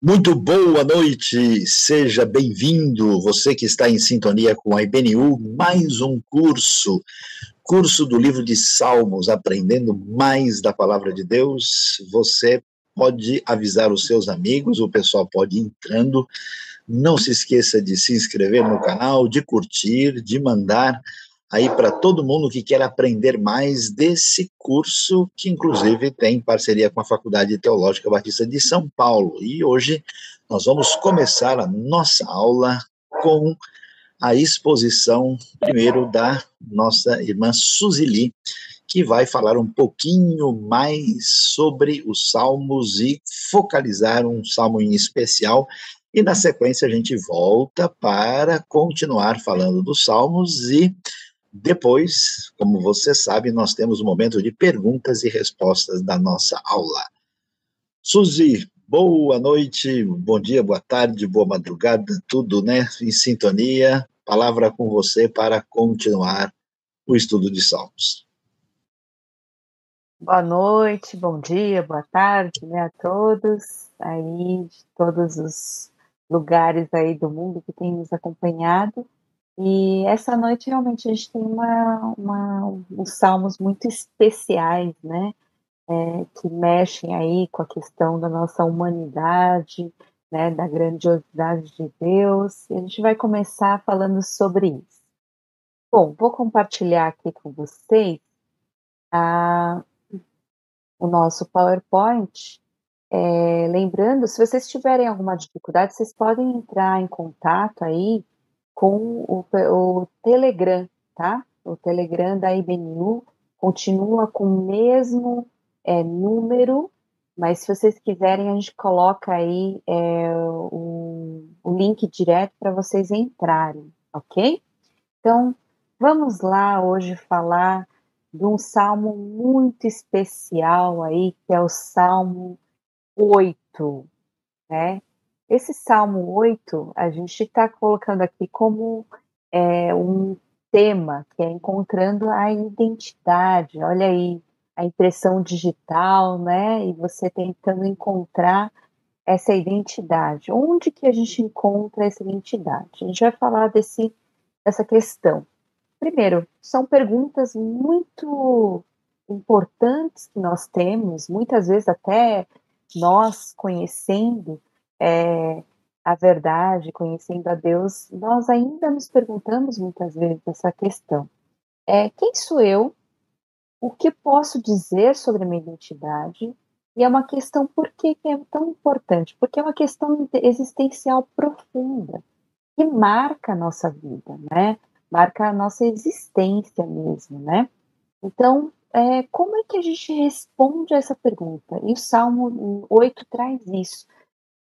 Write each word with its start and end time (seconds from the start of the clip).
Muito 0.00 0.32
boa 0.32 0.84
noite, 0.84 1.66
seja 1.66 2.24
bem-vindo, 2.24 3.20
você 3.20 3.52
que 3.52 3.66
está 3.66 3.90
em 3.90 3.98
sintonia 3.98 4.54
com 4.54 4.76
a 4.76 4.82
IBNU, 4.84 5.36
mais 5.56 6.00
um 6.00 6.20
curso, 6.30 7.02
curso 7.64 8.06
do 8.06 8.16
livro 8.16 8.44
de 8.44 8.54
Salmos, 8.54 9.28
aprendendo 9.28 9.96
mais 9.96 10.62
da 10.62 10.72
palavra 10.72 11.12
de 11.12 11.24
Deus. 11.24 12.00
Você 12.12 12.62
pode 12.94 13.42
avisar 13.44 13.90
os 13.90 14.06
seus 14.06 14.28
amigos, 14.28 14.78
o 14.78 14.88
pessoal 14.88 15.26
pode 15.26 15.58
ir 15.58 15.62
entrando. 15.62 16.28
Não 16.86 17.18
se 17.18 17.32
esqueça 17.32 17.82
de 17.82 17.96
se 17.96 18.12
inscrever 18.12 18.62
no 18.62 18.80
canal, 18.80 19.28
de 19.28 19.42
curtir, 19.42 20.22
de 20.22 20.38
mandar 20.38 21.02
aí 21.50 21.68
para 21.70 21.90
todo 21.90 22.24
mundo 22.24 22.50
que 22.50 22.62
quer 22.62 22.82
aprender 22.82 23.38
mais 23.38 23.90
desse 23.90 24.50
curso, 24.58 25.30
que 25.36 25.48
inclusive 25.48 26.10
tem 26.10 26.40
parceria 26.40 26.90
com 26.90 27.00
a 27.00 27.04
Faculdade 27.04 27.58
Teológica 27.58 28.10
Batista 28.10 28.46
de 28.46 28.60
São 28.60 28.88
Paulo. 28.96 29.38
E 29.42 29.64
hoje 29.64 30.04
nós 30.48 30.66
vamos 30.66 30.94
começar 30.96 31.58
a 31.58 31.66
nossa 31.66 32.26
aula 32.26 32.78
com 33.22 33.56
a 34.20 34.34
exposição, 34.34 35.38
primeiro, 35.60 36.10
da 36.10 36.42
nossa 36.60 37.22
irmã 37.22 37.52
Suzili, 37.52 38.34
que 38.86 39.04
vai 39.04 39.26
falar 39.26 39.56
um 39.56 39.66
pouquinho 39.66 40.52
mais 40.52 41.28
sobre 41.54 42.02
os 42.06 42.30
salmos 42.30 43.00
e 43.00 43.20
focalizar 43.50 44.26
um 44.26 44.44
salmo 44.44 44.80
em 44.80 44.94
especial. 44.94 45.66
E 46.12 46.22
na 46.22 46.34
sequência 46.34 46.88
a 46.88 46.90
gente 46.90 47.14
volta 47.16 47.88
para 47.88 48.64
continuar 48.68 49.40
falando 49.40 49.82
dos 49.82 50.04
salmos 50.04 50.70
e 50.70 50.94
depois, 51.52 52.52
como 52.58 52.80
você 52.80 53.14
sabe, 53.14 53.50
nós 53.50 53.74
temos 53.74 54.00
um 54.00 54.04
momento 54.04 54.42
de 54.42 54.52
perguntas 54.52 55.22
e 55.24 55.28
respostas 55.28 56.02
da 56.02 56.18
nossa 56.18 56.60
aula. 56.64 57.04
Suzy, 58.02 58.70
boa 58.86 59.38
noite, 59.38 60.04
bom 60.04 60.38
dia, 60.38 60.62
boa 60.62 60.80
tarde, 60.80 61.26
boa 61.26 61.46
madrugada, 61.46 62.04
tudo, 62.26 62.62
né, 62.62 62.86
em 63.00 63.10
sintonia. 63.10 64.08
Palavra 64.24 64.70
com 64.70 64.88
você 64.90 65.28
para 65.28 65.62
continuar 65.62 66.52
o 67.06 67.16
estudo 67.16 67.50
de 67.50 67.62
Salmos. 67.62 68.26
Boa 70.20 70.42
noite, 70.42 71.16
bom 71.16 71.40
dia, 71.40 71.82
boa 71.82 72.04
tarde, 72.10 72.66
né, 72.66 72.80
a 72.80 72.90
todos 72.90 73.88
aí 73.98 74.64
de 74.64 74.84
todos 74.96 75.36
os 75.38 75.90
lugares 76.30 76.88
aí 76.92 77.14
do 77.14 77.30
mundo 77.30 77.62
que 77.62 77.72
têm 77.72 77.92
nos 77.92 78.12
acompanhado. 78.12 79.06
E 79.60 80.06
essa 80.06 80.36
noite 80.36 80.70
realmente 80.70 81.08
a 81.08 81.12
gente 81.12 81.32
tem 81.32 81.42
uma, 81.42 82.14
uma 82.16 82.82
uns 82.88 83.18
salmos 83.18 83.58
muito 83.58 83.88
especiais, 83.88 84.94
né? 85.02 85.34
É, 85.90 86.24
que 86.40 86.48
mexem 86.48 87.16
aí 87.16 87.48
com 87.48 87.62
a 87.62 87.66
questão 87.66 88.20
da 88.20 88.28
nossa 88.28 88.64
humanidade, 88.64 89.92
né? 90.30 90.52
Da 90.52 90.68
grandiosidade 90.68 91.74
de 91.76 91.92
Deus. 92.00 92.70
E 92.70 92.74
a 92.74 92.80
gente 92.80 93.02
vai 93.02 93.16
começar 93.16 93.82
falando 93.84 94.22
sobre 94.22 94.68
isso. 94.68 95.02
Bom, 95.90 96.14
vou 96.16 96.30
compartilhar 96.30 97.08
aqui 97.08 97.32
com 97.32 97.50
vocês 97.50 98.20
a, 99.10 99.82
o 101.00 101.08
nosso 101.08 101.46
PowerPoint. 101.46 102.60
É, 103.10 103.66
lembrando, 103.68 104.28
se 104.28 104.38
vocês 104.38 104.68
tiverem 104.68 105.08
alguma 105.08 105.34
dificuldade, 105.34 105.94
vocês 105.94 106.12
podem 106.12 106.58
entrar 106.58 107.00
em 107.00 107.08
contato 107.08 107.82
aí 107.82 108.24
com 108.78 109.24
o, 109.26 109.44
o 109.52 110.06
Telegram, 110.22 110.88
tá? 111.16 111.44
O 111.64 111.76
Telegram 111.76 112.38
da 112.38 112.54
IBNU 112.54 113.24
continua 113.58 114.28
com 114.28 114.44
o 114.44 114.66
mesmo 114.66 115.48
é, 115.82 116.04
número, 116.04 116.88
mas 117.36 117.58
se 117.58 117.74
vocês 117.74 117.98
quiserem, 117.98 118.48
a 118.48 118.54
gente 118.54 118.72
coloca 118.76 119.32
aí 119.32 119.82
é, 119.84 120.32
o, 120.32 121.44
o 121.64 121.76
link 121.76 122.06
direto 122.06 122.52
para 122.60 122.70
vocês 122.70 123.10
entrarem, 123.10 123.92
ok? 124.14 124.62
Então, 125.18 125.56
vamos 125.98 126.40
lá 126.40 126.80
hoje 126.80 127.16
falar 127.16 127.84
de 128.32 128.46
um 128.46 128.56
salmo 128.56 129.16
muito 129.16 129.88
especial 129.88 131.02
aí, 131.02 131.34
que 131.48 131.52
é 131.52 131.60
o 131.60 131.68
Salmo 131.68 132.56
8, 133.16 134.06
né? 134.70 135.02
Esse 135.48 135.72
Salmo 135.72 136.30
8, 136.34 136.92
a 136.94 137.08
gente 137.10 137.42
está 137.42 137.68
colocando 137.68 138.20
aqui 138.20 138.46
como 138.48 139.06
é, 139.50 139.94
um 139.94 140.36
tema, 140.70 141.26
que 141.34 141.42
é 141.42 141.50
encontrando 141.50 142.28
a 142.28 142.52
identidade. 142.52 143.82
Olha 143.82 144.06
aí, 144.06 144.42
a 144.76 144.84
impressão 144.84 145.42
digital, 145.42 146.38
né? 146.38 146.84
E 146.86 146.92
você 146.92 147.30
tentando 147.30 147.86
encontrar 147.86 148.70
essa 149.24 149.54
identidade. 149.54 150.52
Onde 150.52 150.90
que 150.90 151.06
a 151.06 151.12
gente 151.12 151.40
encontra 151.40 152.04
essa 152.04 152.22
identidade? 152.22 153.02
A 153.02 153.06
gente 153.06 153.20
vai 153.20 153.32
falar 153.32 153.68
desse, 153.68 154.14
dessa 154.62 154.84
questão. 154.84 155.46
Primeiro, 155.98 156.46
são 156.60 156.84
perguntas 156.84 157.54
muito 157.54 158.84
importantes 159.28 160.26
que 160.26 160.38
nós 160.38 160.66
temos, 160.66 161.28
muitas 161.28 161.68
vezes 161.68 161.88
até 161.88 162.46
nós 162.94 163.52
conhecendo 163.56 164.60
é, 165.00 165.62
a 166.04 166.14
verdade, 166.14 166.92
conhecendo 166.92 167.46
a 167.48 167.54
Deus, 167.54 168.10
nós 168.10 168.48
ainda 168.48 168.90
nos 168.90 169.08
perguntamos 169.08 169.78
muitas 169.78 170.14
vezes 170.14 170.40
essa 170.46 170.72
questão. 170.72 171.28
É, 171.86 172.10
quem 172.10 172.34
sou 172.34 172.60
eu? 172.60 172.94
O 173.80 173.90
que 173.90 174.10
posso 174.10 174.60
dizer 174.60 175.14
sobre 175.14 175.44
a 175.44 175.46
minha 175.46 175.62
identidade? 175.62 176.54
E 176.96 177.04
é 177.04 177.08
uma 177.08 177.22
questão 177.22 177.66
por 177.66 177.92
que 177.96 178.16
é 178.26 178.38
tão 178.50 178.70
importante? 178.70 179.36
Porque 179.38 179.60
é 179.60 179.62
uma 179.62 179.72
questão 179.72 180.28
existencial 180.32 181.28
profunda, 181.36 182.22
que 182.76 182.84
marca 182.84 183.52
a 183.52 183.56
nossa 183.56 183.90
vida, 183.90 184.38
né? 184.50 184.76
Marca 185.10 185.48
a 185.48 185.52
nossa 185.52 185.86
existência 185.86 186.84
mesmo, 186.84 187.38
né? 187.38 187.68
Então, 188.22 188.72
é, 188.92 189.22
como 189.30 189.56
é 189.56 189.62
que 189.68 189.78
a 189.78 189.82
gente 189.82 190.12
responde 190.12 190.92
a 190.92 190.96
essa 190.96 191.14
pergunta? 191.14 191.78
E 191.84 191.92
o 191.92 191.96
Salmo 191.96 192.86
8 192.90 193.26
traz 193.30 193.60
isso. 193.66 194.06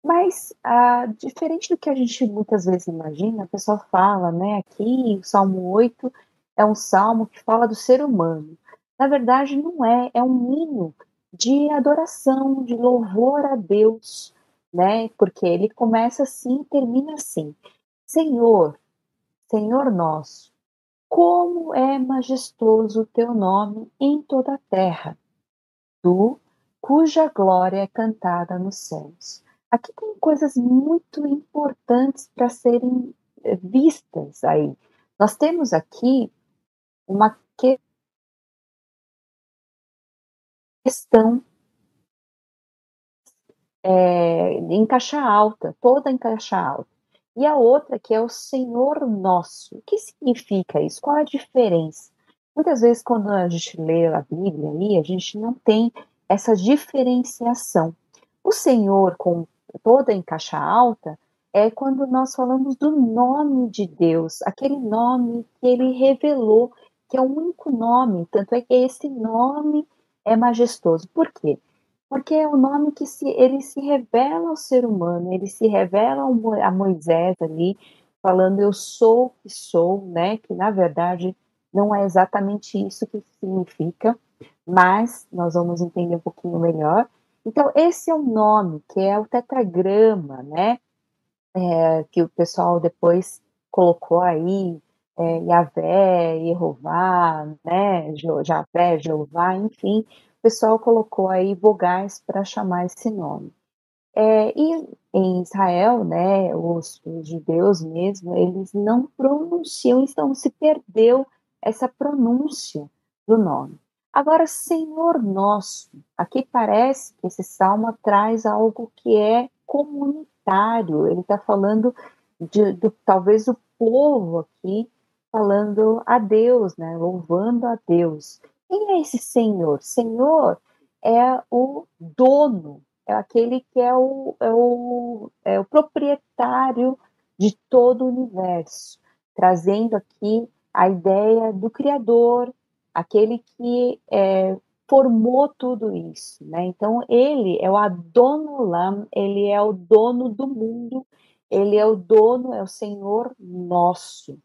Mas, 0.06 0.54
ah, 0.64 1.08
diferente 1.18 1.70
do 1.70 1.78
que 1.80 1.90
a 1.90 1.96
gente 1.96 2.28
muitas 2.28 2.66
vezes 2.66 2.86
imagina, 2.86 3.44
a 3.44 3.48
pessoa 3.48 3.80
fala, 3.80 4.32
né, 4.32 4.60
aqui 4.60 5.18
o 5.20 5.24
Salmo 5.24 5.72
8 5.72 6.14
é 6.56 6.64
um 6.64 6.76
salmo 6.76 7.26
que 7.26 7.42
fala 7.42 7.68
do 7.68 7.74
ser 7.74 8.06
humano. 8.06 8.56
Na 9.00 9.08
verdade, 9.08 9.58
não 9.58 9.84
é, 9.84 10.12
é 10.14 10.22
um 10.22 10.54
hino 10.54 10.94
de 11.34 11.72
adoração, 11.72 12.64
de 12.64 12.76
louvor 12.76 13.48
a 13.48 13.56
Deus, 13.56 14.32
né? 14.72 15.10
Porque 15.18 15.44
ele 15.44 15.72
começa 15.72 16.22
assim 16.22 16.62
e 16.62 16.66
termina 16.66 17.16
assim: 17.16 17.56
Senhor, 18.06 18.80
Senhor 19.50 19.92
nosso, 19.92 20.54
como 21.10 21.74
é 21.74 21.98
majestoso 21.98 23.02
o 23.02 23.08
teu 23.08 23.34
nome 23.34 23.92
em 24.00 24.22
toda 24.22 24.54
a 24.54 24.60
terra, 24.70 25.18
tu 26.04 26.40
cuja 26.80 27.28
glória 27.28 27.80
é 27.80 27.88
cantada 27.88 28.60
nos 28.60 28.78
céus. 28.78 29.44
Aqui 29.76 29.92
tem 29.92 30.16
coisas 30.20 30.56
muito 30.56 31.28
importantes 31.28 32.30
para 32.34 32.48
serem 32.48 33.14
eh, 33.44 33.58
vistas 33.58 34.42
aí. 34.46 34.74
Nós 35.20 35.36
temos 35.36 35.74
aqui 35.74 36.32
uma 37.06 37.38
questão 40.82 41.44
é, 43.84 44.54
em 44.54 44.86
caixa 44.86 45.20
alta, 45.20 45.76
toda 45.82 46.10
em 46.10 46.18
caixa 46.18 46.58
alta. 46.58 46.88
E 47.36 47.46
a 47.46 47.58
outra 47.58 48.00
que 48.00 48.14
é 48.14 48.22
o 48.22 48.30
Senhor 48.30 49.06
Nosso. 49.06 49.76
O 49.76 49.82
que 49.82 49.98
significa 49.98 50.80
isso? 50.80 51.02
Qual 51.02 51.18
a 51.18 51.24
diferença? 51.24 52.14
Muitas 52.56 52.80
vezes, 52.80 53.04
quando 53.04 53.30
a 53.30 53.50
gente 53.50 53.76
lê 53.82 54.08
a 54.08 54.22
Bíblia 54.22 54.70
aí, 54.70 54.98
a 54.98 55.04
gente 55.04 55.38
não 55.38 55.54
tem 55.54 55.92
essa 56.30 56.56
diferenciação. 56.56 57.94
O 58.42 58.54
Senhor, 58.54 59.18
com 59.18 59.46
toda 59.84 60.14
em 60.14 60.22
caixa 60.22 60.58
alta 60.58 61.18
é 61.54 61.72
quando 61.72 62.06
nós 62.08 62.36
falamos 62.36 62.76
do 62.76 62.92
nome 62.92 63.70
de 63.70 63.88
Deus, 63.88 64.42
aquele 64.42 64.78
nome 64.78 65.46
que 65.60 65.68
ele 65.68 65.92
revelou, 65.94 66.74
que 67.10 67.18
é 67.18 67.22
o 67.22 67.24
único 67.24 67.72
nome, 67.72 68.28
tanto 68.30 68.54
é 68.56 68.62
que 68.62 68.74
esse 68.74 69.08
nome 69.10 69.88
é 70.26 70.36
majestoso. 70.36 71.08
Por 71.14 71.32
quê? 71.32 71.58
Porque 72.10 72.36
é 72.36 72.48
o 72.48 72.58
nome 72.58 72.92
que 72.92 73.06
se, 73.06 73.28
ele 73.30 73.62
se 73.62 73.80
revela 73.80 74.50
ao 74.50 74.58
ser 74.58 74.86
humano, 74.86 75.34
ele 75.34 75.48
se 75.48 75.66
revela 75.68 76.24
a 76.62 76.72
Moisés 76.72 77.36
ali, 77.42 77.78
falando 78.22 78.60
eu 78.60 78.74
sou 78.74 79.28
o 79.28 79.30
que 79.42 79.50
sou, 79.50 80.06
né? 80.08 80.38
Que 80.38 80.54
na 80.54 80.72
verdade 80.72 81.36
não 81.74 81.94
é 81.94 82.04
exatamente 82.04 82.78
isso 82.78 83.06
que 83.08 83.24
significa, 83.40 84.18
mas 84.66 85.28
nós 85.32 85.54
vamos 85.54 85.82
entender 85.82 86.16
um 86.16 86.20
pouquinho 86.20 86.60
melhor. 86.60 87.08
Então, 87.46 87.72
esse 87.76 88.10
é 88.10 88.16
o 88.16 88.24
nome, 88.24 88.84
que 88.90 89.00
é 89.00 89.20
o 89.20 89.28
tetragrama, 89.28 90.42
né? 90.44 90.80
É, 91.56 92.04
que 92.12 92.22
o 92.22 92.30
pessoal 92.30 92.80
depois 92.80 93.42
colocou 93.72 94.22
aí, 94.22 94.82
é, 95.18 95.38
Yahvé, 95.40 96.40
Jeová, 96.40 97.46
né? 97.64 98.14
Javé, 98.44 99.00
Jeová, 99.00 99.56
enfim, 99.56 100.00
o 100.00 100.42
pessoal 100.42 100.80
colocou 100.80 101.30
aí 101.30 101.54
vogais 101.56 102.22
para 102.26 102.44
chamar 102.44 102.86
esse 102.86 103.10
nome. 103.12 103.54
É, 104.16 104.54
e 104.58 104.88
em 105.14 105.42
Israel, 105.42 106.06
né, 106.06 106.56
os, 106.56 107.02
os, 107.06 107.28
judeus 107.28 107.82
mesmo, 107.82 108.36
eles 108.38 108.74
não 108.74 109.08
pronunciam, 109.18 110.02
então 110.02 110.34
se 110.34 110.50
perdeu 110.52 111.28
essa 111.62 111.88
pronúncia 111.88 112.90
do 113.28 113.38
nome. 113.38 113.78
Agora, 114.16 114.48
Senhor 114.48 115.22
nosso, 115.22 115.90
aqui 116.18 116.48
parece 116.50 117.14
que 117.16 117.28
esse 117.28 117.44
salmo 117.44 117.94
traz 118.02 118.46
algo 118.46 118.90
que 118.96 119.18
é 119.18 119.50
comunitário, 119.66 121.06
ele 121.06 121.20
está 121.20 121.38
falando 121.38 121.94
de, 122.40 122.78
talvez 123.04 123.50
o 123.50 123.58
povo 123.78 124.40
aqui 124.40 124.90
falando 125.30 126.02
a 126.06 126.18
Deus, 126.18 126.78
né, 126.78 126.96
louvando 126.96 127.68
a 127.68 127.78
Deus. 127.86 128.40
Quem 128.70 128.94
é 128.94 129.02
esse 129.02 129.18
Senhor? 129.18 129.82
Senhor 129.82 130.62
é 131.04 131.44
o 131.52 131.86
dono, 132.00 132.82
é 133.06 133.14
aquele 133.14 133.66
que 133.74 133.82
é 133.82 133.94
o, 133.94 134.34
é 134.40 134.50
o, 134.50 135.30
é 135.44 135.60
o 135.60 135.66
proprietário 135.66 136.98
de 137.38 137.54
todo 137.70 138.06
o 138.06 138.08
universo, 138.08 138.98
trazendo 139.36 139.98
aqui 139.98 140.50
a 140.74 140.88
ideia 140.88 141.52
do 141.52 141.70
Criador, 141.70 142.54
aquele 142.96 143.44
que 143.58 144.00
é, 144.12 144.58
formou 144.88 145.50
tudo 145.50 145.96
isso, 145.96 146.44
né? 146.46 146.66
Então 146.66 147.02
ele 147.10 147.60
é 147.62 147.70
o 147.70 147.78
Adonolam, 147.78 149.08
ele 149.14 149.48
é 149.48 149.62
o 149.62 149.74
dono 149.74 150.30
do 150.30 150.48
mundo, 150.48 151.06
ele 151.52 151.76
é 151.76 151.86
o 151.86 151.96
dono, 151.96 152.54
é 152.54 152.64
o 152.64 152.68
Senhor 152.68 153.36
nosso, 153.40 154.40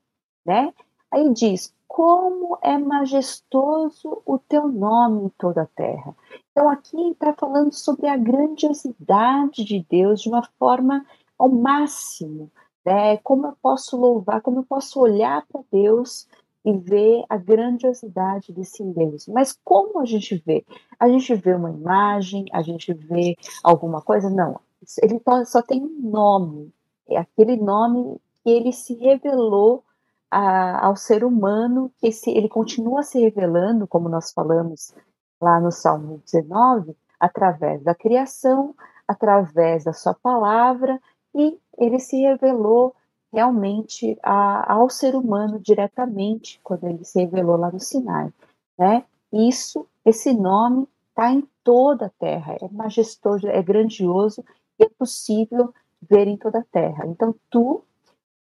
né? 0.44 0.74
Aí 1.10 1.32
diz: 1.32 1.74
como 1.90 2.56
é 2.62 2.78
majestoso 2.78 4.22
o 4.24 4.38
teu 4.38 4.68
nome 4.68 5.24
em 5.24 5.28
toda 5.30 5.62
a 5.62 5.66
terra. 5.66 6.14
Então, 6.52 6.70
aqui 6.70 6.96
está 7.10 7.34
falando 7.34 7.72
sobre 7.72 8.06
a 8.06 8.16
grandiosidade 8.16 9.64
de 9.64 9.84
Deus 9.90 10.22
de 10.22 10.28
uma 10.28 10.44
forma 10.56 11.04
ao 11.36 11.48
máximo. 11.48 12.48
Né? 12.86 13.16
Como 13.16 13.44
eu 13.48 13.56
posso 13.60 13.96
louvar, 13.96 14.40
como 14.40 14.60
eu 14.60 14.62
posso 14.62 15.00
olhar 15.00 15.44
para 15.48 15.62
Deus 15.72 16.28
e 16.64 16.72
ver 16.76 17.24
a 17.28 17.36
grandiosidade 17.36 18.52
desse 18.52 18.84
Deus. 18.84 19.26
Mas 19.26 19.56
como 19.64 20.00
a 20.00 20.04
gente 20.04 20.36
vê? 20.44 20.64
A 20.98 21.08
gente 21.08 21.34
vê 21.34 21.54
uma 21.54 21.70
imagem, 21.70 22.44
a 22.52 22.62
gente 22.62 22.92
vê 22.92 23.36
alguma 23.62 24.02
coisa? 24.02 24.28
Não. 24.28 24.60
Ele 25.02 25.20
só 25.46 25.62
tem 25.62 25.82
um 25.82 26.10
nome. 26.10 26.72
É 27.08 27.18
aquele 27.18 27.56
nome 27.56 28.20
que 28.42 28.50
ele 28.50 28.72
se 28.72 28.94
revelou 28.94 29.84
a, 30.30 30.86
ao 30.86 30.96
ser 30.96 31.24
humano, 31.24 31.90
que 31.98 32.08
esse, 32.08 32.30
ele 32.30 32.48
continua 32.48 33.02
se 33.02 33.18
revelando, 33.18 33.86
como 33.86 34.08
nós 34.08 34.32
falamos 34.32 34.94
lá 35.40 35.58
no 35.58 35.72
Salmo 35.72 36.22
19, 36.24 36.94
através 37.18 37.82
da 37.82 37.94
criação, 37.94 38.74
através 39.08 39.84
da 39.84 39.92
sua 39.92 40.14
palavra, 40.14 41.00
e 41.34 41.58
ele 41.78 41.98
se 41.98 42.20
revelou 42.20 42.94
realmente 43.32 44.18
a, 44.22 44.72
ao 44.72 44.90
ser 44.90 45.14
humano 45.14 45.58
diretamente, 45.58 46.60
quando 46.62 46.86
ele 46.86 47.04
se 47.04 47.20
revelou 47.20 47.56
lá 47.56 47.70
no 47.70 47.80
Sinai. 47.80 48.32
Né? 48.78 49.04
Isso, 49.32 49.86
esse 50.04 50.32
nome 50.32 50.88
está 51.10 51.30
em 51.30 51.46
toda 51.62 52.06
a 52.06 52.10
terra, 52.10 52.56
é 52.60 52.68
majestoso, 52.70 53.46
é 53.46 53.62
grandioso 53.62 54.44
e 54.78 54.84
é 54.84 54.88
possível 54.88 55.72
ver 56.02 56.26
em 56.26 56.36
toda 56.36 56.60
a 56.60 56.64
terra. 56.64 57.06
Então, 57.06 57.34
tu 57.50 57.82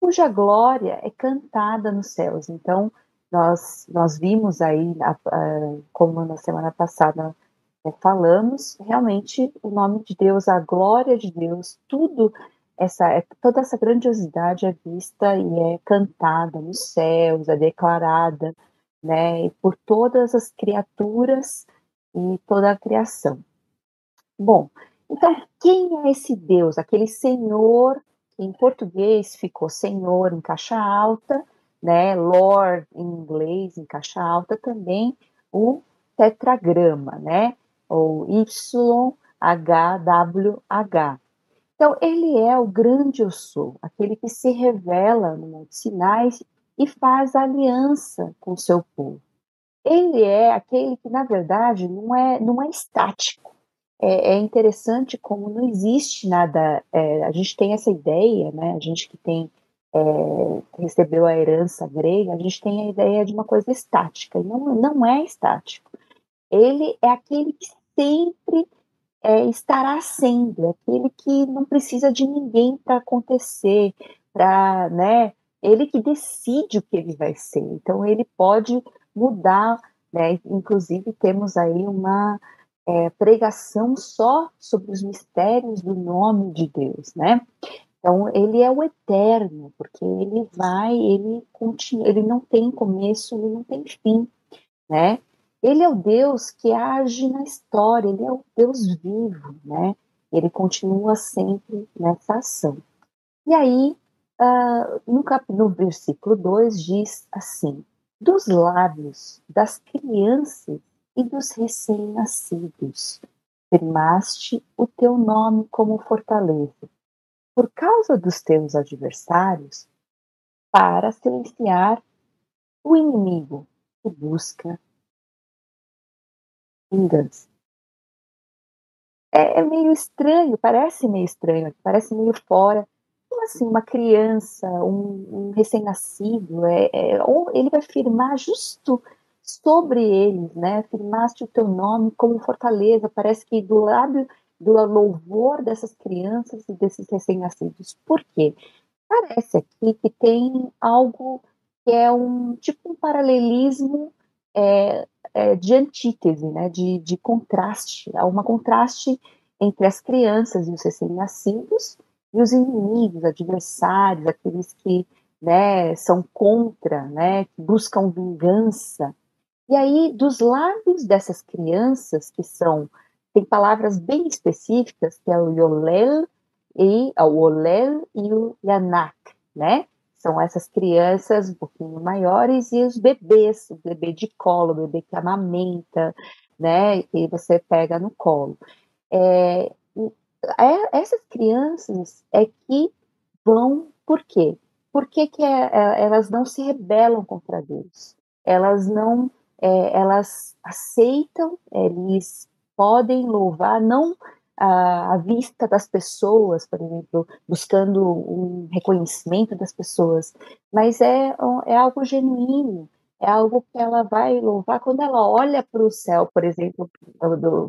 cuja 0.00 0.28
glória 0.28 0.98
é 1.02 1.10
cantada 1.10 1.92
nos 1.92 2.08
céus. 2.08 2.48
Então, 2.48 2.90
nós, 3.30 3.86
nós 3.88 4.18
vimos 4.18 4.60
aí, 4.60 4.96
como 5.92 6.24
na 6.24 6.36
semana 6.36 6.72
passada 6.72 7.34
é, 7.84 7.92
falamos, 7.92 8.76
realmente 8.80 9.52
o 9.62 9.70
nome 9.70 10.02
de 10.04 10.16
Deus, 10.16 10.48
a 10.48 10.58
glória 10.58 11.16
de 11.16 11.30
Deus, 11.30 11.78
tudo 11.88 12.32
essa, 12.80 13.12
é, 13.12 13.22
toda 13.42 13.60
essa 13.60 13.76
grandiosidade 13.76 14.64
é 14.64 14.74
vista 14.84 15.36
e 15.36 15.74
é 15.74 15.78
cantada 15.84 16.58
nos 16.60 16.92
céus, 16.92 17.46
é 17.48 17.56
declarada, 17.56 18.56
né, 19.02 19.50
por 19.60 19.76
todas 19.84 20.34
as 20.34 20.50
criaturas 20.50 21.66
e 22.14 22.38
toda 22.46 22.70
a 22.70 22.78
criação. 22.78 23.38
Bom, 24.38 24.70
então 25.10 25.36
quem 25.60 26.06
é 26.06 26.10
esse 26.10 26.34
Deus? 26.34 26.78
Aquele 26.78 27.06
Senhor 27.06 28.02
em 28.38 28.50
português 28.52 29.36
ficou 29.36 29.68
senhor 29.68 30.32
em 30.32 30.40
caixa 30.40 30.78
alta, 30.78 31.44
né? 31.82 32.14
Lord 32.14 32.86
em 32.94 33.02
inglês 33.02 33.76
em 33.76 33.84
caixa 33.84 34.22
alta 34.22 34.56
também 34.56 35.14
o 35.52 35.82
tetragrama, 36.16 37.18
né? 37.18 37.54
Ou 37.86 38.26
YHWH. 38.30 39.20
Então, 41.80 41.96
ele 42.02 42.36
é 42.36 42.58
o 42.58 42.66
grande 42.66 43.22
eu 43.22 43.30
sou, 43.30 43.76
aquele 43.80 44.14
que 44.14 44.28
se 44.28 44.50
revela 44.50 45.34
no 45.34 45.46
Monte 45.46 45.74
Sinai 45.74 46.28
e 46.76 46.86
faz 46.86 47.34
aliança 47.34 48.36
com 48.38 48.52
o 48.52 48.58
seu 48.58 48.84
povo. 48.94 49.22
Ele 49.82 50.22
é 50.22 50.52
aquele 50.52 50.98
que, 50.98 51.08
na 51.08 51.24
verdade, 51.24 51.88
não 51.88 52.14
é, 52.14 52.38
não 52.38 52.60
é 52.60 52.68
estático 52.68 53.56
é, 54.00 54.32
é 54.32 54.38
interessante 54.38 55.18
como 55.18 55.50
não 55.50 55.68
existe 55.68 56.26
nada. 56.28 56.82
É, 56.92 57.24
a 57.24 57.32
gente 57.32 57.56
tem 57.56 57.72
essa 57.72 57.90
ideia, 57.90 58.50
né? 58.52 58.72
A 58.74 58.80
gente 58.80 59.08
que 59.08 59.16
tem 59.16 59.50
é, 59.92 60.00
recebeu 60.78 61.26
a 61.26 61.36
herança 61.36 61.86
grega, 61.86 62.32
a 62.32 62.38
gente 62.38 62.60
tem 62.60 62.82
a 62.82 62.90
ideia 62.90 63.24
de 63.24 63.32
uma 63.32 63.44
coisa 63.44 63.70
estática. 63.70 64.38
E 64.38 64.42
não, 64.42 64.74
não 64.74 65.06
é 65.06 65.22
estático. 65.22 65.90
Ele 66.50 66.96
é 67.02 67.08
aquele 67.08 67.52
que 67.52 67.66
sempre 67.98 68.66
é, 69.22 69.44
estará 69.46 70.00
sendo, 70.00 70.66
é 70.66 70.70
aquele 70.70 71.10
que 71.10 71.46
não 71.46 71.64
precisa 71.64 72.12
de 72.12 72.26
ninguém 72.26 72.76
para 72.78 72.96
acontecer, 72.96 73.94
para, 74.32 74.88
né? 74.90 75.32
Ele 75.62 75.86
que 75.86 76.00
decide 76.00 76.78
o 76.78 76.82
que 76.82 76.96
ele 76.96 77.14
vai 77.16 77.34
ser. 77.34 77.60
Então 77.60 78.04
ele 78.04 78.26
pode 78.36 78.82
mudar, 79.14 79.78
né? 80.12 80.38
Inclusive 80.44 81.12
temos 81.14 81.56
aí 81.56 81.86
uma 81.86 82.40
é, 82.86 83.10
pregação 83.10 83.96
só 83.96 84.48
sobre 84.58 84.90
os 84.90 85.02
mistérios 85.02 85.82
do 85.82 85.94
nome 85.94 86.52
de 86.52 86.68
Deus, 86.68 87.14
né? 87.14 87.40
Então 87.98 88.28
ele 88.34 88.62
é 88.62 88.70
o 88.70 88.82
eterno, 88.82 89.72
porque 89.76 90.02
ele 90.02 90.48
vai, 90.56 90.96
ele 90.96 91.46
continua, 91.52 92.08
ele 92.08 92.22
não 92.22 92.40
tem 92.40 92.70
começo, 92.70 93.36
ele 93.36 93.48
não 93.54 93.62
tem 93.62 93.84
fim, 93.84 94.26
né? 94.88 95.18
Ele 95.62 95.82
é 95.82 95.88
o 95.88 95.94
Deus 95.94 96.50
que 96.50 96.72
age 96.72 97.28
na 97.28 97.42
história, 97.42 98.08
ele 98.08 98.24
é 98.24 98.32
o 98.32 98.44
Deus 98.56 98.94
vivo, 98.96 99.54
né? 99.64 99.94
Ele 100.32 100.48
continua 100.48 101.16
sempre 101.16 101.88
nessa 101.98 102.36
ação. 102.36 102.78
E 103.46 103.52
aí, 103.52 103.96
uh, 104.40 105.12
no, 105.12 105.22
cap, 105.22 105.44
no 105.52 105.68
versículo 105.68 106.36
2 106.36 106.82
diz 106.82 107.26
assim: 107.32 107.84
dos 108.20 108.46
lábios 108.46 109.42
das 109.48 109.78
crianças 109.78 110.80
e 111.16 111.24
dos 111.24 111.52
recém-nascidos. 111.52 113.20
Firmaste 113.68 114.64
o 114.76 114.86
teu 114.86 115.16
nome 115.16 115.66
como 115.70 115.98
fortaleza, 115.98 116.88
por 117.54 117.70
causa 117.70 118.18
dos 118.18 118.42
teus 118.42 118.74
adversários, 118.74 119.88
para 120.72 121.12
silenciar 121.12 122.02
o 122.82 122.96
inimigo 122.96 123.66
que 124.02 124.10
busca 124.10 124.78
vingança. 126.90 127.48
É, 129.32 129.60
é, 129.60 129.62
meio 129.62 129.92
estranho, 129.92 130.58
parece 130.58 131.06
meio 131.08 131.24
estranho, 131.24 131.74
parece 131.82 132.14
meio 132.14 132.32
fora. 132.46 132.86
Como 133.28 133.44
assim, 133.44 133.64
uma 133.64 133.82
criança, 133.82 134.66
um, 134.68 135.50
um 135.50 135.50
recém-nascido, 135.52 136.66
é, 136.66 136.90
é, 136.92 137.18
ele 137.54 137.70
vai 137.70 137.80
firmar 137.80 138.36
justo 138.36 139.00
sobre 139.42 140.02
eles, 140.02 140.52
né? 140.54 140.78
Afirmaste 140.78 141.44
o 141.44 141.46
teu 141.46 141.66
nome 141.68 142.10
como 142.16 142.38
fortaleza. 142.40 143.08
Parece 143.08 143.46
que 143.46 143.62
do 143.62 143.78
lado 143.78 144.26
do 144.60 144.72
louvor 144.72 145.62
dessas 145.62 145.94
crianças 145.94 146.68
e 146.68 146.74
desses 146.74 147.08
recém-nascidos. 147.08 147.96
Por 148.04 148.22
quê? 148.34 148.54
Parece 149.08 149.58
aqui 149.58 149.94
que 149.94 150.10
tem 150.10 150.70
algo 150.80 151.40
que 151.84 151.92
é 151.92 152.12
um 152.12 152.54
tipo 152.56 152.92
um 152.92 152.94
paralelismo 152.94 154.12
é, 154.54 155.06
é, 155.34 155.54
de 155.56 155.74
antítese, 155.74 156.46
né? 156.46 156.68
De, 156.68 156.98
de 156.98 157.16
contraste. 157.16 158.10
Há 158.16 158.26
uma 158.26 158.42
contraste 158.42 159.20
entre 159.60 159.86
as 159.86 160.00
crianças 160.00 160.68
e 160.68 160.72
os 160.72 160.82
recém-nascidos 160.82 161.98
e 162.32 162.40
os 162.40 162.52
inimigos, 162.52 163.24
adversários, 163.24 164.26
aqueles 164.26 164.72
que 164.72 165.06
né, 165.40 165.94
são 165.96 166.24
contra, 166.32 167.04
né, 167.08 167.44
que 167.44 167.62
buscam 167.62 168.10
vingança. 168.10 169.14
E 169.68 169.76
aí, 169.76 170.12
dos 170.12 170.40
lábios 170.40 171.04
dessas 171.04 171.42
crianças, 171.42 172.30
que 172.30 172.42
são, 172.42 172.88
tem 173.32 173.44
palavras 173.44 173.98
bem 173.98 174.26
específicas, 174.26 175.18
que 175.24 175.30
é 175.30 175.38
o 175.38 175.50
Yolel, 175.50 176.26
e, 176.76 177.12
o 177.18 177.38
Olel 177.38 178.08
e 178.14 178.32
o 178.32 178.56
Yanak, 178.64 179.14
né? 179.54 179.86
São 180.20 180.38
essas 180.38 180.68
crianças 180.68 181.48
um 181.48 181.54
pouquinho 181.54 181.98
maiores 181.98 182.70
e 182.72 182.84
os 182.84 182.98
bebês, 182.98 183.70
o 183.70 183.80
bebê 183.82 184.12
de 184.12 184.28
colo, 184.36 184.72
o 184.72 184.86
bebê 184.86 185.02
que 185.02 185.16
amamenta, 185.16 186.14
né? 186.58 187.00
E 187.14 187.26
você 187.26 187.58
pega 187.58 187.98
no 187.98 188.10
colo. 188.10 188.58
É, 189.10 189.72
é, 190.58 190.98
essas 190.98 191.20
crianças 191.30 192.22
é 192.32 192.44
que 192.44 192.92
vão, 193.44 193.88
por 194.04 194.22
quê? 194.24 194.58
Por 194.92 195.06
que, 195.06 195.26
que 195.26 195.42
é, 195.42 195.70
é, 195.72 196.02
elas 196.02 196.28
não 196.28 196.44
se 196.44 196.62
rebelam 196.62 197.24
contra 197.24 197.62
Deus? 197.62 198.14
Elas 198.44 198.86
não, 198.86 199.30
é, 199.58 199.98
elas 199.98 200.54
aceitam, 200.62 201.58
eles 201.72 202.46
podem 202.76 203.26
louvar, 203.26 203.80
não 203.80 204.14
à 204.60 205.16
vista 205.16 205.66
das 205.66 205.88
pessoas, 205.88 206.66
por 206.66 206.80
exemplo, 206.80 207.26
buscando 207.48 208.04
um 208.04 208.68
reconhecimento 208.70 209.56
das 209.56 209.72
pessoas, 209.72 210.34
mas 210.70 211.00
é, 211.00 211.34
é 211.66 211.76
algo 211.76 212.04
genuíno, 212.04 212.86
é 213.18 213.30
algo 213.30 213.62
que 213.62 213.78
ela 213.78 214.02
vai 214.02 214.38
louvar 214.38 214.78
quando 214.80 215.00
ela 215.00 215.26
olha 215.26 215.62
para 215.62 215.82
o 215.82 215.90
céu, 215.90 216.28
por 216.32 216.44
exemplo, 216.44 216.90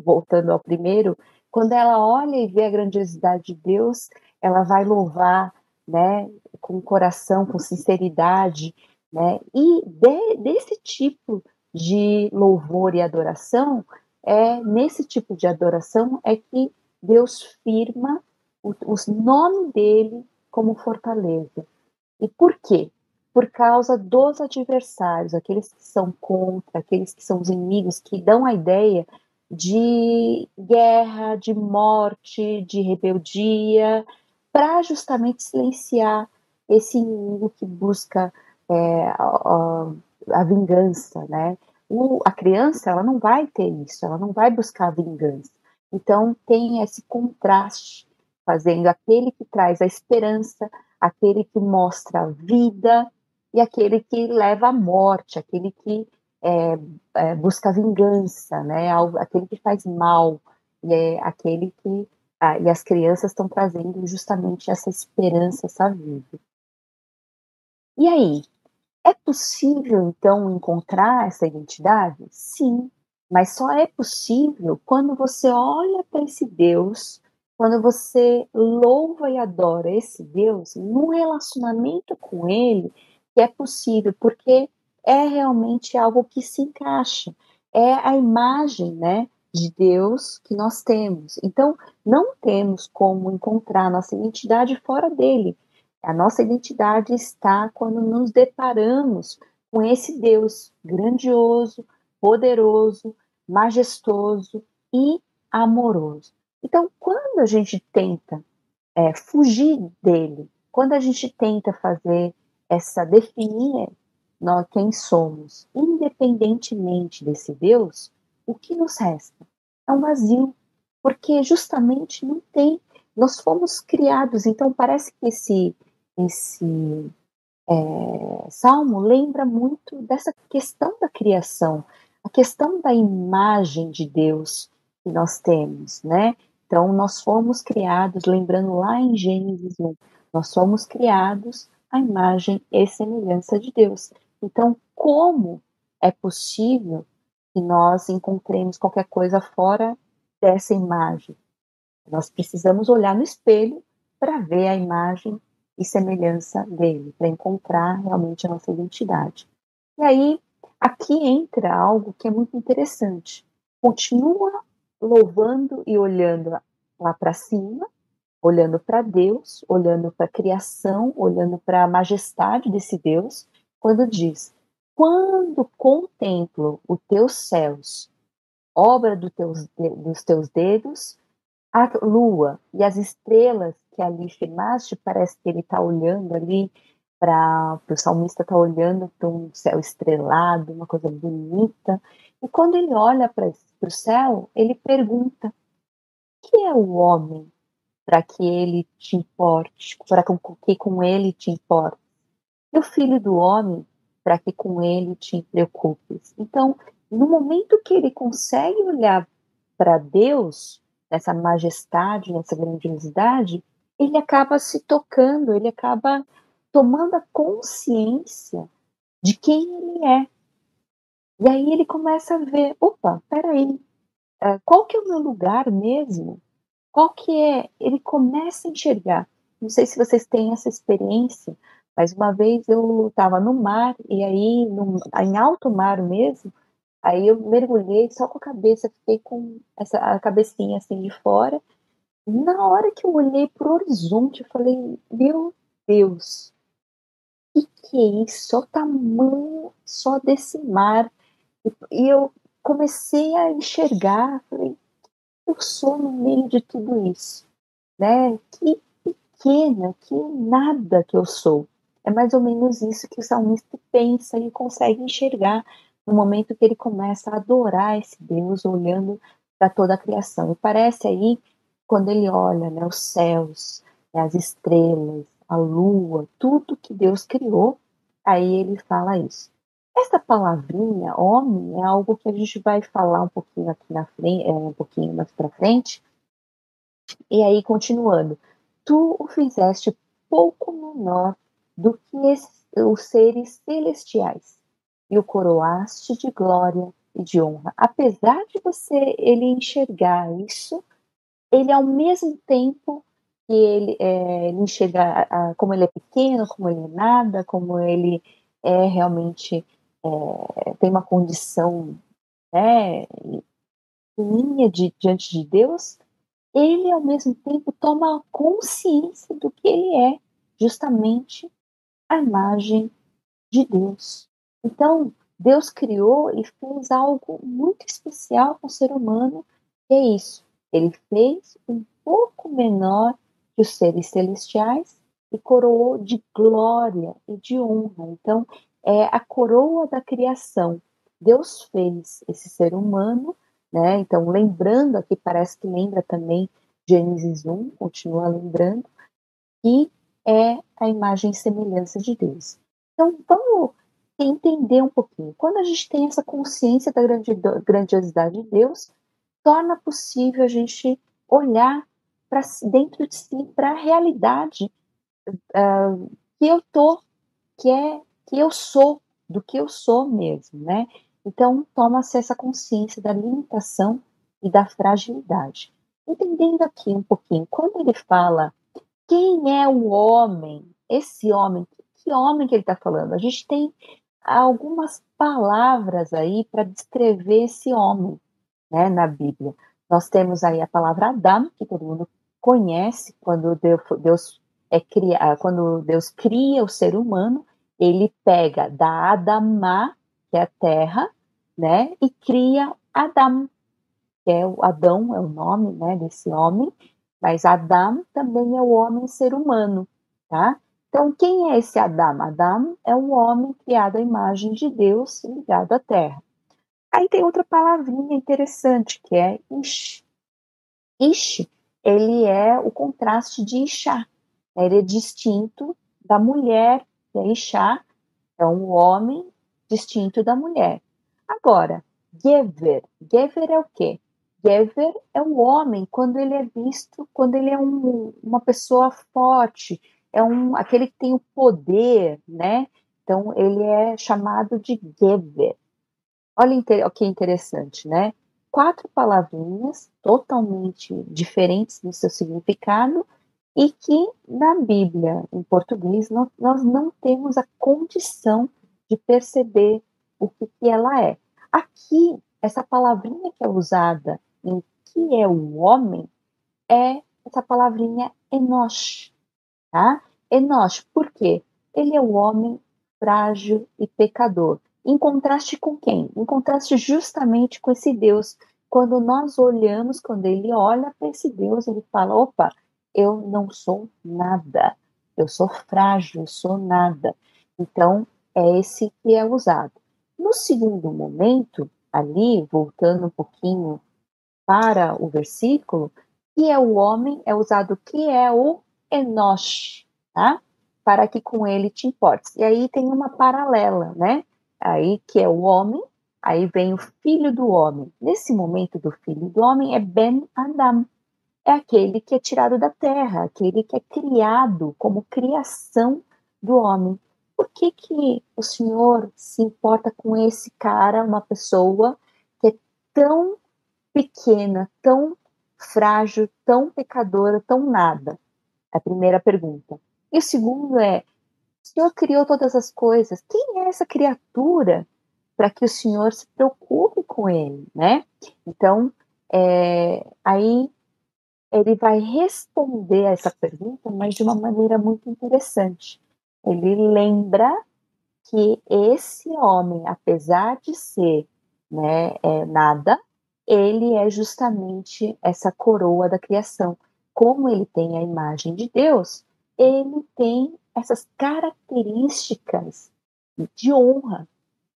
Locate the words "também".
346.02-346.50, 408.12-408.56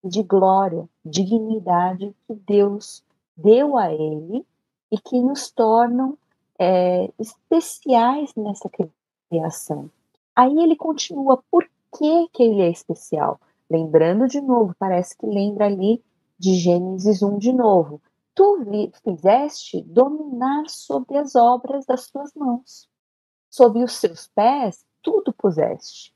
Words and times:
de 0.02 0.22
glória, 0.22 0.88
dignidade 1.04 2.14
que 2.26 2.34
Deus 2.34 3.02
deu 3.36 3.76
a 3.76 3.92
ele 3.92 4.46
e 4.90 4.98
que 4.98 5.20
nos 5.20 5.50
tornam 5.50 6.16
é, 6.58 7.10
especiais 7.18 8.34
nessa 8.34 8.70
criação. 9.28 9.90
Aí 10.34 10.56
ele 10.58 10.76
continua, 10.76 11.42
por 11.50 11.68
que, 11.98 12.28
que 12.32 12.42
ele 12.42 12.62
é 12.62 12.70
especial? 12.70 13.40
Lembrando 13.68 14.28
de 14.28 14.40
novo, 14.40 14.74
parece 14.78 15.16
que 15.16 15.26
lembra 15.26 15.66
ali 15.66 16.02
de 16.38 16.54
Gênesis 16.54 17.22
1 17.22 17.38
de 17.38 17.52
novo. 17.52 18.00
Tu 18.34 18.90
fizeste 19.02 19.82
dominar 19.82 20.68
sobre 20.68 21.16
as 21.16 21.34
obras 21.34 21.86
das 21.86 22.08
tuas 22.10 22.32
mãos. 22.34 22.88
Sob 23.50 23.82
os 23.82 23.94
seus 23.94 24.28
pés, 24.28 24.84
tudo 25.06 25.32
puseste. 25.32 26.12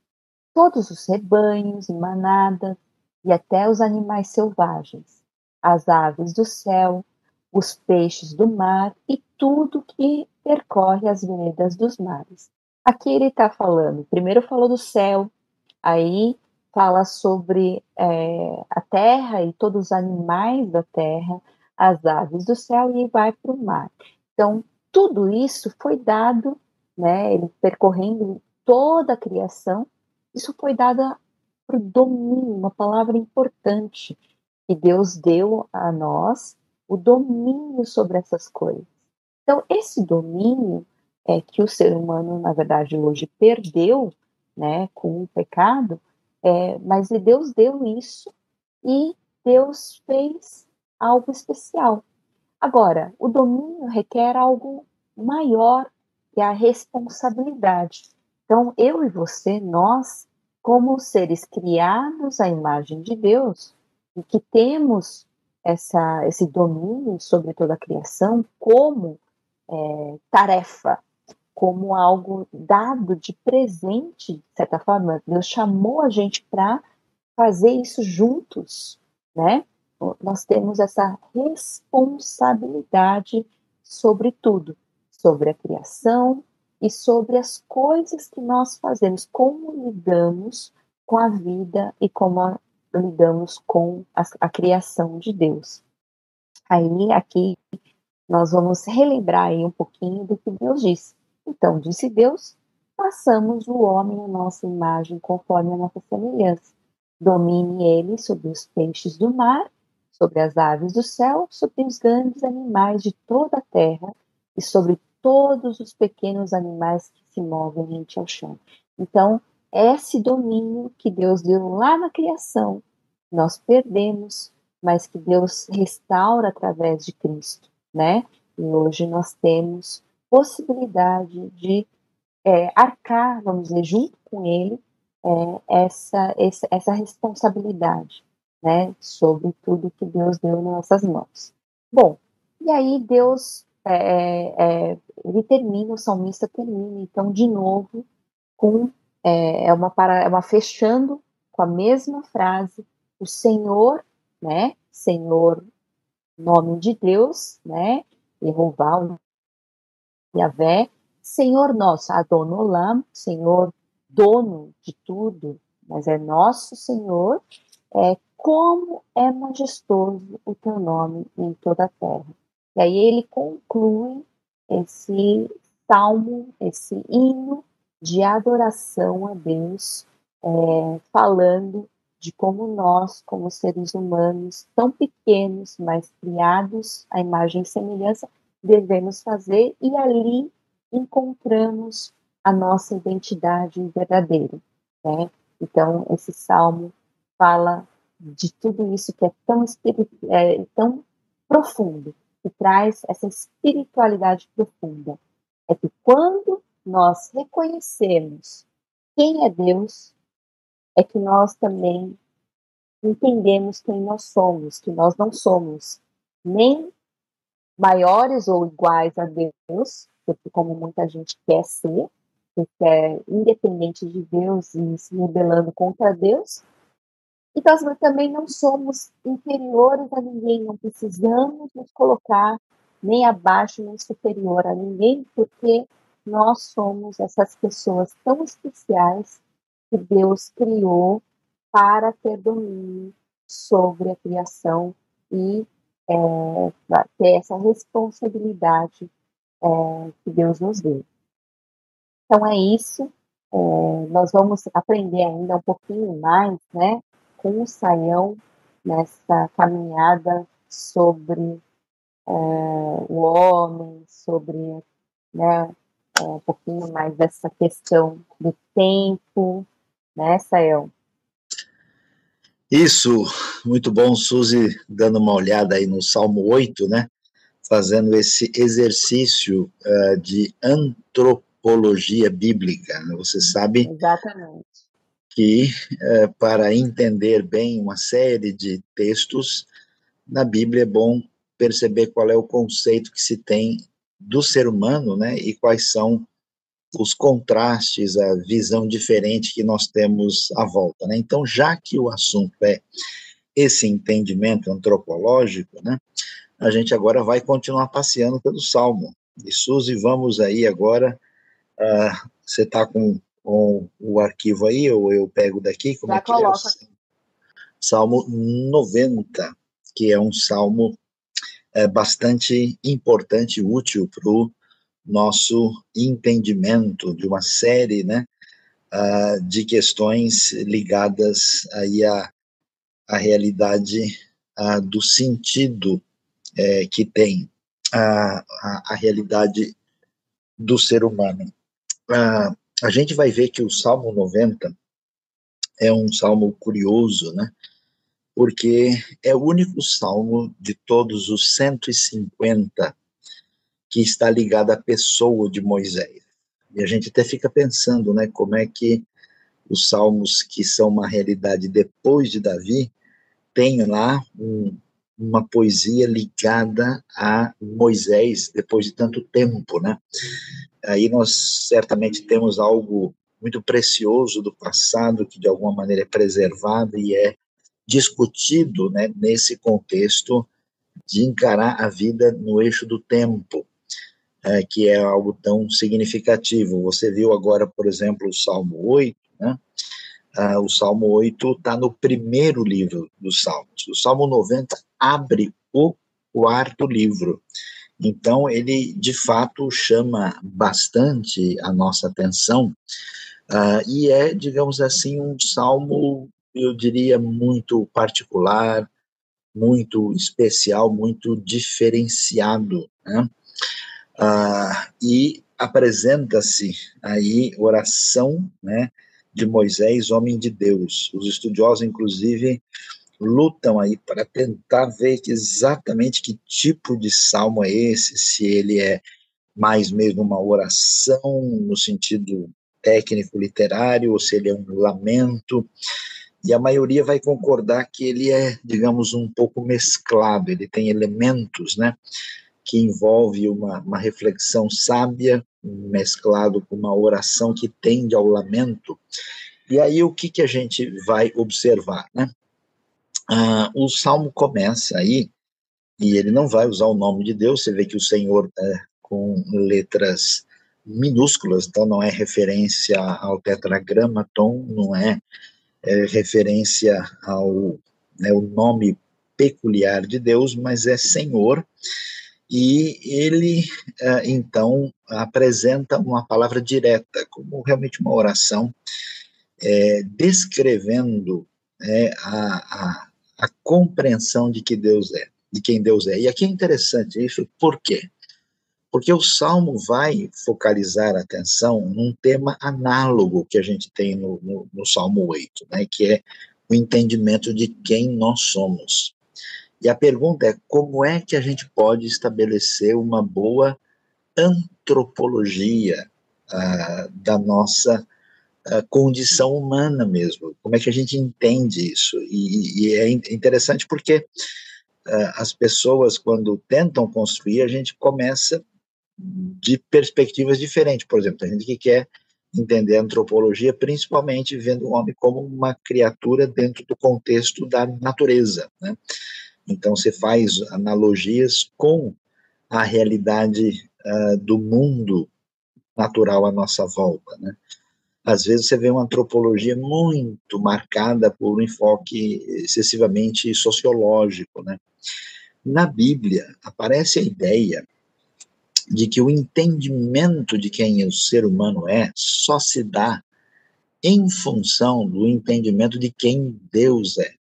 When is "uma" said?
32.55-32.71, 149.73-149.91, 150.29-150.43, 275.19-275.35, 287.81-287.97, 327.27-327.41, 360.89-361.09, 365.21-365.47, 430.23-430.41, 443.49-443.81, 443.81-443.99, 446.77-446.95, 475.99-476.27, 478.01-478.13, 502.97-503.23, 525.41-525.75, 538.91-539.03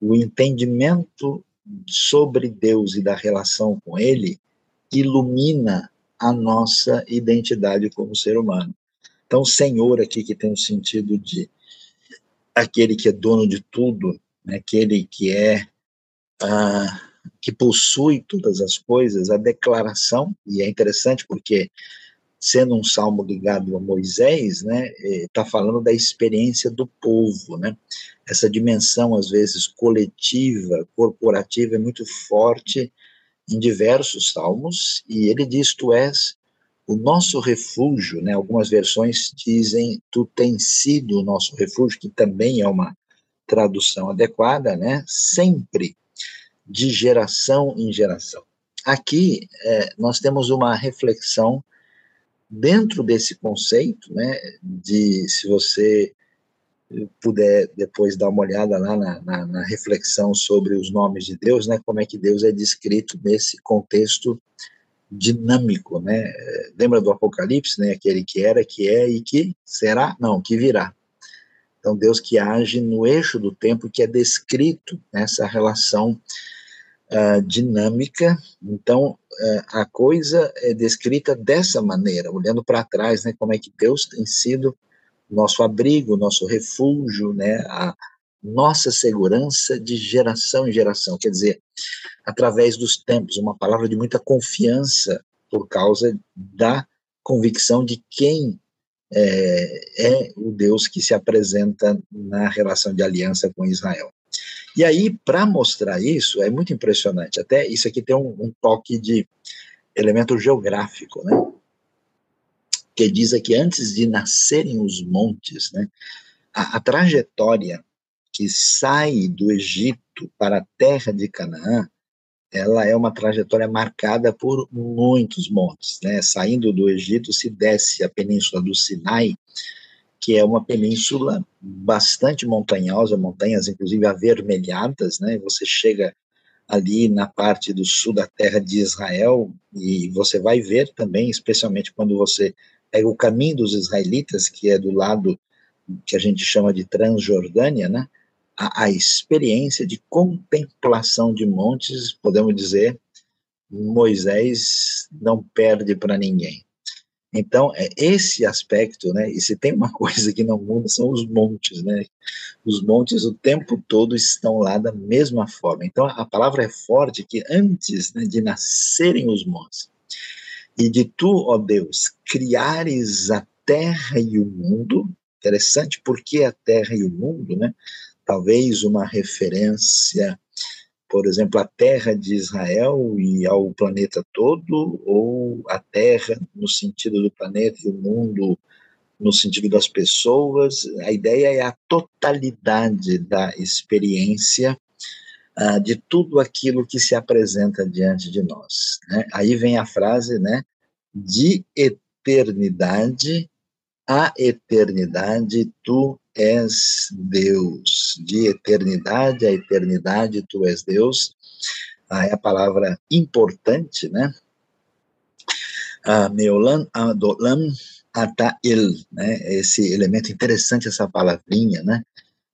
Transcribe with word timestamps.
O 0.00 0.14
entendimento 0.14 1.44
sobre 1.86 2.48
Deus 2.48 2.94
e 2.94 3.02
da 3.02 3.14
relação 3.14 3.80
com 3.84 3.98
Ele 3.98 4.38
ilumina 4.92 5.90
a 6.18 6.32
nossa 6.32 7.04
identidade 7.06 7.90
como 7.90 8.16
ser 8.16 8.36
humano. 8.36 8.74
Então, 9.26 9.44
Senhor 9.44 10.00
aqui 10.00 10.24
que 10.24 10.34
tem 10.34 10.52
o 10.52 10.56
sentido 10.56 11.18
de 11.18 11.48
aquele 12.54 12.96
que 12.96 13.08
é 13.08 13.12
dono 13.12 13.46
de 13.46 13.60
tudo, 13.60 14.18
né, 14.44 14.56
aquele 14.56 15.04
que 15.04 15.30
é 15.30 15.66
uh, 16.42 17.08
que 17.40 17.52
possui 17.52 18.24
todas 18.26 18.60
as 18.60 18.78
coisas, 18.78 19.30
a 19.30 19.36
declaração, 19.36 20.34
e 20.46 20.62
é 20.62 20.68
interessante 20.68 21.26
porque 21.26 21.70
sendo 22.40 22.76
um 22.76 22.84
salmo 22.84 23.22
ligado 23.22 23.76
a 23.76 23.80
Moisés, 23.80 24.62
né, 24.62 24.88
está 25.00 25.42
é, 25.42 25.44
falando 25.44 25.80
da 25.80 25.92
experiência 25.92 26.70
do 26.70 26.86
povo, 26.86 27.56
né? 27.58 27.76
Essa 28.28 28.48
dimensão 28.48 29.14
às 29.16 29.30
vezes 29.30 29.66
coletiva, 29.66 30.86
corporativa 30.94 31.74
é 31.76 31.78
muito 31.78 32.04
forte 32.28 32.92
em 33.50 33.58
diversos 33.58 34.32
salmos 34.32 35.02
e 35.08 35.28
ele 35.28 35.44
diz: 35.46 35.74
"Tu 35.74 35.92
és 35.92 36.36
o 36.86 36.96
nosso 36.96 37.40
refúgio", 37.40 38.22
né? 38.22 38.34
Algumas 38.34 38.68
versões 38.68 39.32
dizem: 39.34 40.00
"Tu 40.10 40.30
tens 40.34 40.68
sido 40.80 41.20
o 41.20 41.24
nosso 41.24 41.56
refúgio", 41.56 41.98
que 41.98 42.08
também 42.08 42.60
é 42.60 42.68
uma 42.68 42.96
tradução 43.46 44.10
adequada, 44.10 44.76
né? 44.76 45.04
Sempre 45.06 45.96
de 46.66 46.90
geração 46.90 47.74
em 47.78 47.92
geração. 47.92 48.42
Aqui 48.84 49.48
é, 49.64 49.88
nós 49.98 50.20
temos 50.20 50.50
uma 50.50 50.74
reflexão 50.76 51.64
dentro 52.48 53.02
desse 53.02 53.34
conceito, 53.36 54.12
né, 54.12 54.38
de 54.62 55.28
se 55.28 55.46
você 55.48 56.14
puder 57.20 57.70
depois 57.76 58.16
dar 58.16 58.30
uma 58.30 58.42
olhada 58.42 58.78
lá 58.78 58.96
na, 58.96 59.20
na, 59.20 59.46
na, 59.46 59.66
reflexão 59.66 60.32
sobre 60.32 60.74
os 60.74 60.90
nomes 60.90 61.26
de 61.26 61.36
Deus, 61.36 61.66
né, 61.66 61.78
como 61.84 62.00
é 62.00 62.06
que 62.06 62.16
Deus 62.16 62.42
é 62.42 62.50
descrito 62.50 63.20
nesse 63.22 63.58
contexto 63.58 64.40
dinâmico, 65.10 66.00
né, 66.00 66.32
lembra 66.78 67.00
do 67.00 67.10
Apocalipse, 67.10 67.78
né, 67.78 67.92
aquele 67.92 68.24
que 68.24 68.44
era, 68.44 68.64
que 68.64 68.88
é 68.88 69.08
e 69.08 69.20
que 69.20 69.54
será, 69.64 70.16
não, 70.18 70.40
que 70.40 70.56
virá. 70.56 70.94
Então 71.78 71.96
Deus 71.96 72.20
que 72.20 72.38
age 72.38 72.80
no 72.80 73.06
eixo 73.06 73.38
do 73.38 73.54
tempo 73.54 73.90
que 73.90 74.02
é 74.02 74.06
descrito 74.06 75.00
nessa 75.12 75.46
relação 75.46 76.18
uh, 77.12 77.42
dinâmica. 77.42 78.38
Então, 78.62 79.10
uh, 79.10 79.62
a 79.68 79.84
coisa 79.84 80.52
é 80.56 80.74
descrita 80.74 81.34
dessa 81.34 81.82
maneira, 81.82 82.30
olhando 82.30 82.62
para 82.62 82.84
trás, 82.84 83.24
né, 83.24 83.34
como 83.38 83.52
é 83.52 83.58
que 83.58 83.72
Deus 83.78 84.06
tem 84.06 84.24
sido 84.26 84.76
nosso 85.30 85.62
abrigo, 85.62 86.16
nosso 86.16 86.46
refúgio, 86.46 87.34
né, 87.34 87.58
a 87.68 87.94
nossa 88.42 88.90
segurança 88.90 89.78
de 89.78 89.96
geração 89.96 90.68
em 90.68 90.72
geração. 90.72 91.18
Quer 91.18 91.30
dizer, 91.30 91.60
através 92.24 92.76
dos 92.76 92.96
tempos, 92.96 93.36
uma 93.36 93.56
palavra 93.56 93.88
de 93.88 93.96
muita 93.96 94.18
confiança 94.18 95.22
por 95.50 95.66
causa 95.66 96.18
da 96.34 96.86
convicção 97.22 97.84
de 97.84 98.02
quem 98.10 98.58
é, 99.12 99.80
é, 99.98 100.32
o 100.36 100.50
Deus 100.50 100.86
que 100.86 101.00
se 101.00 101.14
apresenta 101.14 101.98
na 102.12 102.48
relação 102.48 102.94
de 102.94 103.02
aliança 103.02 103.50
com 103.54 103.64
Israel. 103.64 104.12
E 104.76 104.84
aí, 104.84 105.10
para 105.24 105.44
mostrar 105.44 106.00
isso, 106.00 106.42
é 106.42 106.50
muito 106.50 106.72
impressionante. 106.72 107.40
Até 107.40 107.66
isso 107.66 107.88
aqui 107.88 108.00
tem 108.00 108.14
um, 108.14 108.36
um 108.38 108.52
toque 108.60 108.98
de 108.98 109.26
elemento 109.94 110.38
geográfico, 110.38 111.24
né? 111.24 111.32
Que 112.94 113.10
diz 113.10 113.32
aqui, 113.32 113.54
antes 113.54 113.94
de 113.94 114.06
nascerem 114.06 114.80
os 114.80 115.02
montes, 115.02 115.72
né? 115.72 115.88
A, 116.54 116.76
a 116.76 116.80
trajetória 116.80 117.84
que 118.32 118.48
sai 118.48 119.26
do 119.28 119.50
Egito 119.50 120.30
para 120.38 120.58
a 120.58 120.66
terra 120.76 121.12
de 121.12 121.28
Canaã, 121.28 121.88
ela 122.52 122.86
é 122.86 122.94
uma 122.96 123.12
trajetória 123.12 123.68
marcada 123.68 124.32
por 124.32 124.68
muitos 124.70 125.50
montes, 125.50 125.98
né? 126.02 126.22
Saindo 126.22 126.72
do 126.72 126.88
Egito, 126.88 127.32
se 127.32 127.50
desce 127.50 128.04
a 128.04 128.08
península 128.08 128.62
do 128.62 128.74
Sinai, 128.74 129.34
que 130.20 130.36
é 130.36 130.44
uma 130.44 130.64
península 130.64 131.44
bastante 131.60 132.46
montanhosa, 132.46 133.16
montanhas 133.16 133.68
inclusive 133.68 134.04
avermelhadas, 134.06 135.20
né? 135.20 135.38
Você 135.38 135.64
chega 135.64 136.14
ali 136.66 137.08
na 137.08 137.26
parte 137.26 137.72
do 137.72 137.84
sul 137.84 138.12
da 138.12 138.26
terra 138.26 138.58
de 138.58 138.78
Israel 138.80 139.50
e 139.74 140.08
você 140.10 140.38
vai 140.38 140.60
ver 140.60 140.92
também, 140.94 141.30
especialmente 141.30 141.92
quando 141.92 142.16
você 142.16 142.54
pega 142.90 143.08
o 143.08 143.16
caminho 143.16 143.56
dos 143.56 143.74
israelitas, 143.74 144.48
que 144.48 144.70
é 144.70 144.78
do 144.78 144.90
lado 144.90 145.38
que 146.04 146.16
a 146.16 146.18
gente 146.18 146.44
chama 146.44 146.72
de 146.72 146.84
Transjordânia, 146.84 147.88
né? 147.88 148.06
A, 148.56 148.84
a 148.84 148.90
experiência 148.90 149.86
de 149.86 150.02
contemplação 150.10 151.32
de 151.32 151.46
montes, 151.46 152.12
podemos 152.12 152.54
dizer, 152.54 152.98
Moisés 153.70 155.08
não 155.12 155.42
perde 155.54 155.94
para 155.94 156.18
ninguém. 156.18 156.64
Então, 157.32 157.70
é 157.74 157.88
esse 157.96 158.46
aspecto, 158.46 159.12
né, 159.12 159.30
e 159.30 159.40
se 159.40 159.54
tem 159.54 159.72
uma 159.72 159.92
coisa 159.92 160.32
que 160.32 160.42
não 160.42 160.58
muda, 160.58 160.88
são 160.88 161.10
os 161.10 161.26
montes, 161.26 161.82
né, 161.82 162.04
os 162.64 162.82
montes 162.82 163.24
o 163.24 163.34
tempo 163.34 163.82
todo 163.86 164.16
estão 164.16 164.58
lá 164.58 164.78
da 164.78 164.92
mesma 164.92 165.46
forma. 165.46 165.84
Então, 165.84 166.06
a 166.06 166.24
palavra 166.24 166.64
é 166.64 166.68
forte 166.68 167.24
que 167.24 167.42
antes 167.50 168.12
né, 168.14 168.24
de 168.24 168.40
nascerem 168.40 169.28
os 169.28 169.44
montes, 169.44 169.90
e 170.78 170.88
de 170.88 171.04
tu, 171.04 171.30
ó 171.48 171.58
Deus, 171.58 172.12
criares 172.24 173.30
a 173.30 173.46
terra 173.66 174.18
e 174.18 174.38
o 174.38 174.46
mundo, 174.46 175.10
interessante, 175.38 176.00
porque 176.04 176.44
a 176.44 176.52
terra 176.52 176.94
e 176.94 177.02
o 177.02 177.10
mundo, 177.10 177.56
né, 177.56 177.74
talvez 178.24 178.84
uma 178.84 179.06
referência 179.06 180.38
por 181.08 181.26
exemplo, 181.26 181.58
a 181.60 181.66
terra 181.66 182.14
de 182.14 182.34
Israel 182.34 183.16
e 183.18 183.46
ao 183.46 183.72
planeta 183.72 184.24
todo, 184.32 185.00
ou 185.06 185.62
a 185.68 185.78
terra 185.78 186.38
no 186.54 186.68
sentido 186.68 187.22
do 187.22 187.30
planeta 187.30 187.78
e 187.84 187.88
o 187.88 187.94
mundo 187.94 188.58
no 189.18 189.32
sentido 189.32 189.68
das 189.68 189.88
pessoas. 189.88 190.86
A 191.00 191.10
ideia 191.10 191.48
é 191.48 191.60
a 191.62 191.76
totalidade 191.88 193.18
da 193.18 193.50
experiência 193.56 194.78
uh, 195.58 195.80
de 195.80 195.96
tudo 195.96 196.38
aquilo 196.38 196.86
que 196.86 197.00
se 197.00 197.14
apresenta 197.14 197.88
diante 197.88 198.30
de 198.30 198.42
nós. 198.42 199.00
Né? 199.08 199.24
Aí 199.32 199.56
vem 199.56 199.78
a 199.78 199.86
frase, 199.86 200.38
né? 200.38 200.62
De 201.14 201.64
eternidade 201.74 203.50
a 204.08 204.32
eternidade, 204.38 205.70
tu 205.84 206.18
és 206.34 207.08
Deus. 207.12 208.18
De 208.24 208.48
eternidade 208.48 209.46
a 209.46 209.52
eternidade, 209.52 210.42
tu 210.48 210.64
és 210.64 210.82
Deus. 210.82 211.36
Ah, 212.08 212.26
é 212.26 212.32
a 212.32 212.38
palavra 212.38 212.98
importante, 213.10 214.08
né? 214.08 214.32
Ah, 216.02 216.30
Meolam 216.30 216.88
Adolam 216.94 217.70
Atael, 218.14 218.94
né? 219.12 219.54
Esse 219.54 219.92
elemento 219.92 220.32
interessante, 220.32 220.88
essa 220.88 221.06
palavrinha, 221.06 221.82
né? 221.82 222.02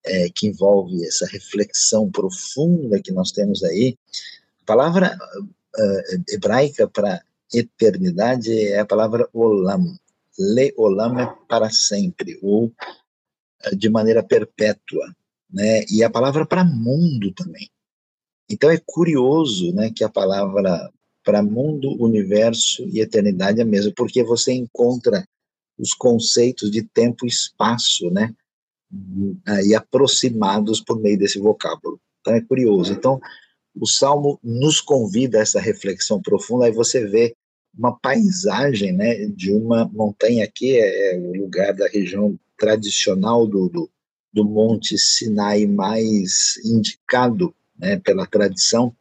É, 0.04 0.28
que 0.34 0.48
envolve 0.48 1.06
essa 1.06 1.26
reflexão 1.26 2.10
profunda 2.10 3.00
que 3.00 3.12
nós 3.12 3.30
temos 3.30 3.62
aí. 3.62 3.96
A 4.62 4.64
palavra 4.66 5.16
uh, 5.16 6.24
hebraica 6.28 6.88
para 6.88 7.22
eternidade 7.52 8.52
é 8.52 8.80
a 8.80 8.84
palavra 8.84 9.28
olam. 9.32 9.96
Leolam 10.38 11.18
é 11.18 11.34
para 11.48 11.70
sempre, 11.70 12.38
ou 12.42 12.72
de 13.76 13.88
maneira 13.88 14.22
perpétua, 14.22 15.14
né? 15.50 15.84
E 15.90 16.02
a 16.02 16.10
palavra 16.10 16.44
para 16.44 16.64
mundo 16.64 17.32
também. 17.32 17.68
Então 18.50 18.70
é 18.70 18.78
curioso, 18.84 19.72
né, 19.72 19.90
que 19.90 20.04
a 20.04 20.08
palavra 20.08 20.90
para 21.24 21.42
mundo, 21.42 21.96
universo 22.02 22.86
e 22.88 23.00
eternidade 23.00 23.58
é 23.58 23.62
a 23.62 23.66
mesma, 23.66 23.90
porque 23.96 24.22
você 24.22 24.52
encontra 24.52 25.26
os 25.78 25.94
conceitos 25.94 26.70
de 26.70 26.82
tempo 26.82 27.24
e 27.24 27.28
espaço, 27.28 28.10
né, 28.10 28.34
aí 29.46 29.74
aproximados 29.74 30.80
por 30.80 31.00
meio 31.00 31.18
desse 31.18 31.38
vocábulo. 31.38 31.98
Então 32.20 32.34
é 32.34 32.40
curioso. 32.42 32.92
Então 32.92 33.18
o 33.74 33.86
Salmo 33.86 34.38
nos 34.42 34.80
convida 34.80 35.38
a 35.38 35.40
essa 35.40 35.58
reflexão 35.58 36.20
profunda, 36.20 36.66
aí 36.66 36.72
você 36.72 37.06
vê 37.06 37.34
uma 37.76 37.98
paisagem, 37.98 38.92
né, 38.92 39.26
de 39.26 39.52
uma 39.52 39.84
montanha 39.92 40.44
aqui, 40.44 40.76
é, 40.76 41.14
é 41.14 41.18
o 41.18 41.32
lugar 41.32 41.74
da 41.74 41.88
região 41.88 42.38
tradicional 42.56 43.46
do, 43.46 43.68
do, 43.68 43.90
do 44.32 44.44
Monte 44.44 44.96
Sinai 44.96 45.66
mais 45.66 46.56
indicado 46.64 47.54
né, 47.78 47.98
pela 47.98 48.26
tradição, 48.26 48.94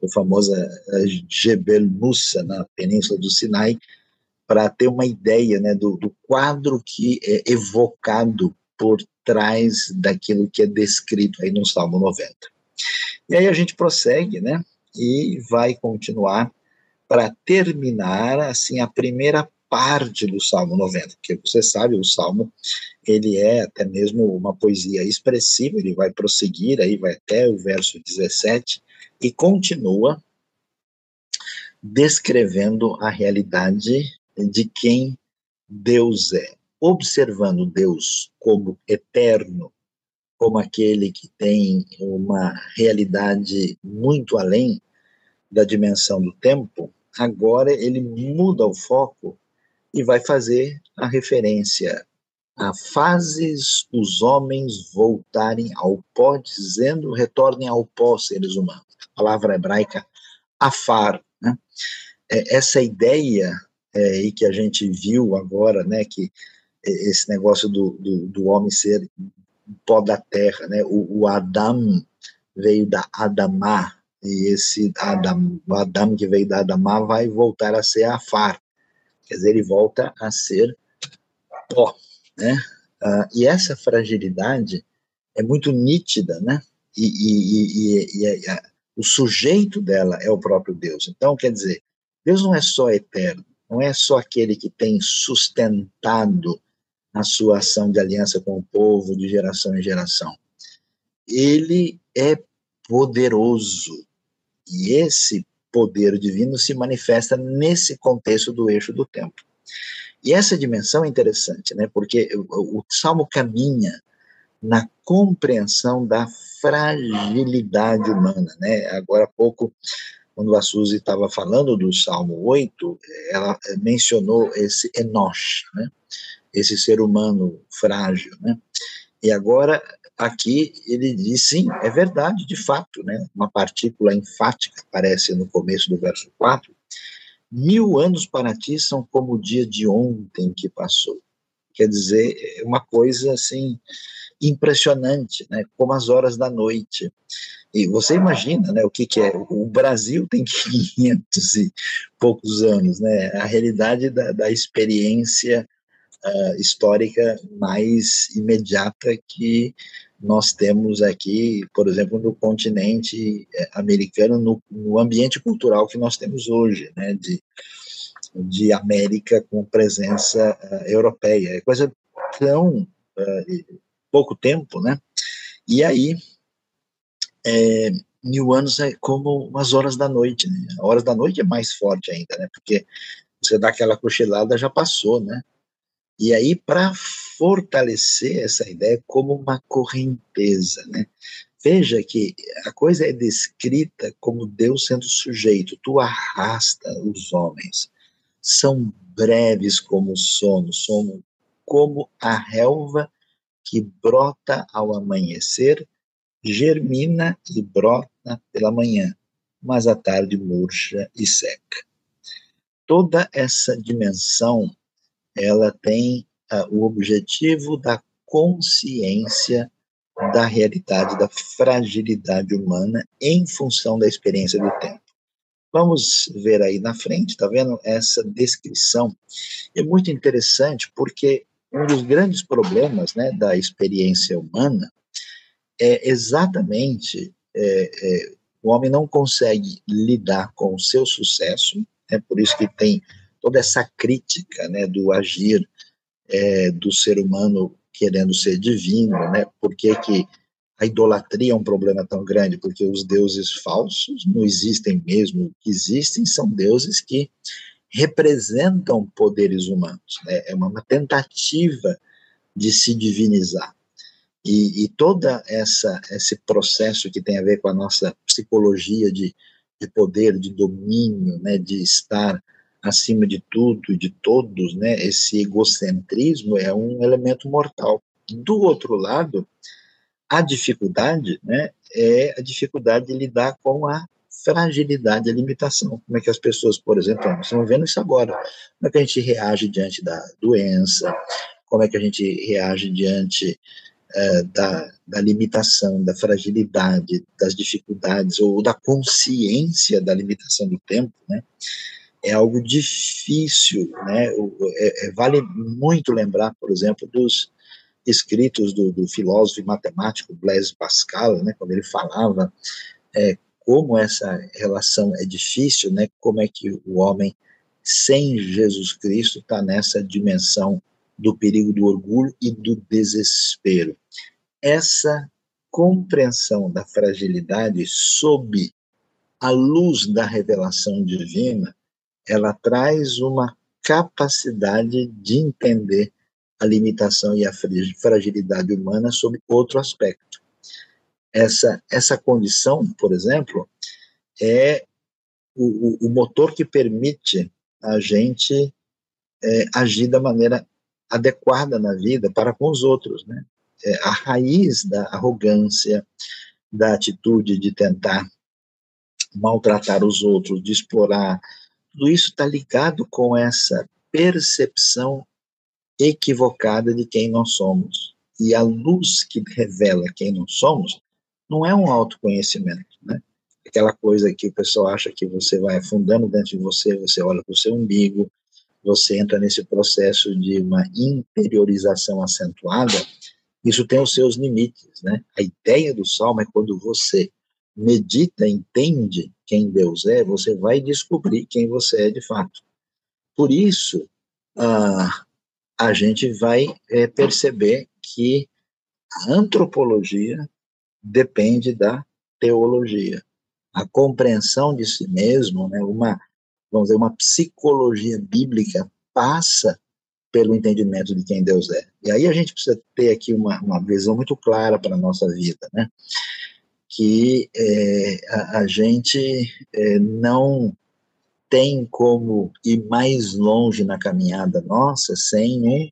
o 0.00 0.12
famoso 0.12 0.52
Jebel 1.28 1.86
Musa, 1.86 2.42
na 2.42 2.64
península 2.76 3.18
do 3.18 3.30
Sinai, 3.30 3.78
para 4.46 4.68
ter 4.68 4.88
uma 4.88 5.06
ideia 5.06 5.58
né, 5.60 5.74
do, 5.74 5.96
do 5.96 6.14
quadro 6.26 6.82
que 6.84 7.18
é 7.24 7.42
evocado 7.50 8.54
por 8.78 8.98
trás 9.24 9.90
daquilo 9.94 10.50
que 10.50 10.62
é 10.62 10.66
descrito 10.66 11.42
aí 11.42 11.50
no 11.50 11.64
Salmo 11.64 11.98
90. 11.98 12.34
E 13.28 13.36
aí 13.36 13.48
a 13.48 13.52
gente 13.52 13.74
prossegue, 13.74 14.40
né, 14.40 14.62
e 14.94 15.40
vai 15.48 15.74
continuar 15.74 16.52
para 17.14 17.32
terminar 17.44 18.40
assim 18.40 18.80
a 18.80 18.88
primeira 18.88 19.48
parte 19.70 20.26
do 20.26 20.42
Salmo 20.42 20.76
90, 20.76 21.10
porque 21.10 21.40
você 21.44 21.62
sabe, 21.62 21.94
o 21.94 22.02
Salmo, 22.02 22.52
ele 23.06 23.36
é 23.36 23.60
até 23.60 23.84
mesmo 23.84 24.34
uma 24.34 24.52
poesia 24.52 25.00
expressiva, 25.00 25.78
ele 25.78 25.94
vai 25.94 26.10
prosseguir, 26.10 26.80
aí 26.80 26.96
vai 26.96 27.12
até 27.12 27.48
o 27.48 27.56
verso 27.56 28.02
17, 28.04 28.82
e 29.22 29.30
continua 29.30 30.20
descrevendo 31.80 32.96
a 33.00 33.10
realidade 33.10 34.18
de 34.36 34.64
quem 34.64 35.16
Deus 35.68 36.32
é, 36.32 36.56
observando 36.80 37.64
Deus 37.64 38.32
como 38.40 38.76
eterno, 38.88 39.72
como 40.36 40.58
aquele 40.58 41.12
que 41.12 41.28
tem 41.38 41.86
uma 42.00 42.52
realidade 42.76 43.78
muito 43.84 44.36
além 44.36 44.82
da 45.48 45.62
dimensão 45.62 46.20
do 46.20 46.32
tempo, 46.32 46.92
agora 47.18 47.72
ele 47.72 48.00
muda 48.00 48.66
o 48.66 48.74
foco 48.74 49.38
e 49.92 50.02
vai 50.02 50.20
fazer 50.20 50.80
a 50.96 51.06
referência 51.06 52.06
a 52.56 52.72
fases 52.72 53.86
os 53.92 54.22
homens 54.22 54.92
voltarem 54.92 55.72
ao 55.76 56.04
pó, 56.14 56.36
dizendo 56.36 57.12
retornem 57.12 57.68
ao 57.68 57.84
pó, 57.84 58.16
seres 58.16 58.54
humanos. 58.54 58.86
A 59.12 59.16
palavra 59.16 59.56
hebraica 59.56 60.06
afar, 60.58 61.20
né? 61.40 61.58
É, 62.30 62.56
essa 62.56 62.80
ideia 62.80 63.52
é, 63.92 64.22
e 64.22 64.32
que 64.32 64.46
a 64.46 64.52
gente 64.52 64.88
viu 64.88 65.36
agora, 65.36 65.84
né, 65.84 66.04
que 66.04 66.32
esse 66.82 67.28
negócio 67.28 67.68
do, 67.68 67.96
do, 67.98 68.26
do 68.26 68.46
homem 68.46 68.70
ser 68.70 69.08
pó 69.86 70.00
da 70.00 70.16
terra, 70.16 70.66
né, 70.68 70.82
o, 70.84 71.20
o 71.20 71.28
Adam 71.28 72.04
veio 72.56 72.86
da 72.86 73.06
Adamá, 73.12 73.94
e 74.24 74.52
esse 74.52 74.92
Adam, 74.96 75.60
o 75.66 75.74
Adam 75.74 76.16
que 76.16 76.26
veio 76.26 76.48
da 76.48 76.60
Adamá 76.60 77.00
vai 77.00 77.28
voltar 77.28 77.74
a 77.74 77.82
ser 77.82 78.04
Afar, 78.04 78.60
quer 79.26 79.34
dizer, 79.34 79.50
ele 79.50 79.62
volta 79.62 80.12
a 80.20 80.30
ser 80.30 80.76
pó, 81.68 81.94
né, 82.36 82.54
uh, 83.02 83.28
e 83.34 83.46
essa 83.46 83.76
fragilidade 83.76 84.84
é 85.36 85.42
muito 85.42 85.70
nítida, 85.72 86.40
né, 86.40 86.62
e, 86.96 87.06
e, 87.06 87.98
e, 87.98 88.42
e 88.42 88.48
a, 88.48 88.62
o 88.96 89.04
sujeito 89.04 89.80
dela 89.80 90.18
é 90.22 90.30
o 90.30 90.38
próprio 90.38 90.74
Deus, 90.74 91.08
então, 91.08 91.36
quer 91.36 91.52
dizer, 91.52 91.82
Deus 92.24 92.42
não 92.42 92.54
é 92.54 92.62
só 92.62 92.90
eterno, 92.90 93.44
não 93.68 93.82
é 93.82 93.92
só 93.92 94.18
aquele 94.18 94.56
que 94.56 94.70
tem 94.70 95.00
sustentado 95.00 96.60
a 97.12 97.22
sua 97.22 97.58
ação 97.58 97.90
de 97.90 98.00
aliança 98.00 98.40
com 98.40 98.58
o 98.58 98.62
povo 98.62 99.16
de 99.16 99.28
geração 99.28 99.76
em 99.76 99.82
geração. 99.82 100.36
Ele 101.28 102.00
é 102.16 102.42
poderoso. 102.88 104.06
E 104.70 104.92
esse 104.92 105.46
poder 105.72 106.18
divino 106.18 106.56
se 106.56 106.74
manifesta 106.74 107.36
nesse 107.36 107.98
contexto 107.98 108.52
do 108.52 108.70
eixo 108.70 108.92
do 108.92 109.04
tempo. 109.04 109.34
E 110.22 110.32
essa 110.32 110.56
dimensão 110.56 111.04
é 111.04 111.08
interessante, 111.08 111.74
né? 111.74 111.88
Porque 111.92 112.28
o, 112.34 112.78
o 112.78 112.84
Salmo 112.88 113.26
caminha 113.30 114.00
na 114.62 114.88
compreensão 115.04 116.06
da 116.06 116.26
fragilidade 116.60 118.10
humana, 118.10 118.56
né? 118.58 118.86
Agora 118.90 119.24
há 119.24 119.28
pouco 119.28 119.72
quando 120.34 120.54
a 120.56 120.62
Suzy 120.62 120.96
estava 120.96 121.30
falando 121.30 121.76
do 121.76 121.92
Salmo 121.92 122.44
8, 122.44 122.98
ela 123.30 123.58
mencionou 123.80 124.50
esse 124.54 124.90
Enosh, 124.96 125.64
né? 125.74 125.88
esse 126.52 126.76
ser 126.76 127.00
humano 127.00 127.60
frágil. 127.70 128.36
Né? 128.40 128.58
E 129.22 129.30
agora, 129.30 129.82
aqui, 130.16 130.72
ele 130.86 131.14
diz, 131.14 131.48
sim, 131.48 131.66
é 131.82 131.90
verdade, 131.90 132.46
de 132.46 132.56
fato, 132.56 133.02
né? 133.02 133.26
uma 133.34 133.50
partícula 133.50 134.14
enfática 134.14 134.82
aparece 134.82 135.34
no 135.34 135.46
começo 135.46 135.90
do 135.90 135.96
verso 135.96 136.30
4, 136.38 136.74
mil 137.50 137.98
anos 137.98 138.26
para 138.26 138.54
ti 138.54 138.78
são 138.78 139.06
como 139.10 139.34
o 139.34 139.40
dia 139.40 139.66
de 139.66 139.86
ontem 139.86 140.52
que 140.56 140.68
passou. 140.68 141.20
Quer 141.72 141.88
dizer, 141.88 142.36
é 142.58 142.64
uma 142.64 142.80
coisa 142.80 143.32
assim 143.32 143.78
impressionante, 144.40 145.46
né? 145.50 145.64
como 145.76 145.92
as 145.92 146.08
horas 146.08 146.36
da 146.36 146.50
noite. 146.50 147.12
E 147.72 147.88
você 147.88 148.14
imagina, 148.14 148.72
né, 148.72 148.84
o 148.84 148.90
que, 148.90 149.04
que 149.04 149.18
é? 149.18 149.32
O 149.34 149.66
Brasil 149.66 150.28
tem 150.28 150.44
500 150.46 151.56
e 151.56 151.72
poucos 152.20 152.62
anos, 152.62 153.00
né? 153.00 153.32
A 153.34 153.46
realidade 153.46 154.10
da, 154.10 154.30
da 154.30 154.48
experiência 154.48 155.68
uh, 156.24 156.60
histórica 156.60 157.38
mais 157.58 158.34
imediata 158.36 159.16
que 159.28 159.74
nós 160.20 160.52
temos 160.52 161.02
aqui, 161.02 161.66
por 161.74 161.86
exemplo, 161.86 162.18
no 162.18 162.34
continente 162.34 163.46
eh, 163.54 163.68
americano, 163.74 164.38
no, 164.38 164.62
no 164.70 164.98
ambiente 164.98 165.38
cultural 165.38 165.86
que 165.86 165.98
nós 165.98 166.16
temos 166.16 166.48
hoje, 166.48 166.90
né? 166.96 167.14
De, 167.14 167.42
de 168.34 168.72
América 168.72 169.44
com 169.50 169.64
presença 169.64 170.58
uh, 170.62 170.88
europeia. 170.88 171.50
É 171.50 171.60
coisa 171.60 171.92
tão 172.38 172.88
uh, 173.18 173.80
pouco 174.10 174.34
tempo, 174.34 174.80
né? 174.80 174.98
E 175.68 175.84
aí 175.84 176.16
é, 177.46 177.90
mil 178.22 178.52
anos 178.54 178.80
é 178.80 178.94
como 179.00 179.46
umas 179.48 179.74
horas 179.74 179.96
da 179.96 180.08
noite, 180.08 180.48
né? 180.48 180.66
Horas 180.80 181.02
da 181.02 181.14
noite 181.14 181.40
é 181.40 181.44
mais 181.44 181.74
forte 181.74 182.10
ainda, 182.10 182.36
né? 182.38 182.48
Porque 182.52 182.86
você 183.42 183.58
dá 183.58 183.68
aquela 183.68 183.96
cochilada, 183.96 184.56
já 184.56 184.70
passou, 184.70 185.20
né? 185.20 185.42
E 186.18 186.32
aí, 186.32 186.54
para 186.54 186.92
fortalecer 187.36 188.38
essa 188.38 188.68
ideia 188.68 189.02
como 189.06 189.34
uma 189.34 189.60
correnteza, 189.68 190.84
né? 190.86 191.06
Veja 191.62 192.02
que 192.02 192.34
a 192.66 192.72
coisa 192.72 193.06
é 193.06 193.12
descrita 193.12 194.14
como 194.20 194.46
Deus 194.46 194.86
sendo 194.86 195.04
sujeito, 195.04 195.78
tu 195.82 195.98
arrasta 195.98 196.92
os 197.00 197.32
homens, 197.32 197.90
são 198.40 198.92
breves 199.16 199.80
como 199.80 200.12
o 200.12 200.16
sono, 200.16 200.72
sono 200.72 201.24
como 201.64 202.10
a 202.20 202.36
relva 202.36 203.10
que 203.64 203.80
brota 203.80 204.66
ao 204.72 204.94
amanhecer 204.94 205.88
germina 206.44 207.38
e 207.48 207.62
brota 207.62 208.40
pela 208.52 208.70
manhã, 208.70 209.16
mas 209.62 209.86
à 209.86 209.96
tarde 209.96 210.36
murcha 210.36 211.10
e 211.16 211.26
seca. 211.26 211.82
Toda 212.86 213.28
essa 213.32 213.74
dimensão, 213.80 214.70
ela 215.36 215.72
tem 215.82 216.26
uh, 216.52 216.66
o 216.70 216.84
objetivo 216.84 217.76
da 217.76 218.02
consciência 218.24 219.70
da 220.32 220.46
realidade, 220.46 221.18
da 221.18 221.28
fragilidade 221.28 222.54
humana 222.54 223.06
em 223.20 223.46
função 223.46 223.98
da 223.98 224.06
experiência 224.06 224.60
do 224.60 224.70
tempo. 224.78 225.00
Vamos 225.72 226.30
ver 226.36 226.62
aí 226.62 226.78
na 226.78 226.94
frente, 226.94 227.36
tá 227.36 227.48
vendo 227.48 227.80
essa 227.82 228.22
descrição? 228.22 229.14
É 229.74 229.82
muito 229.82 230.10
interessante 230.10 230.92
porque 230.94 231.44
um 231.72 231.84
dos 231.84 232.02
grandes 232.02 232.42
problemas, 232.44 233.14
né, 233.14 233.32
da 233.32 233.56
experiência 233.56 234.38
humana 234.38 234.88
é 235.80 236.08
exatamente 236.08 237.34
é, 237.56 237.90
é, 238.02 238.32
o 238.62 238.70
homem 238.70 238.90
não 238.90 239.06
consegue 239.06 239.82
lidar 239.88 240.52
com 240.54 240.74
o 240.74 240.80
seu 240.80 241.04
sucesso, 241.04 241.84
é 242.10 242.18
por 242.18 242.40
isso 242.40 242.56
que 242.56 242.68
tem 242.76 243.02
toda 243.44 243.58
essa 243.58 243.86
crítica 243.94 244.66
né, 244.70 244.86
do 244.86 245.12
agir 245.12 245.68
é, 246.26 246.70
do 246.70 246.90
ser 246.90 247.18
humano 247.18 247.76
querendo 247.92 248.32
ser 248.32 248.58
divino, 248.58 249.18
né? 249.30 249.44
Por 249.60 249.76
que, 249.76 249.94
que 250.00 250.26
a 250.80 250.86
idolatria 250.86 251.52
é 251.52 251.54
um 251.54 251.62
problema 251.62 252.06
tão 252.06 252.24
grande? 252.24 252.56
Porque 252.56 252.86
os 252.86 253.04
deuses 253.04 253.52
falsos 253.52 254.24
não 254.24 254.46
existem 254.46 255.02
mesmo, 255.06 255.44
o 255.44 255.54
que 255.60 255.68
existem 255.68 256.24
são 256.24 256.48
deuses 256.48 257.02
que 257.02 257.30
representam 257.92 259.06
poderes 259.14 259.68
humanos, 259.68 260.18
né? 260.24 260.42
é 260.46 260.54
uma, 260.54 260.82
tentativa 260.88 262.00
de 262.56 262.72
se 262.72 262.94
divinizar. 262.94 263.76
E, 264.42 264.84
e 264.84 264.88
toda 264.88 265.44
essa 265.46 266.00
esse 266.10 266.36
processo 266.46 267.10
que 267.10 267.20
tem 267.20 267.38
a 267.38 267.42
ver 267.42 267.58
com 267.58 267.68
a 267.68 267.74
nossa 267.74 268.16
psicologia 268.26 269.12
de, 269.12 269.34
de 269.80 269.88
poder, 269.88 270.38
de 270.38 270.50
domínio, 270.50 271.38
né, 271.40 271.58
de 271.58 271.82
estar 271.82 272.42
acima 272.84 273.26
de 273.26 273.42
tudo 273.50 273.92
e 273.92 273.96
de 273.96 274.10
todos, 274.10 274.74
né, 274.74 274.94
esse 274.96 275.40
egocentrismo 275.40 276.58
é 276.58 276.72
um 276.72 277.02
elemento 277.02 277.48
mortal. 277.48 278.02
Do 278.30 278.60
outro 278.60 278.94
lado, 278.94 279.48
a 280.28 280.42
dificuldade, 280.42 281.40
né, 281.42 281.70
é 281.94 282.34
a 282.38 282.42
dificuldade 282.42 283.06
de 283.06 283.14
lidar 283.14 283.56
com 283.62 283.86
a 283.86 284.06
fragilidade, 284.44 285.30
a 285.30 285.34
limitação. 285.34 286.00
Como 286.06 286.18
é 286.18 286.20
que 286.20 286.28
as 286.28 286.38
pessoas, 286.38 286.78
por 286.78 286.98
exemplo, 286.98 287.40
estão 287.40 287.64
vendo 287.64 287.86
isso 287.86 287.98
agora, 287.98 288.32
como 288.78 288.88
é 288.88 288.90
que 288.90 288.98
a 288.98 289.00
gente 289.00 289.20
reage 289.20 289.68
diante 289.68 290.04
da 290.04 290.22
doença, 290.40 291.14
como 291.66 291.82
é 291.82 291.88
que 291.88 291.96
a 291.96 292.00
gente 292.00 292.22
reage 292.46 292.90
diante 292.90 293.58
é, 294.14 294.42
da, 294.42 294.92
da, 295.06 295.20
limitação, 295.20 296.04
da 296.04 296.14
fragilidade, 296.14 297.24
das 297.40 297.54
dificuldades, 297.54 298.38
ou 298.38 298.62
da 298.62 298.74
consciência 298.74 300.00
da 300.00 300.14
limitação 300.14 300.68
do 300.68 300.78
tempo, 300.86 301.12
né? 301.28 301.42
É 302.24 302.32
algo 302.32 302.62
difícil, 302.62 303.90
né? 304.06 304.26
É, 304.26 305.06
é, 305.06 305.12
vale 305.12 305.42
muito 305.42 306.12
lembrar, 306.12 306.54
por 306.60 306.70
exemplo, 306.70 307.08
dos 307.12 307.52
escritos 308.06 308.72
do, 308.72 308.92
do 308.92 309.06
filósofo 309.06 309.60
e 309.60 309.64
matemático 309.64 310.34
Blaise 310.34 310.74
Pascal, 310.74 311.42
né? 311.42 311.54
Quando 311.58 311.72
ele 311.72 311.82
falava 311.82 312.52
é, 313.14 313.36
como 313.60 313.96
essa 313.96 314.38
relação 314.54 315.12
é 315.16 315.24
difícil, 315.24 315.92
né? 315.92 316.08
Como 316.20 316.40
é 316.40 316.48
que 316.48 316.70
o 316.86 317.00
homem 317.00 317.36
sem 317.82 318.38
Jesus 318.38 318.94
Cristo 318.94 319.40
está 319.40 319.60
nessa 319.62 320.02
dimensão 320.02 320.82
do 321.18 321.36
perigo 321.36 321.72
do 321.72 321.84
orgulho 321.84 322.34
e 322.40 322.50
do 322.50 322.76
desespero. 322.88 323.96
Essa 324.60 325.30
compreensão 325.70 326.70
da 326.70 326.84
fragilidade 326.84 327.84
sob 327.86 328.72
a 329.40 329.50
luz 329.50 330.06
da 330.06 330.24
revelação 330.24 331.04
divina, 331.04 331.76
ela 332.28 332.52
traz 332.52 333.18
uma 333.18 333.56
capacidade 333.82 335.06
de 335.06 335.38
entender 335.38 336.12
a 336.58 336.64
limitação 336.64 337.36
e 337.36 337.46
a 337.46 337.52
fragilidade 337.52 338.72
humana 338.72 339.10
sob 339.10 339.38
outro 339.46 339.78
aspecto. 339.78 340.42
Essa, 341.32 341.82
essa 341.90 342.16
condição, 342.16 342.86
por 342.98 343.12
exemplo, 343.12 343.68
é 344.40 344.84
o, 345.54 346.06
o, 346.06 346.08
motor 346.08 346.54
que 346.54 346.64
permite 346.64 347.52
a 347.82 348.00
gente 348.00 348.72
é, 349.42 349.64
agir 349.74 350.08
da 350.08 350.20
maneira 350.20 350.66
adequada 351.10 351.78
na 351.78 351.94
vida 351.94 352.30
para 352.30 352.52
com 352.52 352.70
os 352.70 352.82
outros, 352.82 353.24
né? 353.26 353.44
É, 353.84 353.96
a 354.02 354.10
raiz 354.10 354.84
da 354.84 355.02
arrogância, 355.08 356.06
da 356.72 356.94
atitude 356.94 357.58
de 357.58 357.72
tentar 357.72 358.26
maltratar 359.34 360.04
os 360.04 360.22
outros, 360.22 360.62
de 360.62 360.72
explorar, 360.72 361.40
tudo 361.94 362.10
isso 362.10 362.30
está 362.30 362.44
ligado 362.44 363.06
com 363.08 363.36
essa 363.36 363.88
percepção 364.10 365.24
equivocada 365.98 366.92
de 366.92 367.06
quem 367.06 367.30
nós 367.30 367.52
somos. 367.52 368.14
E 368.38 368.52
a 368.52 368.62
luz 368.62 369.22
que 369.22 369.42
revela 369.56 370.04
quem 370.16 370.32
nós 370.32 370.54
somos 370.54 371.00
não 371.48 371.64
é 371.64 371.72
um 371.72 371.90
autoconhecimento, 371.90 372.98
né? 373.00 373.22
Aquela 373.66 373.92
coisa 373.92 374.34
que 374.36 374.48
o 374.48 374.52
pessoal 374.52 374.88
acha 374.88 375.12
que 375.14 375.26
você 375.26 375.58
vai 375.58 375.76
afundando 375.76 376.28
dentro 376.28 376.56
de 376.56 376.58
você, 376.58 376.96
você 376.96 377.22
olha 377.22 377.42
para 377.44 377.52
o 377.52 377.56
seu 377.56 377.74
umbigo, 377.74 378.30
você 378.82 379.18
entra 379.18 379.38
nesse 379.38 379.64
processo 379.64 380.38
de 380.38 380.58
uma 380.58 380.84
interiorização 380.94 382.22
acentuada, 382.22 382.94
isso 383.64 383.86
tem 383.86 384.00
os 384.00 384.12
seus 384.12 384.36
limites, 384.36 385.00
né? 385.02 385.24
A 385.38 385.42
ideia 385.42 385.94
do 385.94 386.04
salmo 386.04 386.42
é 386.42 386.46
quando 386.52 386.78
você 386.78 387.30
medita, 387.74 388.46
entende 388.46 389.32
quem 389.46 389.70
Deus 389.70 390.06
é, 390.06 390.24
você 390.24 390.54
vai 390.56 390.80
descobrir 390.80 391.46
quem 391.46 391.68
você 391.68 392.08
é 392.08 392.10
de 392.10 392.20
fato. 392.20 392.60
Por 393.36 393.50
isso, 393.50 394.08
ah, 394.56 395.24
a 395.78 395.92
gente 395.92 396.32
vai 396.34 396.66
é, 396.90 397.06
perceber 397.06 397.88
que 398.00 398.48
a 399.12 399.32
antropologia 399.32 400.48
depende 401.02 401.74
da 401.74 402.04
teologia. 402.40 403.22
A 403.72 403.86
compreensão 403.86 404.74
de 404.74 404.86
si 404.86 405.08
mesmo, 405.08 405.68
né, 405.68 405.80
uma, 405.82 406.20
vamos 406.70 406.88
dizer, 406.88 406.96
uma 406.96 407.14
psicologia 407.14 408.18
bíblica 408.20 408.90
passa 409.12 409.78
pelo 410.30 410.54
entendimento 410.54 411.14
de 411.14 411.24
quem 411.24 411.44
Deus 411.44 411.70
é. 411.70 411.86
E 412.02 412.10
aí 412.10 412.26
a 412.26 412.32
gente 412.32 412.52
precisa 412.52 412.80
ter 412.94 413.12
aqui 413.12 413.32
uma, 413.32 413.60
uma 413.62 413.80
visão 413.80 414.16
muito 414.16 414.36
clara 414.36 414.78
para 414.78 414.94
a 414.94 414.98
nossa 414.98 415.28
vida, 415.28 415.68
né? 415.72 415.88
Que 416.96 417.48
é, 417.56 418.20
a, 418.28 418.58
a, 418.58 418.66
gente 418.66 419.50
é, 419.72 419.98
não 419.98 420.76
tem 421.50 421.86
como 421.90 422.52
ir 422.64 422.84
mais 422.86 423.34
longe 423.34 423.84
na 423.84 423.98
caminhada 423.98 424.60
nossa 424.60 425.14
sem 425.16 425.68
um 425.68 425.88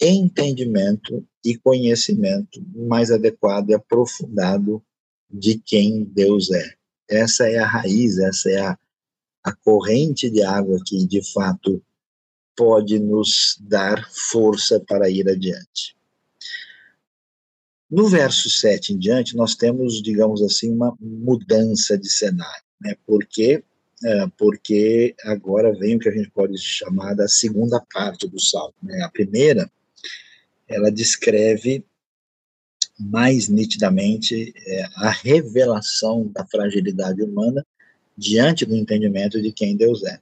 entendimento 0.00 1.24
e 1.44 1.56
conhecimento 1.56 2.62
mais 2.74 3.10
adequado 3.10 3.70
e 3.70 3.74
aprofundado 3.74 4.82
de 5.30 5.58
quem 5.58 6.04
Deus 6.04 6.50
é. 6.50 6.74
Essa 7.08 7.48
é 7.48 7.58
a 7.58 7.66
raiz, 7.66 8.18
essa 8.18 8.50
é 8.50 8.60
a, 8.60 8.78
a 9.42 9.52
corrente 9.52 10.30
de 10.30 10.42
água 10.42 10.78
que, 10.84 11.06
de 11.06 11.22
fato, 11.32 11.82
pode 12.56 12.98
nos 12.98 13.58
dar 13.60 14.08
força 14.10 14.80
para 14.80 15.10
ir 15.10 15.28
adiante. 15.28 15.96
No 17.94 18.08
verso 18.08 18.50
7 18.50 18.92
em 18.92 18.98
diante, 18.98 19.36
nós 19.36 19.54
temos, 19.54 20.02
digamos 20.02 20.42
assim, 20.42 20.68
uma 20.72 20.96
mudança 21.00 21.96
de 21.96 22.10
cenário, 22.10 22.64
né? 22.80 22.96
Porque 23.06 23.62
é, 24.04 24.26
porque 24.36 25.14
agora 25.22 25.72
vem 25.72 25.94
o 25.94 25.98
que 26.00 26.08
a 26.08 26.12
gente 26.12 26.28
pode 26.30 26.58
chamar 26.58 27.14
da 27.14 27.28
segunda 27.28 27.80
parte 27.92 28.26
do 28.26 28.40
salmo. 28.40 28.74
Né? 28.82 29.00
A 29.02 29.08
primeira, 29.08 29.70
ela 30.66 30.90
descreve 30.90 31.84
mais 32.98 33.48
nitidamente 33.48 34.52
é, 34.66 34.82
a 34.96 35.10
revelação 35.10 36.26
da 36.34 36.44
fragilidade 36.44 37.22
humana 37.22 37.64
diante 38.18 38.66
do 38.66 38.74
entendimento 38.74 39.40
de 39.40 39.52
quem 39.52 39.76
Deus 39.76 40.02
é. 40.02 40.18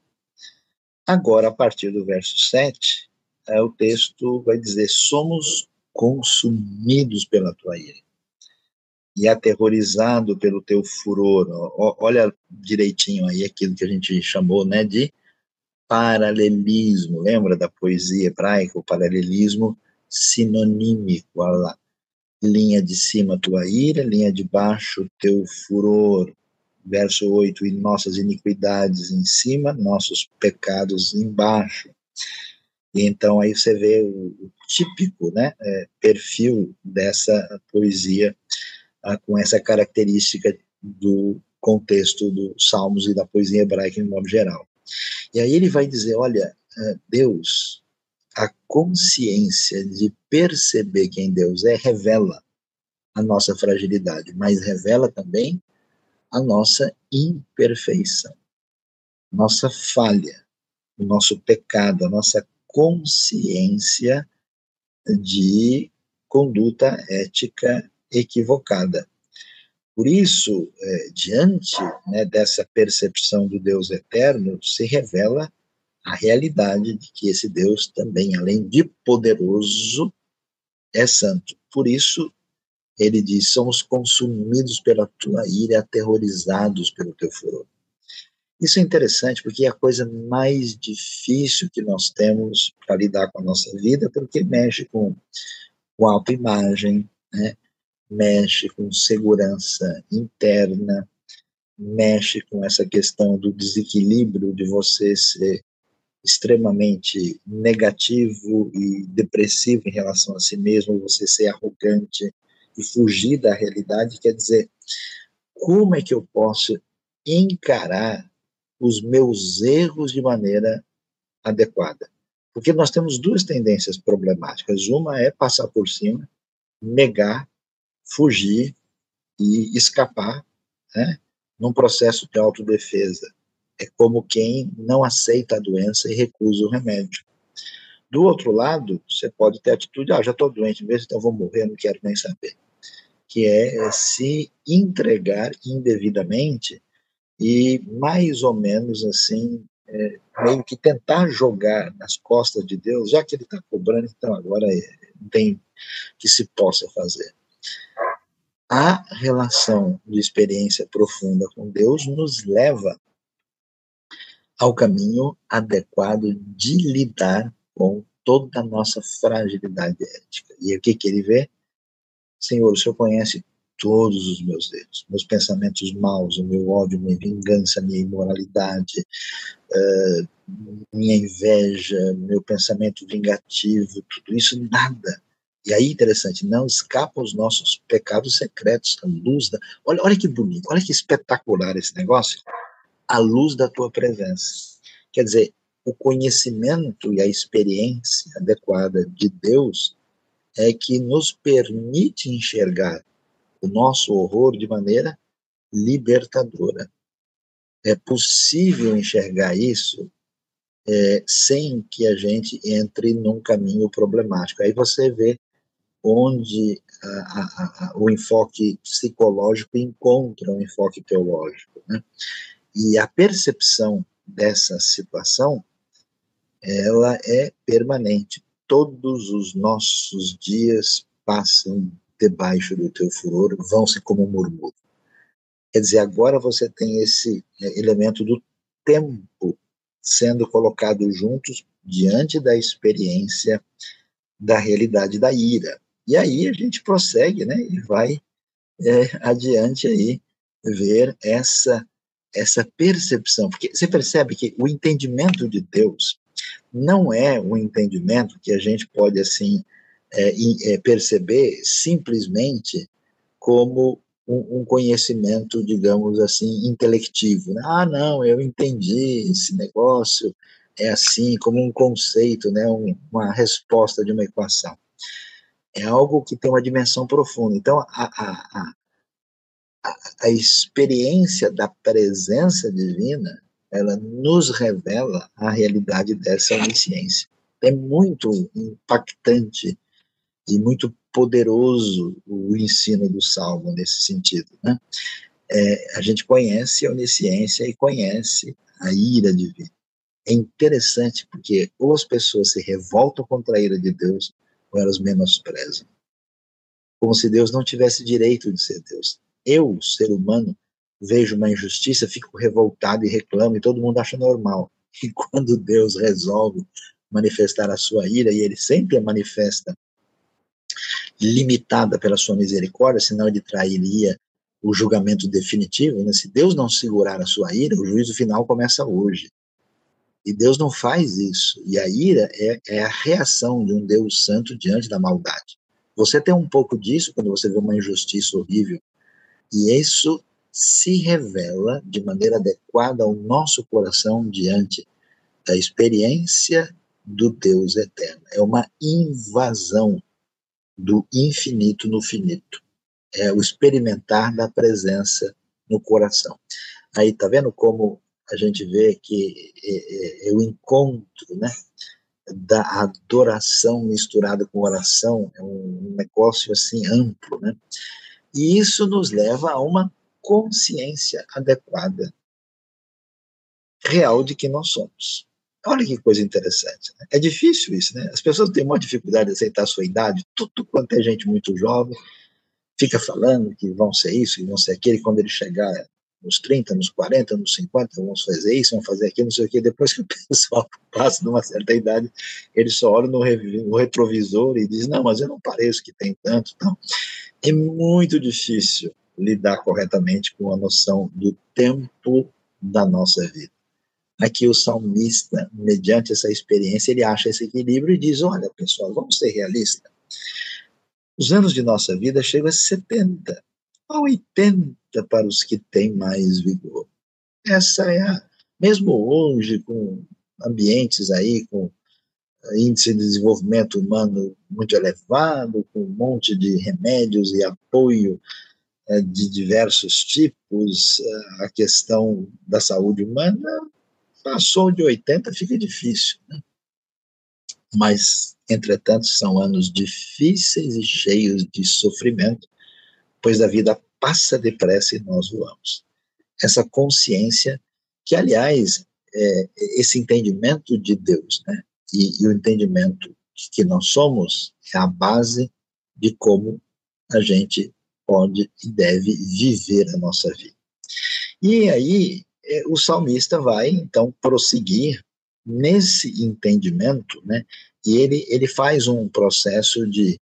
Agora, 1.06 1.48
a 1.48 1.52
partir 1.52 1.90
do 1.90 2.04
verso 2.04 2.38
7, 2.50 3.08
é, 3.48 3.62
o 3.62 3.70
texto 3.70 4.42
vai 4.42 4.58
dizer: 4.58 4.88
Somos 4.88 5.71
consumidos 5.92 7.24
pela 7.24 7.54
tua 7.54 7.78
ira 7.78 7.98
e 9.16 9.28
aterrorizado 9.28 10.36
pelo 10.38 10.62
teu 10.62 10.82
furor. 10.82 11.46
Olha 11.98 12.32
direitinho 12.50 13.26
aí 13.26 13.44
aquilo 13.44 13.74
que 13.74 13.84
a 13.84 13.88
gente 13.88 14.20
chamou 14.22 14.64
né, 14.64 14.84
de 14.84 15.12
paralelismo. 15.86 17.20
Lembra 17.20 17.56
da 17.56 17.68
poesia 17.68 18.28
hebraica? 18.28 18.78
O 18.78 18.82
paralelismo 18.82 19.76
sinonímico. 20.08 21.42
A 21.42 21.76
linha 22.42 22.82
de 22.82 22.96
cima, 22.96 23.38
tua 23.38 23.68
ira, 23.68 24.02
linha 24.02 24.32
de 24.32 24.44
baixo, 24.44 25.08
teu 25.20 25.44
furor 25.46 26.32
verso 26.84 27.30
8, 27.30 27.64
e 27.66 27.72
nossas 27.72 28.16
iniquidades 28.16 29.12
em 29.12 29.24
cima, 29.24 29.72
nossos 29.72 30.28
pecados 30.40 31.14
embaixo. 31.14 31.90
E 32.94 33.06
então 33.06 33.40
aí 33.40 33.54
você 33.54 33.74
vê 33.74 34.02
o, 34.02 34.28
o 34.28 34.52
típico 34.68 35.30
né, 35.32 35.52
é, 35.60 35.88
perfil 36.00 36.74
dessa 36.84 37.60
poesia 37.70 38.36
ah, 39.02 39.16
com 39.18 39.38
essa 39.38 39.60
característica 39.60 40.56
do 40.82 41.40
contexto 41.60 42.30
dos 42.30 42.68
salmos 42.68 43.06
e 43.06 43.14
da 43.14 43.26
poesia 43.26 43.62
hebraica 43.62 44.00
em 44.00 44.08
modo 44.08 44.28
geral. 44.28 44.66
E 45.32 45.40
aí 45.40 45.52
ele 45.52 45.68
vai 45.68 45.86
dizer, 45.86 46.16
olha, 46.16 46.54
é, 46.78 46.96
Deus, 47.08 47.82
a 48.36 48.52
consciência 48.66 49.84
de 49.84 50.12
perceber 50.28 51.08
quem 51.08 51.32
Deus 51.32 51.64
é 51.64 51.76
revela 51.76 52.42
a 53.14 53.22
nossa 53.22 53.54
fragilidade, 53.54 54.34
mas 54.34 54.64
revela 54.64 55.10
também 55.10 55.62
a 56.30 56.40
nossa 56.40 56.94
imperfeição, 57.12 58.34
nossa 59.30 59.68
falha, 59.68 60.42
o 60.96 61.04
nosso 61.04 61.38
pecado, 61.40 62.06
a 62.06 62.08
nossa 62.08 62.46
consciência 62.72 64.28
de 65.20 65.92
conduta 66.28 66.96
ética 67.08 67.90
equivocada. 68.10 69.06
Por 69.94 70.06
isso, 70.06 70.72
é, 70.80 71.08
diante 71.12 71.76
né, 72.06 72.24
dessa 72.24 72.66
percepção 72.72 73.46
do 73.46 73.60
Deus 73.60 73.90
eterno, 73.90 74.58
se 74.62 74.86
revela 74.86 75.52
a 76.04 76.14
realidade 76.16 76.94
de 76.94 77.12
que 77.12 77.28
esse 77.28 77.48
Deus 77.48 77.86
também, 77.86 78.34
além 78.34 78.66
de 78.66 78.84
poderoso, 79.04 80.12
é 80.94 81.06
santo. 81.06 81.54
Por 81.70 81.86
isso, 81.86 82.32
ele 82.98 83.20
diz: 83.22 83.50
somos 83.50 83.82
consumidos 83.82 84.80
pela 84.80 85.06
tua 85.18 85.46
ira, 85.46 85.80
aterrorizados 85.80 86.90
pelo 86.90 87.14
teu 87.14 87.30
furor. 87.30 87.66
Isso 88.62 88.78
é 88.78 88.82
interessante 88.82 89.42
porque 89.42 89.64
é 89.66 89.68
a 89.68 89.72
coisa 89.72 90.06
mais 90.06 90.76
difícil 90.78 91.68
que 91.68 91.82
nós 91.82 92.10
temos 92.10 92.72
para 92.86 92.94
lidar 92.94 93.28
com 93.32 93.40
a 93.40 93.44
nossa 93.44 93.76
vida, 93.76 94.08
porque 94.08 94.44
mexe 94.44 94.84
com, 94.84 95.16
com 95.96 96.06
autoimagem, 96.06 97.10
né? 97.32 97.56
mexe 98.08 98.68
com 98.68 98.92
segurança 98.92 100.04
interna, 100.12 101.08
mexe 101.76 102.40
com 102.42 102.64
essa 102.64 102.86
questão 102.86 103.36
do 103.36 103.52
desequilíbrio 103.52 104.54
de 104.54 104.64
você 104.68 105.16
ser 105.16 105.64
extremamente 106.24 107.40
negativo 107.44 108.70
e 108.72 109.04
depressivo 109.08 109.82
em 109.88 109.92
relação 109.92 110.36
a 110.36 110.40
si 110.40 110.56
mesmo, 110.56 111.00
você 111.00 111.26
ser 111.26 111.48
arrogante, 111.48 112.32
e 112.78 112.82
fugir 112.82 113.38
da 113.38 113.54
realidade, 113.54 114.20
quer 114.20 114.32
dizer, 114.32 114.70
como 115.52 115.94
é 115.94 116.00
que 116.00 116.14
eu 116.14 116.26
posso 116.32 116.80
encarar 117.26 118.31
os 118.82 119.00
meus 119.00 119.62
erros 119.62 120.12
de 120.12 120.20
maneira 120.20 120.84
adequada? 121.44 122.10
Porque 122.52 122.72
nós 122.72 122.90
temos 122.90 123.16
duas 123.18 123.44
tendências 123.44 123.96
problemáticas. 123.96 124.88
Uma 124.88 125.20
é 125.20 125.30
passar 125.30 125.68
por 125.68 125.88
cima, 125.88 126.28
negar, 126.80 127.48
fugir 128.04 128.74
e 129.38 129.76
escapar, 129.76 130.44
né, 130.94 131.18
num 131.58 131.72
processo 131.72 132.28
de 132.30 132.38
autodefesa. 132.38 133.32
É 133.80 133.86
como 133.96 134.22
quem 134.22 134.70
não 134.76 135.04
aceita 135.04 135.56
a 135.56 135.60
doença 135.60 136.10
e 136.10 136.14
recusa 136.14 136.64
o 136.64 136.70
remédio. 136.70 137.24
Do 138.10 138.24
outro 138.24 138.50
lado, 138.50 139.00
você 139.08 139.30
pode 139.30 139.60
ter 139.62 139.70
atitude, 139.70 140.12
ah, 140.12 140.22
já 140.22 140.32
estou 140.32 140.50
doente 140.50 140.84
mesmo, 140.84 141.04
então 141.04 141.20
vou 141.20 141.32
morrer, 141.32 141.66
não 141.66 141.76
quero 141.76 141.98
nem 142.02 142.14
saber. 142.14 142.54
Que 143.26 143.46
é 143.46 143.90
se 143.90 144.52
entregar 144.66 145.52
indevidamente 145.64 146.82
e 147.42 147.82
mais 147.98 148.44
ou 148.44 148.54
menos 148.54 149.04
assim, 149.04 149.64
é, 149.88 150.20
meio 150.44 150.62
que 150.62 150.76
tentar 150.76 151.28
jogar 151.28 151.92
nas 151.96 152.16
costas 152.16 152.64
de 152.64 152.76
Deus, 152.76 153.10
já 153.10 153.24
que 153.24 153.34
ele 153.34 153.42
está 153.42 153.60
cobrando, 153.68 154.06
então 154.06 154.32
agora 154.32 154.64
é, 154.72 154.80
tem 155.28 155.60
que 156.18 156.28
se 156.28 156.46
possa 156.54 156.88
fazer. 156.90 157.34
A 158.70 159.02
relação 159.16 160.00
de 160.06 160.20
experiência 160.20 160.86
profunda 160.86 161.46
com 161.54 161.68
Deus 161.68 162.06
nos 162.06 162.44
leva 162.44 162.98
ao 164.56 164.72
caminho 164.72 165.36
adequado 165.48 166.32
de 166.56 166.76
lidar 166.76 167.52
com 167.74 168.04
toda 168.24 168.60
a 168.60 168.62
nossa 168.62 169.02
fragilidade 169.02 169.96
ética. 170.00 170.54
E 170.60 170.76
o 170.76 170.80
que, 170.80 170.94
que 170.94 171.08
ele 171.08 171.22
vê? 171.22 171.50
Senhor, 172.38 172.72
o 172.72 172.76
Senhor 172.76 172.94
conhece 172.94 173.44
todos 173.82 174.28
os 174.28 174.40
meus 174.46 174.70
dedos, 174.70 175.04
meus 175.10 175.24
pensamentos 175.24 175.92
maus, 175.94 176.38
o 176.38 176.44
meu 176.44 176.70
ódio, 176.70 177.00
minha 177.00 177.18
vingança, 177.18 177.80
minha 177.80 177.98
imoralidade, 177.98 179.04
uh, 179.72 180.28
minha 180.92 181.16
inveja, 181.16 182.14
meu 182.16 182.40
pensamento 182.40 183.04
vingativo, 183.08 184.00
tudo 184.08 184.38
isso 184.38 184.62
nada. 184.70 185.20
E 185.66 185.74
aí, 185.74 185.90
interessante, 185.90 186.46
não 186.46 186.64
escapa 186.64 187.20
os 187.20 187.34
nossos 187.34 187.82
pecados 187.88 188.36
secretos, 188.36 188.98
a 189.02 189.06
luz 189.08 189.50
da. 189.50 189.58
Olha, 189.84 190.00
olha 190.04 190.16
que 190.16 190.28
bonito, 190.28 190.68
olha 190.70 190.80
que 190.80 190.92
espetacular 190.92 191.76
esse 191.76 191.96
negócio. 191.96 192.40
A 193.08 193.18
luz 193.18 193.56
da 193.56 193.68
tua 193.68 193.90
presença. 193.90 194.78
Quer 195.12 195.24
dizer, 195.24 195.52
o 195.84 195.92
conhecimento 195.92 197.12
e 197.12 197.20
a 197.20 197.26
experiência 197.26 198.30
adequada 198.36 199.04
de 199.06 199.28
Deus 199.28 199.96
é 200.56 200.72
que 200.72 201.00
nos 201.00 201.32
permite 201.32 202.30
enxergar 202.30 203.04
o 203.62 203.68
nosso 203.68 204.12
horror 204.12 204.58
de 204.58 204.66
maneira 204.66 205.18
libertadora. 205.72 206.90
É 207.84 207.94
possível 207.94 208.96
enxergar 208.96 209.56
isso 209.56 210.10
é, 210.86 211.24
sem 211.26 211.82
que 211.90 212.06
a 212.06 212.16
gente 212.16 212.60
entre 212.64 213.14
num 213.14 213.40
caminho 213.40 213.88
problemático. 213.88 214.62
Aí 214.62 214.72
você 214.72 215.10
vê 215.10 215.38
onde 216.02 216.82
a, 217.02 217.08
a, 217.08 217.86
a, 217.86 217.92
o 217.96 218.10
enfoque 218.10 218.78
psicológico 218.82 219.78
encontra 219.78 220.50
o 220.50 220.56
um 220.56 220.60
enfoque 220.60 221.02
teológico. 221.02 221.82
Né? 221.88 222.02
E 222.74 222.98
a 222.98 223.06
percepção 223.06 224.04
dessa 224.26 224.78
situação, 224.80 225.64
ela 226.60 227.16
é 227.24 227.52
permanente. 227.64 228.44
Todos 228.66 229.30
os 229.30 229.54
nossos 229.54 230.36
dias 230.38 231.06
passam 231.24 231.90
debaixo 232.22 232.76
do 232.76 232.88
teu 232.88 233.10
furor, 233.10 233.56
vão-se 233.68 234.00
como 234.00 234.24
um 234.24 234.30
murmúrio. 234.30 234.74
Quer 235.72 235.80
dizer, 235.80 235.98
agora 235.98 236.38
você 236.38 236.68
tem 236.68 237.02
esse 237.02 237.44
é, 237.60 237.78
elemento 237.78 238.24
do 238.24 238.40
tempo 238.84 239.58
sendo 240.00 240.48
colocado 240.48 241.10
juntos 241.12 241.66
diante 241.84 242.38
da 242.38 242.56
experiência 242.56 243.62
da 244.38 244.58
realidade 244.58 245.18
da 245.18 245.32
ira. 245.32 245.80
E 246.06 246.16
aí 246.16 246.48
a 246.48 246.52
gente 246.52 246.82
prossegue, 246.82 247.44
né, 247.44 247.56
e 247.60 247.80
vai 247.80 248.20
é, 248.80 249.02
adiante 249.20 249.86
aí 249.86 250.20
ver 250.64 251.16
essa 251.22 251.86
essa 252.34 252.66
percepção, 252.78 253.50
porque 253.50 253.68
você 253.74 253.86
percebe 253.86 254.34
que 254.34 254.54
o 254.58 254.66
entendimento 254.66 255.46
de 255.46 255.60
Deus 255.60 256.18
não 256.72 257.12
é 257.12 257.38
um 257.38 257.58
entendimento 257.58 258.40
que 258.40 258.52
a 258.52 258.58
gente 258.58 258.88
pode 258.88 259.20
assim 259.20 259.62
é, 260.14 260.72
é, 260.72 260.78
perceber 260.78 261.60
simplesmente 261.64 262.88
como 263.38 264.00
um, 264.26 264.60
um, 264.60 264.64
conhecimento, 264.64 265.64
digamos 265.64 266.20
assim, 266.20 266.66
intelectivo. 266.66 267.52
Né? 267.54 267.62
Ah, 267.64 267.86
não, 267.86 268.24
eu 268.24 268.40
entendi 268.40 269.30
esse 269.30 269.56
negócio, 269.56 270.34
é 270.78 270.90
assim, 270.90 271.36
como 271.36 271.60
um 271.62 271.72
conceito, 271.72 272.50
né, 272.50 272.66
um, 272.66 272.96
uma 273.10 273.32
resposta 273.32 274.04
de 274.04 274.12
uma 274.12 274.24
equação 274.24 274.76
é 275.74 275.82
algo 275.84 276.22
que 276.22 276.36
tem 276.36 276.50
uma 276.50 276.62
dimensão 276.62 277.06
profunda. 277.06 277.56
Então, 277.56 277.80
a, 277.80 277.86
a, 277.88 278.74
a, 279.84 279.96
a 280.22 280.30
experiência 280.30 281.50
da 281.50 281.68
presença 281.68 282.70
divina, 282.70 283.42
ela 283.70 283.96
nos 283.96 284.50
revela 284.50 285.28
a 285.34 285.50
realidade 285.50 286.14
dessa 286.14 286.54
onisciência. 286.54 287.28
É 287.62 287.70
muito 287.70 288.50
impactante 288.54 289.78
e 290.48 290.58
muito 290.58 290.94
poderoso 291.12 292.16
o 292.26 292.56
ensino 292.56 293.08
do 293.08 293.20
Salmo 293.20 293.72
nesse 293.72 294.02
sentido. 294.02 294.50
Né? 294.62 294.78
É, 295.50 295.98
a 295.98 296.00
gente 296.00 296.24
conhece 296.24 296.86
a 296.86 296.90
onisciência 296.90 297.68
e 297.68 297.74
conhece 297.74 298.56
a 298.80 298.92
ira 298.92 299.32
divina. 299.32 299.70
É 300.26 300.32
interessante 300.32 301.26
porque 301.30 301.70
ou 301.78 301.92
as 301.92 302.04
pessoas 302.04 302.52
se 302.52 302.62
revoltam 302.62 303.26
contra 303.26 303.56
a 303.56 303.60
ira 303.60 303.78
de 303.78 303.92
Deus, 303.92 304.32
ou 304.70 304.80
elas 304.80 304.98
menosprezam. 304.98 305.86
Como 307.00 307.14
se 307.14 307.28
Deus 307.28 307.50
não 307.52 307.64
tivesse 307.64 308.04
direito 308.04 308.52
de 308.52 308.60
ser 308.60 308.80
Deus. 308.88 309.18
Eu, 309.44 309.78
ser 309.82 310.10
humano, 310.10 310.56
vejo 311.00 311.34
uma 311.36 311.50
injustiça, 311.50 312.08
fico 312.08 312.38
revoltado 312.38 313.04
e 313.04 313.08
reclamo, 313.08 313.56
e 313.56 313.60
todo 313.60 313.80
mundo 313.80 313.98
acha 313.98 314.16
normal. 314.16 314.70
E 315.02 315.10
quando 315.10 315.56
Deus 315.56 315.96
resolve 315.96 316.62
manifestar 317.10 317.70
a 317.70 317.78
sua 317.78 318.06
ira, 318.06 318.30
e 318.30 318.40
ele 318.40 318.56
sempre 318.56 319.00
manifesta 319.00 319.74
limitada 321.22 321.98
pela 321.98 322.16
sua 322.16 322.36
misericórdia, 322.36 323.00
senão 323.00 323.28
ele 323.28 323.40
trairia 323.40 324.18
o 324.62 324.72
julgamento 324.72 325.28
definitivo. 325.28 326.02
Né? 326.02 326.12
Se 326.12 326.28
Deus 326.28 326.54
não 326.54 326.68
segurar 326.68 327.20
a 327.20 327.26
sua 327.26 327.54
ira, 327.54 327.76
o 327.76 327.84
juízo 327.84 328.14
final 328.14 328.44
começa 328.46 328.84
hoje. 328.84 329.30
E 330.24 330.32
Deus 330.32 330.56
não 330.56 330.70
faz 330.70 331.18
isso. 331.18 331.60
E 331.66 331.78
a 331.78 331.88
ira 331.88 332.28
é, 332.32 332.60
é, 332.68 332.82
a 332.84 332.88
reação 332.88 333.64
de 333.64 333.72
um 333.72 333.84
Deus 333.84 334.24
santo 334.24 334.56
diante 334.56 334.88
da 334.88 334.98
maldade. 334.98 335.58
Você 335.96 336.20
tem 336.20 336.32
um 336.32 336.48
pouco 336.48 336.78
disso 336.78 337.12
quando 337.12 337.30
você 337.30 337.48
vê 337.48 337.58
uma 337.58 337.76
injustiça 337.76 338.36
horrível. 338.36 338.80
E 339.52 339.72
isso 339.72 340.22
se 340.50 340.96
revela 340.98 341.82
de 341.84 342.02
maneira 342.02 342.36
adequada 342.36 343.04
ao 343.04 343.14
nosso 343.14 343.64
coração 343.64 344.28
diante 344.28 344.86
da 345.44 345.56
experiência 345.56 346.74
do 347.04 347.30
Deus 347.30 347.76
eterno. 347.76 348.22
É 348.32 348.40
uma 348.40 348.70
invasão 348.80 350.00
do 350.76 351.06
infinito 351.12 351.88
no 351.88 352.02
finito. 352.02 352.62
É 353.14 353.32
o 353.32 353.40
experimentar 353.40 354.34
da 354.34 354.48
presença 354.48 355.34
no 355.68 355.80
coração. 355.80 356.38
Aí, 356.96 357.12
tá 357.12 357.28
vendo 357.28 357.52
como 357.52 358.00
a 358.30 358.36
gente 358.36 358.64
vê 358.64 358.94
que 358.94 359.52
é, 359.62 360.28
é, 360.28 360.30
é 360.30 360.32
o 360.32 360.42
encontro, 360.42 361.36
né, 361.36 361.50
da 362.34 362.62
adoração 362.80 363.82
misturada 363.82 364.46
com 364.46 364.60
oração, 364.60 365.30
é 365.36 365.42
um 365.42 365.94
negócio 365.96 366.52
assim 366.52 366.86
amplo, 366.86 367.40
né? 367.40 367.56
E 368.34 368.58
isso 368.58 368.86
nos 368.86 369.10
leva 369.10 369.50
a 369.50 369.60
uma 369.60 369.92
consciência 370.20 371.24
adequada, 371.34 372.14
real 373.84 374.22
de 374.22 374.34
que 374.34 374.48
nós 374.48 374.70
somos. 374.70 375.26
Olha 375.66 375.86
que 375.86 375.96
coisa 375.98 376.20
interessante. 376.20 376.92
Né? 376.98 377.06
É 377.12 377.18
difícil 377.18 377.74
isso, 377.74 377.94
né? 377.94 378.10
As 378.12 378.20
pessoas 378.20 378.50
têm 378.50 378.64
uma 378.64 378.78
dificuldade 378.78 379.26
de 379.26 379.32
aceitar 379.32 379.62
a 379.62 379.66
sua 379.66 379.84
idade, 379.84 380.24
tudo 380.34 380.64
quanto 380.64 380.92
é 380.94 381.02
gente 381.02 381.26
muito 381.26 381.56
jovem 381.56 381.96
fica 382.82 382.98
falando 382.98 383.54
que 383.54 383.70
vão 383.70 383.92
ser 383.92 384.12
isso, 384.12 384.36
que 384.36 384.44
vão 384.44 384.56
ser 384.56 384.72
aquele, 384.72 385.00
quando 385.00 385.20
ele 385.20 385.28
chegar 385.28 385.72
nos 386.20 386.40
30, 386.40 386.74
nos 386.74 386.88
40, 386.90 387.36
nos 387.36 387.54
50, 387.54 387.90
vamos 387.96 388.22
fazer 388.22 388.54
isso, 388.54 388.72
vamos 388.72 388.86
fazer 388.86 389.06
aquilo, 389.06 389.26
não 389.26 389.30
sei 389.30 389.46
o 389.46 389.48
quê. 389.48 389.60
Depois 389.60 389.92
que 389.92 390.00
o 390.00 390.06
pessoal 390.28 390.68
passa 390.90 391.22
de 391.22 391.28
uma 391.28 391.42
certa 391.42 391.72
idade, 391.72 392.10
ele 392.54 392.70
só 392.70 392.90
olha 392.90 393.08
no, 393.08 393.22
retrovisor 393.76 394.56
e 394.56 394.66
diz: 394.66 394.88
Não, 394.88 395.02
mas 395.02 395.20
eu 395.20 395.28
não 395.28 395.40
pareço 395.40 395.82
que 395.82 395.92
tem 395.92 396.16
tanto. 396.22 396.52
Então, 396.56 396.76
é 397.42 397.52
muito 397.52 398.18
difícil 398.18 398.92
lidar 399.16 399.58
corretamente 399.58 400.34
com 400.36 400.52
a 400.52 400.56
noção 400.56 401.10
do 401.14 401.36
tempo 401.54 402.28
da 402.60 402.84
nossa 402.84 403.26
vida. 403.28 403.51
Aqui 404.22 404.46
o 404.46 404.54
salmista, 404.54 405.50
mediante 405.52 406.12
essa 406.12 406.30
experiência, 406.30 406.92
ele 406.92 407.02
acha 407.02 407.28
esse 407.28 407.42
equilíbrio 407.42 407.96
e 407.96 407.98
diz: 407.98 408.22
Olha, 408.22 408.48
pessoal, 408.56 408.94
vamos 408.94 409.18
ser 409.18 409.30
realistas. 409.32 409.90
Os 411.18 411.32
anos 411.32 411.52
de 411.52 411.60
nossa 411.60 411.98
vida 411.98 412.22
chegam 412.22 412.48
a 412.48 412.52
70, 412.52 413.42
a 413.88 414.00
80 414.00 414.76
para 415.10 415.26
os 415.26 415.42
que 415.42 415.58
têm 415.58 415.92
mais 415.94 416.40
vigor. 416.40 416.86
Essa 417.44 417.92
é 417.92 418.00
a, 418.00 418.22
mesmo 418.60 418.92
hoje, 418.92 419.58
com 419.58 420.04
ambientes 420.40 421.10
aí, 421.10 421.44
com 421.50 421.68
índice 422.54 422.92
de 422.92 423.00
desenvolvimento 423.00 423.80
humano 423.80 424.36
muito 424.48 424.76
elevado, 424.76 425.66
com 425.72 425.82
um 425.82 425.88
monte 425.96 426.38
de 426.38 426.58
remédios 426.58 427.34
e 427.34 427.42
apoio 427.42 428.20
é, 428.88 429.00
de 429.00 429.28
diversos 429.28 430.04
tipos, 430.04 431.02
a 431.40 431.48
questão 431.48 432.28
da 432.46 432.60
saúde 432.60 433.02
humana 433.02 433.71
passou 434.22 434.70
de 434.70 434.82
80, 434.82 435.32
fica 435.32 435.58
difícil. 435.58 436.18
Né? 436.28 436.40
Mas, 437.74 438.36
entretanto, 438.48 439.06
são 439.06 439.38
anos 439.38 439.72
difíceis 439.72 440.76
e 440.76 440.82
cheios 440.82 441.46
de 441.52 441.64
sofrimento, 441.64 442.48
pois 443.20 443.40
a 443.40 443.46
vida 443.46 443.80
passa 443.98 444.38
depressa 444.38 444.96
e 444.96 445.00
nós 445.00 445.30
voamos. 445.30 445.84
Essa 446.42 446.64
consciência, 446.68 447.60
que 448.04 448.16
aliás, 448.16 448.84
é, 449.14 449.50
esse 449.78 449.98
entendimento 449.98 450.76
de 450.76 450.96
Deus, 450.96 451.42
né, 451.46 451.62
e, 451.92 452.22
e 452.22 452.26
o 452.26 452.32
entendimento 452.32 453.14
que 453.52 453.64
nós 453.64 453.88
somos, 453.88 454.52
é 454.74 454.78
a 454.78 454.86
base 454.86 455.50
de 455.96 456.14
como 456.18 456.60
a 457.12 457.20
gente 457.20 457.72
pode 458.06 458.50
e 458.64 458.68
deve 458.68 459.14
viver 459.14 459.88
a 459.90 459.98
nossa 459.98 460.32
vida. 460.34 460.56
E 461.40 461.70
aí, 461.70 462.24
o 462.66 462.76
salmista 462.76 463.40
vai, 463.40 463.68
então, 463.70 464.14
prosseguir 464.20 465.02
nesse 465.44 466.24
entendimento, 466.24 467.20
né, 467.24 467.44
e 467.84 467.96
ele, 467.96 468.24
ele 468.28 468.46
faz 468.46 468.86
um 468.86 469.08
processo 469.08 469.88
de 469.88 470.20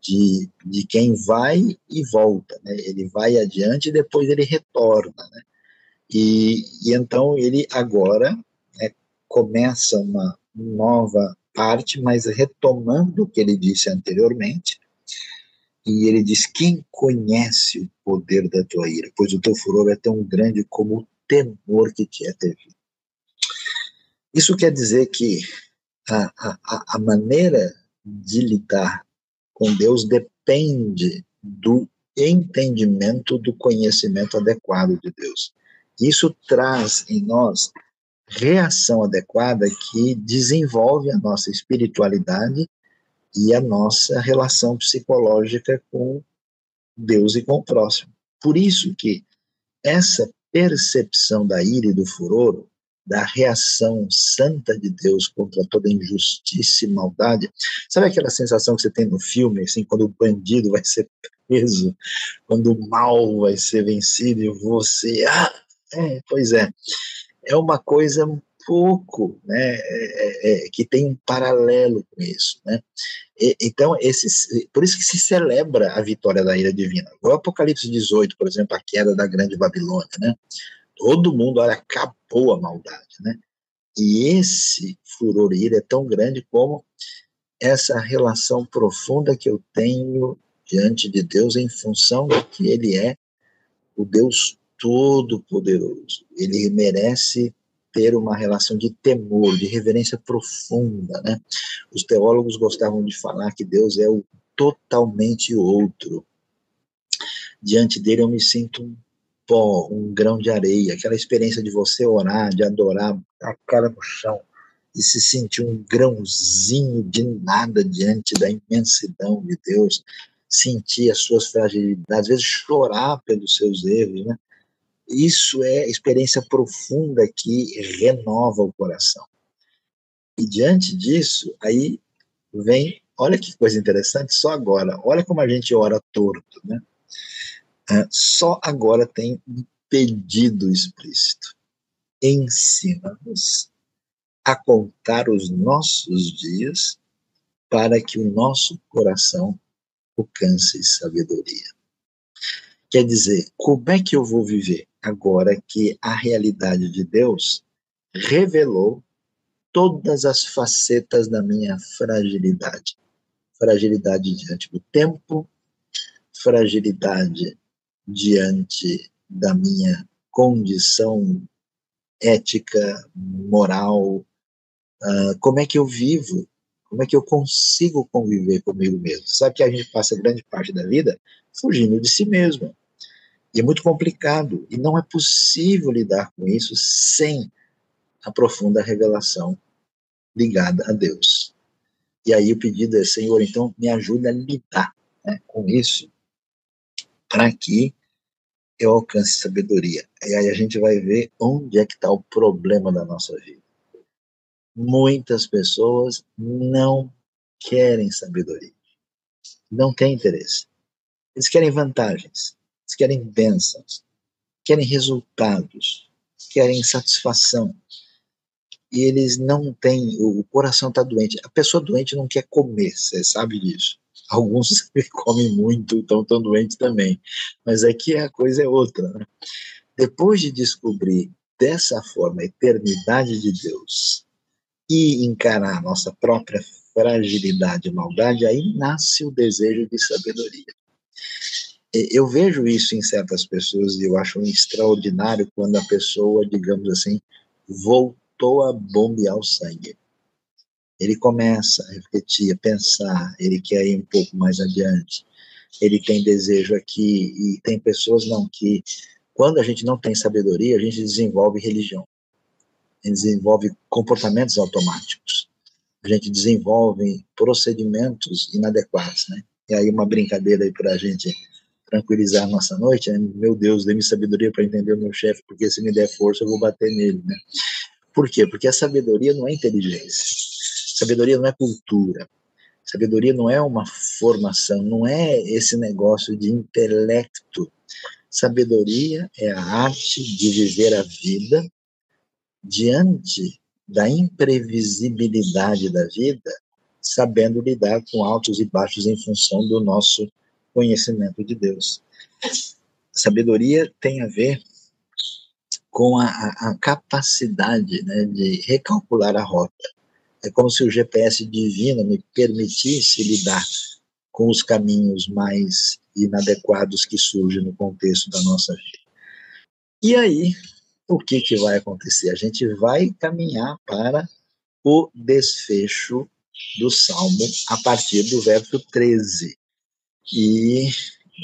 de, 0.00 0.50
de 0.64 0.86
quem 0.86 1.14
vai 1.14 1.60
e 1.90 2.02
volta, 2.10 2.58
né? 2.64 2.74
Ele 2.78 3.06
vai 3.08 3.36
adiante 3.36 3.88
e 3.88 3.92
depois 3.92 4.28
ele 4.28 4.44
retorna, 4.44 5.28
né? 5.30 5.42
E, 6.10 6.64
e 6.84 6.94
então 6.94 7.38
ele 7.38 7.66
agora 7.72 8.32
né, 8.76 8.90
começa 9.28 9.98
uma 9.98 10.38
nova 10.54 11.36
parte, 11.54 12.00
mas 12.00 12.26
retomando 12.26 13.22
o 13.22 13.28
que 13.28 13.40
ele 13.40 13.56
disse 13.56 13.90
anteriormente, 13.90 14.78
e 15.86 16.08
ele 16.08 16.22
diz: 16.22 16.46
Quem 16.46 16.84
conhece 16.90 17.80
o 17.80 17.90
poder 18.04 18.48
da 18.48 18.64
tua 18.64 18.88
ira? 18.88 19.10
Pois 19.16 19.32
o 19.32 19.40
teu 19.40 19.54
furor 19.54 19.90
é 19.90 19.96
tão 19.96 20.22
grande 20.22 20.64
como 20.68 21.00
o 21.00 21.06
temor 21.34 21.92
que 21.92 22.06
te 22.06 22.26
é 22.26 22.32
devido. 22.40 22.74
Isso 24.32 24.56
quer 24.56 24.70
dizer 24.70 25.06
que 25.06 25.40
a, 26.08 26.32
a, 26.38 26.96
a 26.96 26.98
maneira 26.98 27.74
de 28.04 28.40
lidar 28.40 29.04
com 29.52 29.74
Deus 29.74 30.04
depende 30.04 31.24
do 31.42 31.88
entendimento 32.16 33.38
do 33.38 33.52
conhecimento 33.54 34.36
adequado 34.36 35.00
de 35.00 35.12
Deus. 35.16 35.52
Isso 36.00 36.34
traz 36.46 37.04
em 37.08 37.22
nós 37.22 37.72
reação 38.26 39.04
adequada 39.04 39.66
que 39.68 40.14
desenvolve 40.14 41.10
a 41.10 41.18
nossa 41.18 41.50
espiritualidade 41.50 42.68
e 43.36 43.54
a 43.54 43.60
nossa 43.60 44.20
relação 44.20 44.76
psicológica 44.76 45.82
com 45.90 46.22
Deus 46.96 47.34
e 47.34 47.42
com 47.42 47.54
o 47.54 47.64
próximo. 47.64 48.12
Por 48.40 48.56
isso 48.56 48.94
que 48.96 49.24
essa 49.82 50.28
percepção 50.54 51.44
da 51.44 51.60
ira 51.64 51.88
e 51.88 51.92
do 51.92 52.06
furor, 52.06 52.64
da 53.04 53.24
reação 53.24 54.06
santa 54.08 54.78
de 54.78 54.88
Deus 54.88 55.26
contra 55.26 55.66
toda 55.68 55.90
injustiça 55.90 56.84
e 56.84 56.88
maldade, 56.88 57.50
sabe 57.88 58.06
aquela 58.06 58.30
sensação 58.30 58.76
que 58.76 58.82
você 58.82 58.90
tem 58.90 59.06
no 59.06 59.18
filme, 59.18 59.62
assim, 59.62 59.82
quando 59.82 60.04
o 60.04 60.14
bandido 60.16 60.70
vai 60.70 60.84
ser 60.84 61.10
preso, 61.48 61.94
quando 62.46 62.72
o 62.72 62.88
mal 62.88 63.40
vai 63.40 63.56
ser 63.56 63.84
vencido 63.84 64.44
e 64.44 64.48
você, 64.48 65.24
ah, 65.28 65.52
é, 65.92 66.20
pois 66.28 66.52
é, 66.52 66.70
é 67.46 67.56
uma 67.56 67.78
coisa 67.78 68.24
pouco, 68.66 69.40
né, 69.44 69.74
é, 69.76 69.82
é, 69.82 70.66
é, 70.66 70.68
que 70.70 70.84
tem 70.84 71.06
um 71.06 71.16
paralelo 71.26 72.06
com 72.10 72.22
isso, 72.22 72.60
né? 72.64 72.80
E, 73.40 73.56
então, 73.60 73.96
esses, 74.00 74.48
por 74.72 74.84
isso 74.84 74.96
que 74.96 75.04
se 75.04 75.18
celebra 75.18 75.92
a 75.92 76.02
vitória 76.02 76.44
da 76.44 76.56
ira 76.56 76.72
divina. 76.72 77.10
O 77.22 77.30
Apocalipse 77.30 77.90
18, 77.90 78.36
por 78.36 78.46
exemplo, 78.46 78.76
a 78.76 78.80
queda 78.80 79.14
da 79.14 79.26
grande 79.26 79.56
Babilônia, 79.56 80.08
né? 80.20 80.34
Todo 80.96 81.36
mundo, 81.36 81.60
olha, 81.60 81.74
acabou 81.74 82.52
a 82.54 82.60
maldade, 82.60 83.16
né? 83.20 83.36
E 83.96 84.28
esse 84.38 84.98
furor 85.04 85.52
e 85.52 85.64
ira 85.64 85.78
é 85.78 85.80
tão 85.80 86.06
grande 86.06 86.46
como 86.50 86.84
essa 87.60 87.98
relação 88.00 88.64
profunda 88.64 89.36
que 89.36 89.48
eu 89.48 89.62
tenho 89.72 90.38
diante 90.66 91.08
de 91.08 91.22
Deus 91.22 91.56
em 91.56 91.68
função 91.68 92.26
de 92.26 92.42
que 92.44 92.68
Ele 92.68 92.96
é 92.96 93.16
o 93.96 94.04
Deus 94.04 94.58
Todo-Poderoso. 94.80 96.26
Ele 96.36 96.68
merece 96.70 97.54
ter 97.94 98.16
uma 98.16 98.36
relação 98.36 98.76
de 98.76 98.90
temor, 98.90 99.56
de 99.56 99.66
reverência 99.66 100.18
profunda, 100.18 101.22
né? 101.22 101.40
Os 101.94 102.02
teólogos 102.02 102.56
gostavam 102.56 103.04
de 103.04 103.16
falar 103.16 103.52
que 103.52 103.64
Deus 103.64 103.98
é 103.98 104.08
o 104.08 104.24
totalmente 104.56 105.54
outro. 105.54 106.26
Diante 107.62 108.00
dele 108.00 108.22
eu 108.22 108.28
me 108.28 108.40
sinto 108.40 108.82
um 108.82 108.96
pó, 109.46 109.88
um 109.90 110.12
grão 110.12 110.38
de 110.38 110.50
areia, 110.50 110.94
aquela 110.94 111.14
experiência 111.14 111.62
de 111.62 111.70
você 111.70 112.04
orar, 112.04 112.50
de 112.50 112.64
adorar, 112.64 113.16
a 113.40 113.54
cara 113.66 113.88
no 113.88 114.02
chão 114.02 114.40
e 114.94 115.02
se 115.02 115.20
sentir 115.20 115.62
um 115.64 115.84
grãozinho 115.88 117.02
de 117.02 117.22
nada 117.22 117.84
diante 117.84 118.34
da 118.34 118.48
imensidão 118.50 119.42
de 119.44 119.58
Deus, 119.64 120.02
sentir 120.48 121.10
as 121.10 121.18
suas 121.18 121.48
fragilidades, 121.48 122.18
às 122.18 122.26
vezes 122.28 122.44
chorar 122.44 123.20
pelos 123.24 123.56
seus 123.56 123.84
erros, 123.84 124.24
né? 124.24 124.36
Isso 125.08 125.62
é 125.62 125.88
experiência 125.88 126.42
profunda 126.48 127.26
que 127.34 127.80
renova 127.98 128.62
o 128.62 128.72
coração. 128.72 129.24
E 130.38 130.46
diante 130.46 130.96
disso, 130.96 131.54
aí 131.62 132.00
vem, 132.52 133.02
olha 133.16 133.38
que 133.38 133.56
coisa 133.56 133.78
interessante, 133.78 134.34
só 134.34 134.50
agora, 134.50 134.98
olha 135.04 135.24
como 135.24 135.40
a 135.40 135.48
gente 135.48 135.74
ora 135.74 136.02
torto, 136.12 136.60
né? 136.64 136.80
É, 137.90 138.06
só 138.10 138.58
agora 138.62 139.06
tem 139.06 139.40
um 139.46 139.64
pedido 139.88 140.70
explícito. 140.70 141.54
Ensina-nos 142.22 143.70
a 144.44 144.56
contar 144.56 145.28
os 145.28 145.50
nossos 145.50 146.32
dias 146.32 146.98
para 147.68 148.00
que 148.02 148.18
o 148.18 148.30
nosso 148.30 148.80
coração 148.88 149.58
alcance 150.16 150.82
sabedoria. 150.82 151.70
Quer 152.90 153.04
dizer, 153.04 153.48
como 153.56 153.90
é 153.90 154.02
que 154.02 154.14
eu 154.16 154.24
vou 154.24 154.44
viver? 154.44 154.86
Agora 155.04 155.60
que 155.68 155.98
a 156.00 156.14
realidade 156.14 156.88
de 156.88 157.04
Deus 157.04 157.62
revelou 158.14 159.02
todas 159.72 160.24
as 160.24 160.46
facetas 160.46 161.28
da 161.28 161.42
minha 161.42 161.76
fragilidade. 161.96 162.96
Fragilidade 163.58 164.34
diante 164.34 164.70
do 164.70 164.80
tempo, 164.92 165.48
fragilidade 166.32 167.58
diante 168.06 169.10
da 169.28 169.54
minha 169.54 170.08
condição 170.30 171.42
ética, 172.20 173.08
moral, 173.14 174.24
uh, 175.02 175.38
como 175.40 175.60
é 175.60 175.66
que 175.66 175.78
eu 175.78 175.86
vivo, 175.86 176.48
como 176.88 177.02
é 177.02 177.06
que 177.06 177.16
eu 177.16 177.22
consigo 177.22 178.08
conviver 178.10 178.62
comigo 178.62 178.98
mesmo. 178.98 179.26
Sabe 179.26 179.56
que 179.56 179.62
a 179.62 179.70
gente 179.70 179.90
passa 179.90 180.16
grande 180.16 180.44
parte 180.44 180.72
da 180.72 180.86
vida 180.86 181.20
fugindo 181.52 182.00
de 182.00 182.08
si 182.08 182.24
mesmo, 182.24 182.74
e 183.54 183.60
é 183.60 183.62
muito 183.62 183.82
complicado, 183.82 184.66
e 184.68 184.76
não 184.76 184.98
é 184.98 185.02
possível 185.02 185.92
lidar 185.92 186.32
com 186.36 186.48
isso 186.48 186.74
sem 186.74 187.50
a 188.24 188.32
profunda 188.32 188.82
revelação 188.82 189.56
ligada 190.34 190.84
a 190.88 190.92
Deus. 190.92 191.54
E 192.26 192.34
aí 192.34 192.52
o 192.52 192.58
pedido 192.58 192.96
é, 192.96 193.04
Senhor, 193.04 193.40
então 193.40 193.72
me 193.78 193.88
ajuda 193.88 194.30
a 194.30 194.32
lidar 194.32 194.92
né, 195.24 195.40
com 195.46 195.68
isso, 195.68 196.10
para 197.28 197.52
que 197.52 197.94
eu 198.78 198.90
alcance 198.90 199.38
sabedoria. 199.38 200.08
E 200.24 200.34
aí 200.34 200.48
a 200.48 200.54
gente 200.54 200.80
vai 200.80 200.98
ver 200.98 201.30
onde 201.38 201.78
é 201.78 201.86
que 201.86 201.94
está 201.94 202.10
o 202.10 202.22
problema 202.22 202.92
da 202.92 203.04
nossa 203.04 203.38
vida. 203.40 203.62
Muitas 204.74 205.46
pessoas 205.46 206.24
não 206.36 207.12
querem 207.60 208.10
sabedoria, 208.10 208.72
não 209.70 209.94
têm 209.94 210.14
interesse. 210.14 210.66
Eles 211.36 211.48
querem 211.48 211.70
vantagens, 211.70 212.56
querem 212.92 213.22
bênçãos, 213.22 214.02
querem 214.64 214.84
resultados, 214.84 216.10
querem 216.50 216.82
satisfação. 216.82 217.74
E 218.92 219.00
eles 219.00 219.38
não 219.38 219.72
têm, 219.72 220.16
o 220.20 220.44
coração 220.44 220.88
está 220.88 221.02
doente. 221.02 221.38
A 221.44 221.48
pessoa 221.48 221.82
doente 221.82 222.14
não 222.14 222.28
quer 222.28 222.46
comer, 222.48 222.90
você 222.90 223.24
sabe 223.24 223.58
disso. 223.58 223.98
Alguns 224.28 224.90
comem 225.10 225.50
muito, 225.56 225.98
estão 225.98 226.24
tão 226.24 226.40
doentes 226.40 226.76
também. 226.76 227.20
Mas 227.64 227.82
aqui 227.84 228.16
a 228.16 228.28
coisa 228.28 228.62
é 228.62 228.68
outra. 228.68 229.08
Né? 229.08 229.26
Depois 229.96 230.40
de 230.40 230.52
descobrir 230.52 231.30
dessa 231.58 232.02
forma 232.02 232.42
a 232.42 232.44
eternidade 232.44 233.40
de 233.40 233.52
Deus 233.62 234.24
e 234.90 235.24
encarar 235.24 235.78
a 235.78 235.82
nossa 235.82 236.12
própria 236.12 236.60
fragilidade 236.92 237.88
e 237.88 237.92
maldade, 237.92 238.46
aí 238.46 238.74
nasce 238.76 239.24
o 239.24 239.30
desejo 239.30 239.88
de 239.88 239.98
sabedoria. 239.98 240.64
Eu 241.94 242.26
vejo 242.26 242.66
isso 242.66 242.96
em 242.96 243.02
certas 243.02 243.46
pessoas 243.46 243.94
e 243.94 244.04
eu 244.04 244.18
acho 244.18 244.40
extraordinário 244.42 245.48
quando 245.54 245.76
a 245.76 245.84
pessoa, 245.84 246.44
digamos 246.44 246.90
assim, 246.90 247.20
voltou 247.68 248.64
a 248.64 248.72
bombear 248.72 249.38
o 249.38 249.44
sangue. 249.44 249.96
Ele 250.98 251.14
começa 251.14 251.84
a 251.84 251.92
refletir, 251.92 252.52
a 252.52 252.56
pensar, 252.56 253.36
ele 253.38 253.60
quer 253.60 253.86
ir 253.86 253.96
um 253.96 254.04
pouco 254.06 254.36
mais 254.36 254.58
adiante, 254.58 255.24
ele 255.80 256.00
tem 256.00 256.24
desejo 256.24 256.74
aqui, 256.74 257.32
e 257.36 257.60
tem 257.62 257.78
pessoas 257.78 258.26
não 258.26 258.48
que, 258.52 258.82
quando 259.32 259.58
a 259.58 259.62
gente 259.62 259.84
não 259.84 259.96
tem 259.96 260.16
sabedoria, 260.16 260.76
a 260.76 260.80
gente 260.80 261.00
desenvolve 261.00 261.60
religião, 261.60 262.06
a 263.04 263.08
gente 263.08 263.22
desenvolve 263.22 263.70
comportamentos 263.88 264.58
automáticos, 264.58 265.48
a 266.02 266.08
gente 266.08 266.28
desenvolve 266.28 267.24
procedimentos 267.36 268.52
inadequados, 268.52 269.26
né? 269.28 269.42
E 269.68 269.74
aí 269.74 269.90
uma 269.90 270.06
brincadeira 270.06 270.64
aí 270.64 270.72
para 270.72 270.92
a 270.92 270.96
gente 270.96 271.32
tranquilizar 271.86 272.48
nossa 272.48 272.76
noite, 272.78 273.10
né? 273.10 273.18
meu 273.34 273.54
Deus, 273.54 273.84
dê-me 273.84 274.02
sabedoria 274.02 274.50
para 274.50 274.64
entender 274.64 274.92
o 274.92 274.98
meu 274.98 275.12
chefe, 275.12 275.42
porque 275.46 275.70
se 275.70 275.82
me 275.82 275.92
der 275.92 276.08
força 276.08 276.44
eu 276.44 276.48
vou 276.48 276.58
bater 276.58 276.90
nele, 276.90 277.22
né? 277.24 277.36
Por 278.12 278.28
quê? 278.28 278.46
Porque 278.46 278.68
a 278.68 278.72
sabedoria 278.72 279.34
não 279.34 279.48
é 279.48 279.52
inteligência, 279.52 280.24
sabedoria 280.96 281.36
não 281.36 281.46
é 281.46 281.52
cultura, 281.52 282.28
sabedoria 282.84 283.34
não 283.34 283.50
é 283.50 283.60
uma 283.60 283.84
formação, 284.18 284.82
não 284.82 285.06
é 285.06 285.40
esse 285.42 285.76
negócio 285.76 286.36
de 286.36 286.50
intelecto. 286.50 287.70
Sabedoria 288.30 289.30
é 289.38 289.50
a 289.52 289.60
arte 289.60 290.22
de 290.22 290.50
viver 290.50 290.94
a 290.94 291.02
vida 291.02 291.68
diante 292.62 293.60
da 293.86 294.08
imprevisibilidade 294.08 295.90
da 295.92 296.06
vida, 296.06 296.50
sabendo 297.00 297.60
lidar 297.60 298.02
com 298.10 298.24
altos 298.24 298.58
e 298.60 298.64
baixos 298.64 299.06
em 299.06 299.16
função 299.16 299.66
do 299.68 299.80
nosso 299.80 300.26
conhecimento 300.74 301.42
de 301.44 301.54
Deus. 301.54 302.02
Sabedoria 303.12 303.90
tem 304.00 304.20
a 304.20 304.26
ver 304.26 304.60
com 305.90 306.18
a, 306.18 306.26
a 306.26 306.76
capacidade 306.80 308.02
né, 308.02 308.24
de 308.24 308.62
recalcular 308.66 309.36
a 309.36 309.44
rota. 309.44 309.88
É 310.44 310.50
como 310.50 310.68
se 310.68 310.82
o 310.82 310.90
GPS 310.90 311.46
divino 311.46 312.04
me 312.04 312.22
permitisse 312.34 313.22
lidar 313.22 313.64
com 314.32 314.50
os 314.50 314.62
caminhos 314.62 315.28
mais 315.28 315.98
inadequados 316.16 317.04
que 317.04 317.16
surgem 317.16 317.62
no 317.62 317.74
contexto 317.74 318.28
da 318.28 318.42
nossa 318.42 318.74
vida. 318.74 318.98
E 320.02 320.16
aí, 320.16 320.52
o 321.08 321.18
que, 321.18 321.40
que 321.40 321.56
vai 321.56 321.76
acontecer? 321.76 322.30
A 322.30 322.34
gente 322.34 322.66
vai 322.74 323.10
caminhar 323.18 323.78
para 323.86 324.28
o 324.82 325.08
desfecho 325.14 326.28
do 326.78 326.90
Salmo 326.90 327.46
a 327.68 327.76
partir 327.78 328.24
do 328.24 328.40
verso 328.42 328.78
13. 328.90 329.56
E 330.32 330.88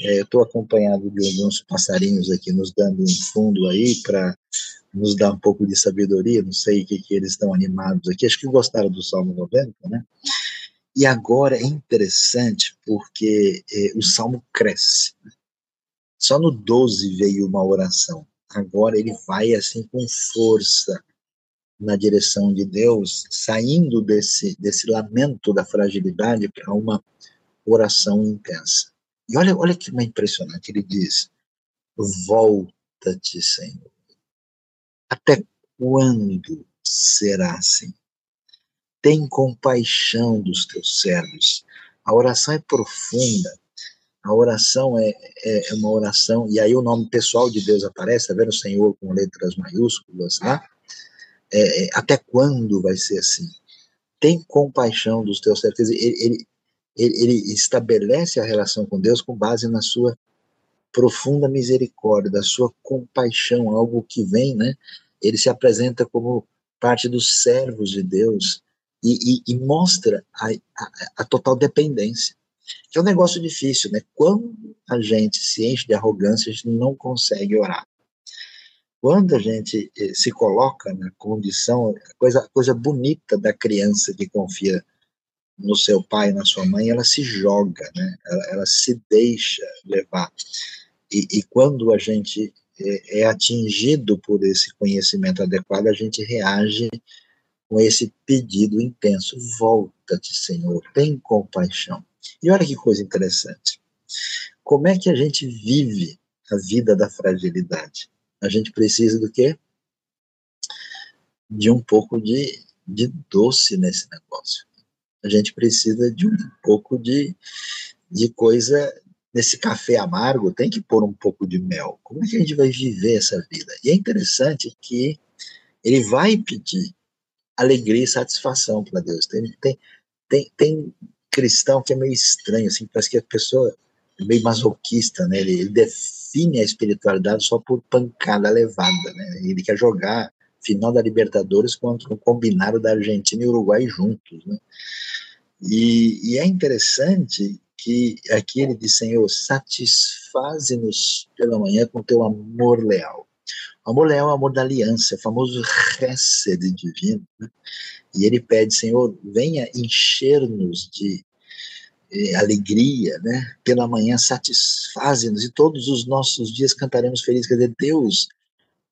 é, 0.03 0.21
estou 0.21 0.43
acompanhado 0.43 1.11
de 1.11 1.27
alguns 1.27 1.63
passarinhos 1.63 2.31
aqui 2.31 2.53
nos 2.53 2.73
dando 2.73 3.03
um 3.03 3.09
fundo 3.33 3.67
aí 3.69 3.97
para 4.03 4.37
nos 4.93 5.15
dar 5.17 5.33
um 5.33 5.39
pouco 5.39 5.67
de 5.67 5.77
sabedoria, 5.77 6.43
não 6.43 6.53
sei 6.53 6.83
o 6.83 6.87
que, 6.87 7.01
que 7.01 7.15
eles 7.15 7.33
estão 7.33 7.55
animados 7.55 8.09
aqui, 8.09 8.27
acho 8.27 8.41
que 8.41 8.47
gostaram 8.47 8.91
do 8.91 9.03
Salmo 9.03 9.33
90, 9.35 9.75
né? 9.89 10.05
E 10.97 11.07
agora 11.07 11.57
é 11.57 11.63
interessante 11.63 12.77
porque 12.85 13.65
é, 13.73 13.93
o 13.97 14.03
Salmo 14.03 14.45
cresce. 14.53 15.13
Só 16.19 16.39
no 16.39 16.51
12 16.51 17.17
veio 17.17 17.47
uma 17.47 17.65
oração. 17.65 18.27
Agora 18.51 18.99
ele 18.99 19.15
vai 19.27 19.55
assim 19.55 19.85
com 19.85 20.05
força 20.09 21.03
na 21.79 21.97
direção 21.97 22.53
de 22.53 22.65
Deus, 22.65 23.25
saindo 23.31 24.03
desse, 24.03 24.55
desse 24.61 24.91
lamento 24.91 25.55
da 25.55 25.65
fragilidade 25.65 26.49
para 26.49 26.75
uma 26.75 27.03
oração 27.65 28.23
intensa. 28.25 28.91
E 29.29 29.37
olha, 29.37 29.57
olha 29.57 29.77
que 29.77 29.91
impressionante, 29.91 30.71
ele 30.71 30.83
diz: 30.83 31.31
Volta-te, 32.27 33.41
Senhor. 33.41 33.91
Até 35.09 35.43
quando 35.79 36.67
será 36.85 37.55
assim? 37.55 37.93
Tem 39.03 39.27
compaixão 39.29 40.41
dos 40.41 40.67
teus 40.67 41.01
servos. 41.01 41.65
A 42.05 42.15
oração 42.15 42.55
é 42.55 42.59
profunda. 42.59 43.59
A 44.23 44.35
oração 44.35 44.99
é, 44.99 45.09
é, 45.45 45.71
é, 45.71 45.75
uma 45.75 45.91
oração, 45.91 46.47
e 46.51 46.61
aí 46.61 46.77
o 46.77 46.83
nome 46.83 47.09
pessoal 47.09 47.49
de 47.49 47.65
Deus 47.65 47.85
aparece, 47.85 48.29
tá 48.29 48.35
vendo? 48.35 48.51
O 48.51 48.53
Senhor 48.53 48.95
com 49.01 49.13
letras 49.13 49.57
maiúsculas 49.57 50.39
lá. 50.41 50.63
É, 51.53 51.85
é, 51.85 51.91
até 51.95 52.19
quando 52.19 52.83
vai 52.83 52.97
ser 52.97 53.19
assim? 53.19 53.49
Tem 54.21 54.43
compaixão 54.43 55.25
dos 55.25 55.41
teus 55.41 55.61
servos. 55.61 55.89
Ele, 55.89 56.15
ele, 56.23 56.47
ele, 57.01 57.23
ele 57.23 57.53
estabelece 57.53 58.39
a 58.39 58.45
relação 58.45 58.85
com 58.85 59.01
Deus 59.01 59.23
com 59.23 59.35
base 59.35 59.67
na 59.69 59.81
sua 59.81 60.19
profunda 60.93 61.49
misericórdia, 61.49 62.31
da 62.31 62.43
sua 62.43 62.71
compaixão, 62.83 63.71
algo 63.71 64.05
que 64.07 64.23
vem, 64.25 64.55
né? 64.55 64.75
Ele 65.23 65.39
se 65.39 65.49
apresenta 65.49 66.05
como 66.05 66.47
parte 66.79 67.09
dos 67.09 67.43
servos 67.43 67.91
de 67.91 68.03
Deus 68.03 68.63
e, 69.03 69.37
e, 69.37 69.55
e 69.55 69.59
mostra 69.59 70.25
a, 70.35 70.49
a, 70.49 70.91
a, 71.19 71.25
total 71.25 71.57
dependência. 71.57 72.35
Que 72.91 72.99
é 72.99 73.01
um 73.01 73.05
negócio 73.05 73.41
difícil, 73.41 73.91
né? 73.93 74.03
Quando 74.15 74.55
a 74.89 75.01
gente 75.01 75.39
se 75.39 75.67
enche 75.67 75.87
de 75.87 75.95
arrogância, 75.95 76.51
a 76.51 76.55
gente 76.55 76.69
não 76.69 76.95
consegue 76.95 77.57
orar. 77.57 77.87
Quando 79.01 79.35
a 79.35 79.39
gente 79.39 79.91
eh, 79.97 80.13
se 80.13 80.31
coloca 80.31 80.93
na 80.93 81.11
condição, 81.13 81.95
coisa, 82.19 82.47
coisa 82.53 82.75
bonita 82.75 83.39
da 83.39 83.53
criança 83.53 84.13
que 84.13 84.29
confia 84.29 84.85
no 85.63 85.77
seu 85.77 86.03
pai, 86.03 86.33
na 86.33 86.45
sua 86.45 86.65
mãe, 86.65 86.91
ela 86.91 87.05
se 87.05 87.23
joga, 87.23 87.91
né? 87.95 88.19
ela, 88.27 88.47
ela 88.53 88.67
se 88.67 89.01
deixa 89.11 89.63
levar. 89.85 90.33
E, 91.13 91.27
e 91.31 91.43
quando 91.43 91.93
a 91.93 91.99
gente 91.99 92.53
é, 92.81 93.21
é, 93.21 93.25
atingido 93.25 94.19
por 94.19 94.43
esse 94.45 94.73
conhecimento 94.75 95.43
adequado, 95.43 95.87
a 95.87 95.93
gente 95.93 96.23
reage 96.25 96.89
com 97.69 97.81
esse 97.81 98.13
pedido 98.25 98.81
intenso: 98.81 99.37
volta-te, 99.59 100.35
Senhor, 100.35 100.83
tem 100.95 101.19
compaixão. 101.19 102.05
E 102.43 102.51
olha 102.51 102.67
que 102.67 102.77
coisa 102.77 103.03
interessante. 103.03 103.81
Como 104.65 104.89
é 104.89 104.99
que 104.99 105.11
a 105.11 105.15
gente 105.15 105.47
vive 105.47 106.19
a 106.51 106.57
vida 106.57 106.97
da 106.97 107.11
fragilidade? 107.11 108.09
A 108.41 108.49
gente 108.49 108.73
precisa 108.73 109.19
do 109.19 109.31
quê? 109.31 109.59
De 111.49 111.71
um 111.71 111.81
pouco 111.81 112.21
de, 112.21 112.65
de 112.87 113.09
doce 113.29 113.77
nesse 113.77 114.09
negócio 114.11 114.70
a 115.25 115.29
gente 115.29 115.53
precisa 115.53 116.11
de 116.11 116.27
um 116.27 116.37
pouco 116.63 116.99
de, 116.99 117.35
de 118.11 118.29
coisa 118.31 118.93
nesse 119.33 119.59
café 119.59 119.97
amargo, 119.97 120.53
tem 120.53 120.69
que 120.69 120.81
pôr 120.81 121.05
um 121.05 121.13
pouco 121.13 121.47
de 121.47 121.59
mel. 121.59 122.01
Como 122.03 122.25
é 122.25 122.27
que 122.27 122.37
a 122.37 122.41
gente 122.41 122.55
vai 122.55 122.69
viver 122.69 123.15
essa 123.15 123.37
vida? 123.51 123.73
E 123.85 123.91
é 123.91 123.95
interessante 123.95 124.77
que 124.81 125.19
ele 125.85 126.03
vai 126.05 126.37
pedir 126.37 126.95
alegria 127.57 128.05
e 128.05 128.09
satisfação 128.09 128.83
para 128.83 129.01
Deus. 129.01 129.27
Tem, 129.27 129.43
tem, 129.61 129.79
tem, 130.29 130.53
tem 130.57 130.95
cristão 131.31 131.83
que 131.83 131.93
é 131.93 131.97
meio 131.97 132.13
estranho, 132.13 132.67
assim, 132.67 132.87
parece 132.87 133.11
que 133.11 133.19
a 133.19 133.23
pessoa 133.23 133.75
é 134.21 134.25
meio 134.25 134.43
masoquista, 134.43 135.27
né? 135.29 135.41
Ele, 135.41 135.61
ele 135.61 135.69
define 135.69 136.61
a 136.61 136.65
espiritualidade 136.65 137.45
só 137.45 137.59
por 137.59 137.83
pancada 137.83 138.51
levada, 138.51 139.15
né? 139.15 139.41
Ele 139.45 139.63
quer 139.63 139.77
jogar 139.77 140.33
final 140.63 140.93
da 140.93 141.03
Libertadores 141.03 141.75
contra 141.75 142.13
um 142.13 142.17
combinado 142.17 142.81
da 142.81 142.93
Argentina 142.93 143.43
e 143.43 143.47
Uruguai 143.47 143.87
juntos, 143.87 144.45
né? 144.47 144.59
E, 145.63 146.33
e 146.33 146.39
é 146.39 146.47
interessante 146.47 147.61
que 147.77 148.17
aqui 148.31 148.61
ele 148.61 148.75
diz, 148.75 148.97
Senhor, 148.97 149.29
satisfaze-nos 149.29 151.29
pela 151.37 151.59
manhã 151.59 151.87
com 151.87 152.03
teu 152.03 152.23
amor 152.23 152.85
leal. 152.85 153.27
O 153.87 153.91
amor 153.91 154.09
leal 154.09 154.29
é 154.29 154.33
o 154.33 154.35
amor 154.35 154.53
da 154.53 154.63
aliança, 154.63 155.15
é 155.15 155.19
o 155.19 155.21
famoso 155.21 155.63
Hesed 156.01 156.71
divino. 156.73 157.27
Né? 157.39 157.51
E 158.15 158.25
ele 158.25 158.41
pede, 158.41 158.75
Senhor, 158.75 159.17
venha 159.23 159.69
encher-nos 159.75 160.89
de 160.91 161.25
eh, 162.13 162.35
alegria, 162.37 163.19
né? 163.21 163.55
Pela 163.65 163.89
manhã 163.89 164.19
satisfaze-nos 164.19 165.45
e 165.45 165.51
todos 165.51 165.89
os 165.89 166.07
nossos 166.07 166.53
dias 166.53 166.75
cantaremos 166.75 167.23
felizes. 167.23 167.47
Quer 167.47 167.55
dizer, 167.55 167.75
Deus, 167.79 168.29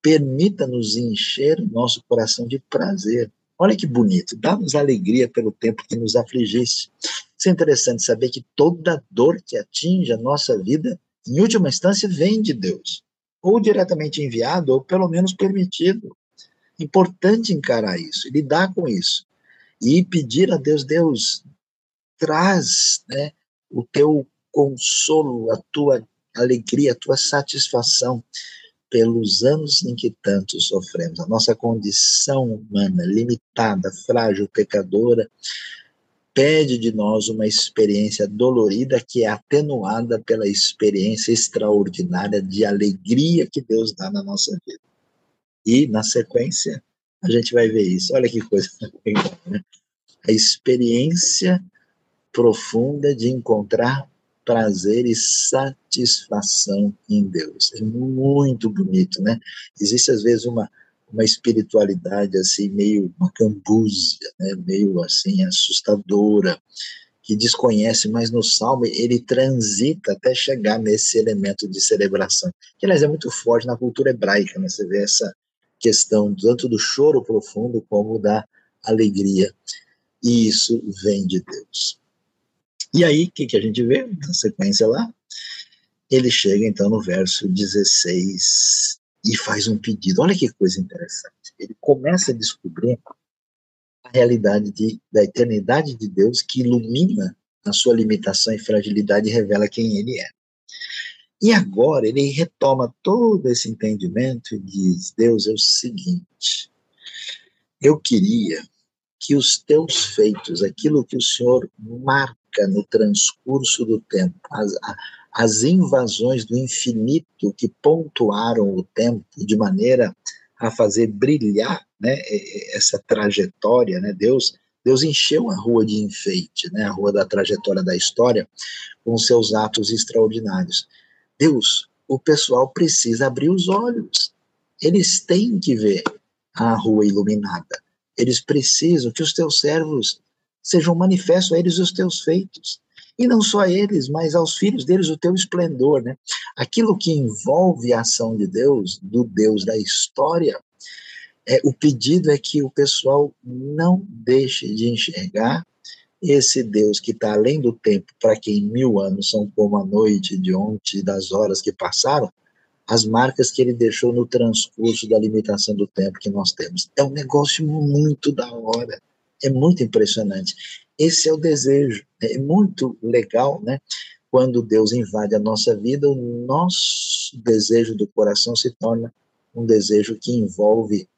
permita-nos 0.03 0.97
encher 0.97 1.61
o 1.61 1.69
nosso 1.69 2.03
coração 2.09 2.47
de 2.47 2.59
prazer 2.71 3.31
Olha 3.59 3.77
que 3.77 3.89
bonito, 3.89 4.37
dá-nos 4.37 4.77
alegria 4.77 5.29
pelo 5.29 5.51
tempo 5.51 5.83
que 5.89 5.97
nos 5.97 6.15
afligiste. 6.15 6.93
Isso 7.37 7.49
é 7.49 7.51
interessante 7.51 8.05
saber 8.05 8.29
que 8.29 8.47
toda 8.55 9.03
dor 9.11 9.43
que 9.45 9.57
atinge 9.57 10.13
a 10.13 10.17
nossa 10.17 10.57
vida, 10.63 10.99
em 11.27 11.41
última 11.41 11.69
instância, 11.69 12.09
vem 12.09 12.41
de 12.41 12.55
Deus, 12.55 13.03
ou 13.43 13.59
diretamente 13.59 14.23
enviado, 14.23 14.73
ou 14.73 14.81
pelo 14.81 15.09
menos 15.09 15.33
permitido. 15.33 16.17
Importante 16.79 17.53
encarar 17.53 17.99
isso, 17.99 18.31
lidar 18.31 18.73
com 18.73 18.87
isso 18.87 19.27
e 19.83 20.05
pedir 20.05 20.53
a 20.53 20.57
Deus, 20.57 20.85
Deus, 20.85 21.45
traz 22.17 23.03
né, 23.09 23.33
o 23.69 23.85
teu 23.85 24.25
consolo, 24.53 25.51
a 25.51 25.61
tua 25.73 26.07
alegria, 26.37 26.93
a 26.93 26.97
tua 26.97 27.17
satisfação 27.17 28.23
pelos 28.91 29.43
anos 29.43 29.84
em 29.84 29.95
que 29.95 30.14
tanto 30.22 30.61
sofremos. 30.61 31.20
A 31.20 31.26
nossa 31.26 31.55
condição 31.55 32.45
humana, 32.45 33.05
limitada, 33.05 33.91
frágil, 34.07 34.49
pecadora, 34.49 35.28
pede 36.32 36.78
de 36.78 36.93
nós 36.93 37.28
uma 37.28 37.47
experiência 37.47 38.26
dolorida 38.28 39.01
que 39.01 39.24
é 39.24 39.26
atenuada 39.26 40.20
pela 40.20 40.47
experiência 40.47 41.32
extraordinária 41.32 42.41
de 42.41 42.64
alegria 42.64 43.49
que 43.51 43.61
Deus 43.61 43.93
dá 43.93 44.11
na 44.11 44.22
nossa 44.22 44.57
vida. 44.66 44.80
E, 45.66 45.86
na 45.89 46.03
sequência, 46.03 46.82
a 47.22 47.30
gente 47.30 47.53
vai 47.53 47.68
ver 47.68 47.82
isso. 47.82 48.14
Olha 48.14 48.28
que 48.28 48.41
coisa 48.41 48.68
né? 49.47 49.61
A 50.26 50.32
experiência 50.32 51.62
profunda 52.32 53.14
de 53.14 53.28
encontrar 53.28 54.09
prazer 54.49 55.05
e 55.05 55.15
satisfação 55.15 56.95
em 57.07 57.23
Deus. 57.25 57.71
É 57.75 57.83
muito 57.83 58.71
bonito, 58.71 59.21
né? 59.21 59.39
Existe 59.79 60.11
às 60.11 60.23
vezes 60.23 60.47
uma 60.47 60.71
uma 61.11 61.25
espiritualidade 61.25 62.37
assim 62.37 62.69
meio 62.69 63.15
macambúzia, 63.19 64.31
né? 64.39 64.55
meio 64.67 65.03
assim 65.03 65.43
assustadora, 65.43 66.61
que 67.23 67.35
desconhece, 67.35 68.11
mas 68.11 68.31
no 68.31 68.43
Salmo 68.43 68.85
ele 68.85 69.19
transita 69.19 70.13
até 70.13 70.35
chegar 70.35 70.79
nesse 70.79 71.17
elemento 71.19 71.67
de 71.67 71.81
celebração, 71.81 72.51
que 72.79 72.85
aliás 72.85 73.03
é 73.03 73.09
muito 73.09 73.31
forte 73.31 73.67
na 73.67 73.77
cultura 73.77 74.11
hebraica, 74.11 74.61
né? 74.61 74.69
Você 74.69 74.87
vê 74.87 75.03
essa 75.03 75.35
questão 75.79 76.35
tanto 76.35 76.69
do 76.69 76.79
choro 76.79 77.23
profundo 77.23 77.85
como 77.89 78.19
da 78.19 78.47
alegria. 78.85 79.51
E 80.23 80.47
isso 80.49 80.83
vem 81.03 81.27
de 81.27 81.43
Deus. 81.43 81.99
E 82.95 83.05
aí, 83.05 83.24
o 83.24 83.32
que, 83.32 83.47
que 83.47 83.57
a 83.57 83.61
gente 83.61 83.82
vê 83.84 84.07
na 84.07 84.32
sequência 84.32 84.86
lá? 84.86 85.12
Ele 86.11 86.30
chega 86.30 86.66
então 86.66 86.89
no 86.89 87.03
verso 87.03 87.47
16 87.47 88.99
e 89.26 89.36
faz 89.36 89.68
um 89.68 89.76
pedido. 89.76 90.22
Olha 90.22 90.36
que 90.36 90.49
coisa 90.55 90.80
interessante. 90.80 91.34
Ele 91.59 91.76
começa 91.80 92.30
a 92.30 92.34
descobrir 92.34 92.99
a 94.05 94.11
realidade 94.12 94.70
de, 94.72 95.01
da 95.12 95.22
eternidade 95.22 95.95
de 95.95 96.09
Deus 96.09 96.41
que 96.41 96.61
ilumina 96.61 97.36
a 97.64 97.72
sua 97.72 97.95
limitação 97.95 98.55
e 98.55 98.59
fragilidade 98.59 99.28
e 99.28 99.32
revela 99.32 99.68
quem 99.68 99.99
ele 99.99 100.18
é. 100.18 100.28
E 101.41 101.53
agora 101.53 102.09
ele 102.09 102.30
retoma 102.30 102.93
todo 103.03 103.49
esse 103.49 103.68
entendimento 103.68 104.55
e 104.55 104.59
diz: 104.59 105.12
Deus 105.16 105.47
é 105.47 105.53
o 105.53 105.59
seguinte, 105.59 106.70
eu 107.80 107.99
queria 107.99 108.62
que 109.20 109.36
os 109.36 109.59
teus 109.59 110.07
feitos, 110.07 110.62
aquilo 110.62 111.05
que 111.05 111.16
o 111.16 111.22
Senhor 111.22 111.70
marca 111.78 112.38
no 112.69 112.85
transcurso 112.85 113.85
do 113.85 114.01
tempo, 114.01 114.35
as, 114.51 114.75
as 115.33 115.63
invasões 115.63 116.45
do 116.45 116.57
infinito 116.57 117.55
que 117.57 117.69
pontuaram 117.83 118.75
o 118.75 118.83
tempo 118.83 119.25
de 119.37 119.57
maneira 119.57 120.15
a 120.59 120.71
fazer 120.71 121.07
brilhar 121.07 121.87
né, 122.01 122.19
essa 122.73 123.03
trajetória, 123.07 124.01
né, 124.01 124.13
Deus 124.13 124.55
Deus 124.85 125.03
encheu 125.03 125.51
a 125.51 125.55
rua 125.55 125.85
de 125.85 125.97
enfeite, 125.97 126.73
né, 126.73 126.85
a 126.85 126.91
rua 126.91 127.13
da 127.13 127.25
trajetória 127.25 127.83
da 127.83 127.95
história, 127.95 128.49
com 129.05 129.19
seus 129.19 129.53
atos 129.53 129.91
extraordinários. 129.91 130.89
Deus, 131.39 131.91
o 132.07 132.19
pessoal 132.19 132.71
precisa 132.71 133.27
abrir 133.27 133.51
os 133.51 133.69
olhos. 133.69 134.33
Eles 134.81 135.21
têm 135.21 135.59
que 135.61 135.75
ver 135.75 136.03
a 136.55 136.75
rua 136.75 137.05
iluminada. 137.05 137.83
Eles 138.17 138.41
precisam 138.41 139.13
que 139.13 139.23
os 139.23 139.35
teus 139.35 139.61
servos 139.61 140.21
sejam 140.69 140.95
manifestos 140.95 141.53
a 141.53 141.59
eles 141.59 141.79
os 141.79 141.93
teus 141.93 142.21
feitos. 142.21 142.81
E 143.19 143.27
não 143.27 143.41
só 143.41 143.61
a 143.61 143.71
eles, 143.71 144.09
mas 144.09 144.35
aos 144.35 144.57
filhos 144.57 144.85
deles 144.85 145.09
o 145.09 145.16
teu 145.16 145.35
esplendor, 145.35 146.03
né? 146.03 146.16
Aquilo 146.57 146.97
que 146.97 147.11
envolve 147.11 147.93
a 147.93 148.03
ação 148.03 148.37
de 148.37 148.47
Deus, 148.47 148.99
do 149.03 149.25
Deus 149.25 149.64
da 149.64 149.77
história, 149.77 150.61
é, 151.49 151.61
o 151.64 151.73
pedido 151.73 152.31
é 152.31 152.37
que 152.37 152.62
o 152.62 152.71
pessoal 152.71 153.33
não 153.43 154.07
deixe 154.09 154.73
de 154.75 154.89
enxergar 154.89 155.66
esse 156.21 156.62
Deus 156.62 157.01
que 157.01 157.12
está 157.12 157.33
além 157.33 157.61
do 157.61 157.73
tempo, 157.73 158.12
para 158.21 158.37
quem 158.37 158.62
mil 158.62 159.01
anos 159.01 159.31
são 159.31 159.51
como 159.57 159.77
a 159.79 159.85
noite 159.85 160.37
de 160.37 160.55
ontem, 160.55 161.03
das 161.03 161.33
horas 161.33 161.62
que 161.62 161.73
passaram, 161.73 162.31
as 162.87 163.05
marcas 163.05 163.51
que 163.51 163.62
ele 163.62 163.73
deixou 163.73 164.12
no 164.12 164.27
transcurso 164.27 165.09
da 165.09 165.19
limitação 165.19 165.75
do 165.75 165.87
tempo 165.87 166.19
que 166.19 166.31
nós 166.31 166.53
temos. 166.53 166.91
É 166.97 167.03
um 167.03 167.11
negócio 167.11 167.66
muito 167.66 168.33
da 168.33 168.51
hora, 168.53 169.01
é 169.43 169.51
muito 169.51 169.82
impressionante. 169.82 170.55
Esse 170.99 171.28
é 171.28 171.32
o 171.32 171.36
desejo, 171.36 172.05
é 172.22 172.39
muito 172.39 172.99
legal, 173.03 173.62
né? 173.62 173.78
Quando 174.30 174.62
Deus 174.62 174.93
invade 174.93 175.34
a 175.34 175.39
nossa 175.39 175.76
vida, 175.76 176.09
o 176.09 176.45
nosso 176.47 177.41
desejo 177.43 177.95
do 177.95 178.07
coração 178.07 178.55
se 178.55 178.70
torna 178.72 179.12
um 179.55 179.64
desejo 179.64 180.18
que 180.20 180.32
envolve 180.32 181.09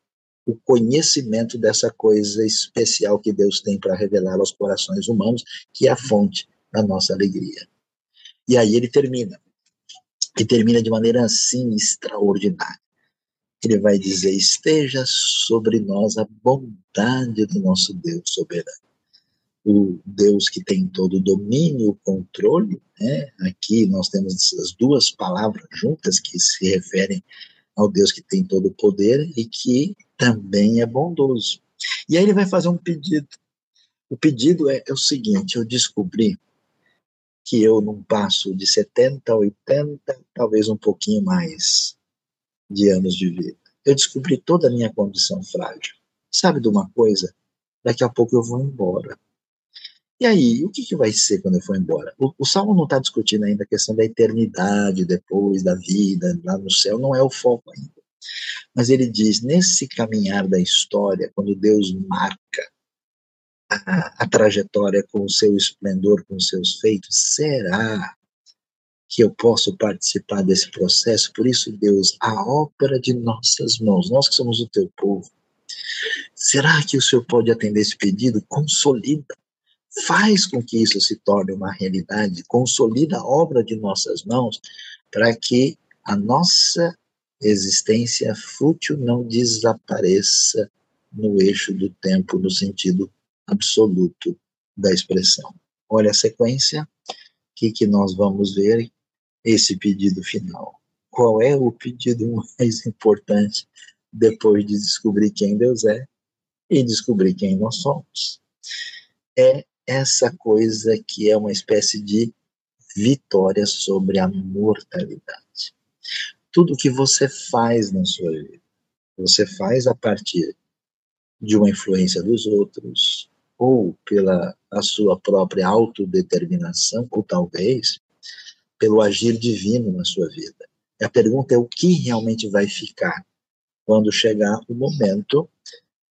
o 0.47 0.55
conhecimento 0.65 1.59
dessa 1.59 1.91
coisa 1.91 2.45
especial 2.45 3.19
que 3.19 3.33
Deus 3.33 3.61
tem 3.61 3.79
para 3.79 3.97
revelar 3.97 4.39
aos 4.39 4.53
corações 4.53 5.09
humanos, 5.09 5.45
que 5.73 5.89
é 5.89 5.91
a 5.91 5.97
fonte 5.97 6.49
da 6.73 6.83
nossa 6.83 7.13
alegria. 7.15 7.67
E 8.49 8.57
aí 8.57 8.75
ele 8.75 8.89
termina 8.89 9.41
que 10.37 10.45
termina 10.45 10.83
de 10.83 10.91
maneira 10.91 11.25
assim 11.25 11.75
extraordinária. 11.75 12.81
Ele 13.63 13.79
vai 13.79 13.99
dizer: 13.99 14.33
esteja 14.33 15.05
sobre 15.07 15.81
nós 15.81 16.17
a 16.17 16.27
bondade 16.43 17.47
do 17.47 17.61
nosso 17.61 17.93
Deus 17.95 18.23
soberano. 18.27 18.91
O 19.65 19.99
Deus 20.07 20.49
que 20.49 20.65
tem 20.65 20.87
todo 20.87 21.19
o 21.19 21.21
domínio, 21.21 21.91
o 21.91 21.95
controle, 21.97 22.81
né? 22.99 23.31
aqui 23.41 23.87
nós 23.87 24.09
temos 24.09 24.35
essas 24.35 24.73
duas 24.73 25.11
palavras 25.11 25.67
juntas 25.71 26.19
que 26.19 26.39
se 26.39 26.67
referem 26.71 27.23
ao 27.77 27.87
Deus 27.91 28.11
que 28.11 28.23
tem 28.23 28.43
todo 28.43 28.69
o 28.69 28.75
poder 28.75 29.31
e 29.37 29.45
que 29.45 29.95
também 30.17 30.81
é 30.81 30.87
bondoso. 30.87 31.61
E 32.09 32.17
aí 32.17 32.25
ele 32.25 32.33
vai 32.33 32.47
fazer 32.47 32.69
um 32.69 32.77
pedido. 32.77 33.29
O 34.09 34.17
pedido 34.17 34.71
é, 34.71 34.83
é 34.87 34.93
o 34.93 34.97
seguinte: 34.97 35.57
eu 35.57 35.65
descobri 35.65 36.39
que 37.45 37.63
eu 37.63 37.81
não 37.81 38.03
passo 38.03 38.55
de 38.55 38.67
70, 38.67 39.35
80, 39.35 40.21
talvez 40.35 40.69
um 40.69 40.77
pouquinho 40.77 41.23
mais 41.23 41.97
de 42.71 42.91
anos 42.91 43.15
de 43.15 43.29
vida. 43.31 43.57
Eu 43.85 43.95
descobri 43.95 44.37
toda 44.37 44.69
a 44.69 44.71
minha 44.71 44.93
condição 44.93 45.43
frágil. 45.43 45.95
Sabe 46.31 46.61
de 46.61 46.69
uma 46.69 46.89
coisa? 46.91 47.35
Daqui 47.83 48.05
a 48.05 48.09
pouco 48.09 48.37
eu 48.37 48.43
vou 48.43 48.61
embora. 48.61 49.19
E 50.21 50.27
aí, 50.27 50.63
o 50.65 50.69
que, 50.69 50.85
que 50.85 50.95
vai 50.95 51.13
ser 51.13 51.41
quando 51.41 51.55
eu 51.55 51.63
for 51.63 51.77
embora? 51.77 52.15
O, 52.19 52.33
o 52.39 52.45
Salmo 52.45 52.75
não 52.75 52.85
está 52.85 52.99
discutindo 52.99 53.45
ainda 53.45 53.65
a 53.65 53.67
questão 53.67 53.97
da 53.97 54.05
eternidade 54.05 55.07
depois 55.07 55.63
da 55.63 55.75
vida, 55.75 56.39
lá 56.45 56.59
no 56.59 56.71
céu, 56.71 56.99
não 56.99 57.15
é 57.15 57.23
o 57.23 57.31
foco 57.31 57.73
ainda. 57.75 57.91
Mas 58.75 58.91
ele 58.91 59.09
diz: 59.09 59.41
nesse 59.41 59.89
caminhar 59.89 60.47
da 60.47 60.61
história, 60.61 61.33
quando 61.35 61.55
Deus 61.55 61.95
marca 62.07 62.71
a, 63.71 64.25
a 64.25 64.29
trajetória 64.29 65.03
com 65.11 65.25
o 65.25 65.31
seu 65.31 65.57
esplendor, 65.57 66.23
com 66.27 66.37
os 66.37 66.49
seus 66.49 66.79
feitos, 66.81 67.35
será 67.35 68.15
que 69.11 69.25
eu 69.25 69.31
posso 69.31 69.77
participar 69.77 70.43
desse 70.43 70.71
processo? 70.71 71.33
Por 71.33 71.47
isso, 71.47 71.73
Deus, 71.73 72.17
a 72.21 72.33
obra 72.49 73.01
de 73.01 73.13
nossas 73.13 73.79
mãos, 73.81 74.09
nós 74.09 74.29
que 74.29 74.37
somos 74.37 74.61
o 74.61 74.69
teu 74.69 74.89
povo, 74.97 75.29
será 76.35 76.81
que 76.85 76.97
o 76.97 77.03
Senhor 77.03 77.25
pode 77.25 77.51
atender 77.51 77.81
esse 77.81 77.97
pedido? 77.97 78.41
Consolida, 78.49 79.37
faz 80.07 80.47
com 80.47 80.63
que 80.63 80.81
isso 80.81 81.01
se 81.01 81.17
torne 81.17 81.53
uma 81.53 81.73
realidade, 81.73 82.45
consolida 82.45 83.19
a 83.19 83.27
obra 83.27 83.65
de 83.65 83.75
nossas 83.75 84.25
mãos, 84.25 84.61
para 85.11 85.35
que 85.37 85.77
a 86.05 86.15
nossa 86.15 86.97
existência 87.43 88.33
fútil 88.37 88.97
não 88.97 89.27
desapareça 89.27 90.71
no 91.13 91.43
eixo 91.43 91.75
do 91.75 91.91
tempo, 91.91 92.39
no 92.39 92.51
sentido 92.51 93.11
absoluto 93.45 94.39
da 94.77 94.93
expressão. 94.93 95.53
Olha 95.89 96.13
a 96.13 96.15
sequência, 96.15 96.87
que, 97.61 97.71
que 97.71 97.87
nós 97.87 98.15
vamos 98.15 98.55
ver? 98.55 98.91
Esse 99.45 99.77
pedido 99.77 100.23
final. 100.23 100.81
Qual 101.11 101.41
é 101.43 101.57
o 101.57 101.73
pedido 101.73 102.31
mais 102.59 102.87
importante 102.87 103.67
depois 104.13 104.65
de 104.67 104.75
descobrir 104.75 105.31
quem 105.31 105.57
Deus 105.57 105.85
é 105.85 106.07
e 106.69 106.83
descobrir 106.83 107.35
quem 107.35 107.57
nós 107.57 107.77
somos? 107.77 108.41
É 109.37 109.65
essa 109.87 110.35
coisa 110.37 110.97
que 111.07 111.31
é 111.31 111.37
uma 111.37 111.51
espécie 111.51 112.01
de 112.01 112.33
vitória 112.95 113.67
sobre 113.67 114.19
a 114.19 114.29
mortalidade. 114.29 115.75
Tudo 116.53 116.77
que 116.77 116.91
você 116.91 117.29
faz 117.29 117.93
na 117.93 118.05
sua 118.05 118.31
vida, 118.31 118.61
você 119.17 119.47
faz 119.47 119.87
a 119.87 119.95
partir 119.95 120.55
de 121.41 121.57
uma 121.57 121.71
influência 121.71 122.23
dos 122.23 122.47
outros, 122.47 123.31
ou 123.57 123.97
pela 124.05 124.57
a 124.71 124.83
sua 124.83 125.19
própria 125.19 125.67
autodeterminação, 125.67 127.09
ou 127.11 127.23
talvez 127.23 128.01
pelo 128.81 129.03
agir 129.03 129.39
divino 129.39 129.93
na 129.93 130.05
sua 130.05 130.27
vida. 130.31 130.67
A 131.03 131.09
pergunta 131.09 131.55
é 131.55 131.59
o 131.59 131.67
que 131.67 131.93
realmente 131.93 132.49
vai 132.49 132.67
ficar 132.67 133.25
quando 133.85 134.11
chegar 134.11 134.59
o 134.67 134.75
momento 134.75 135.49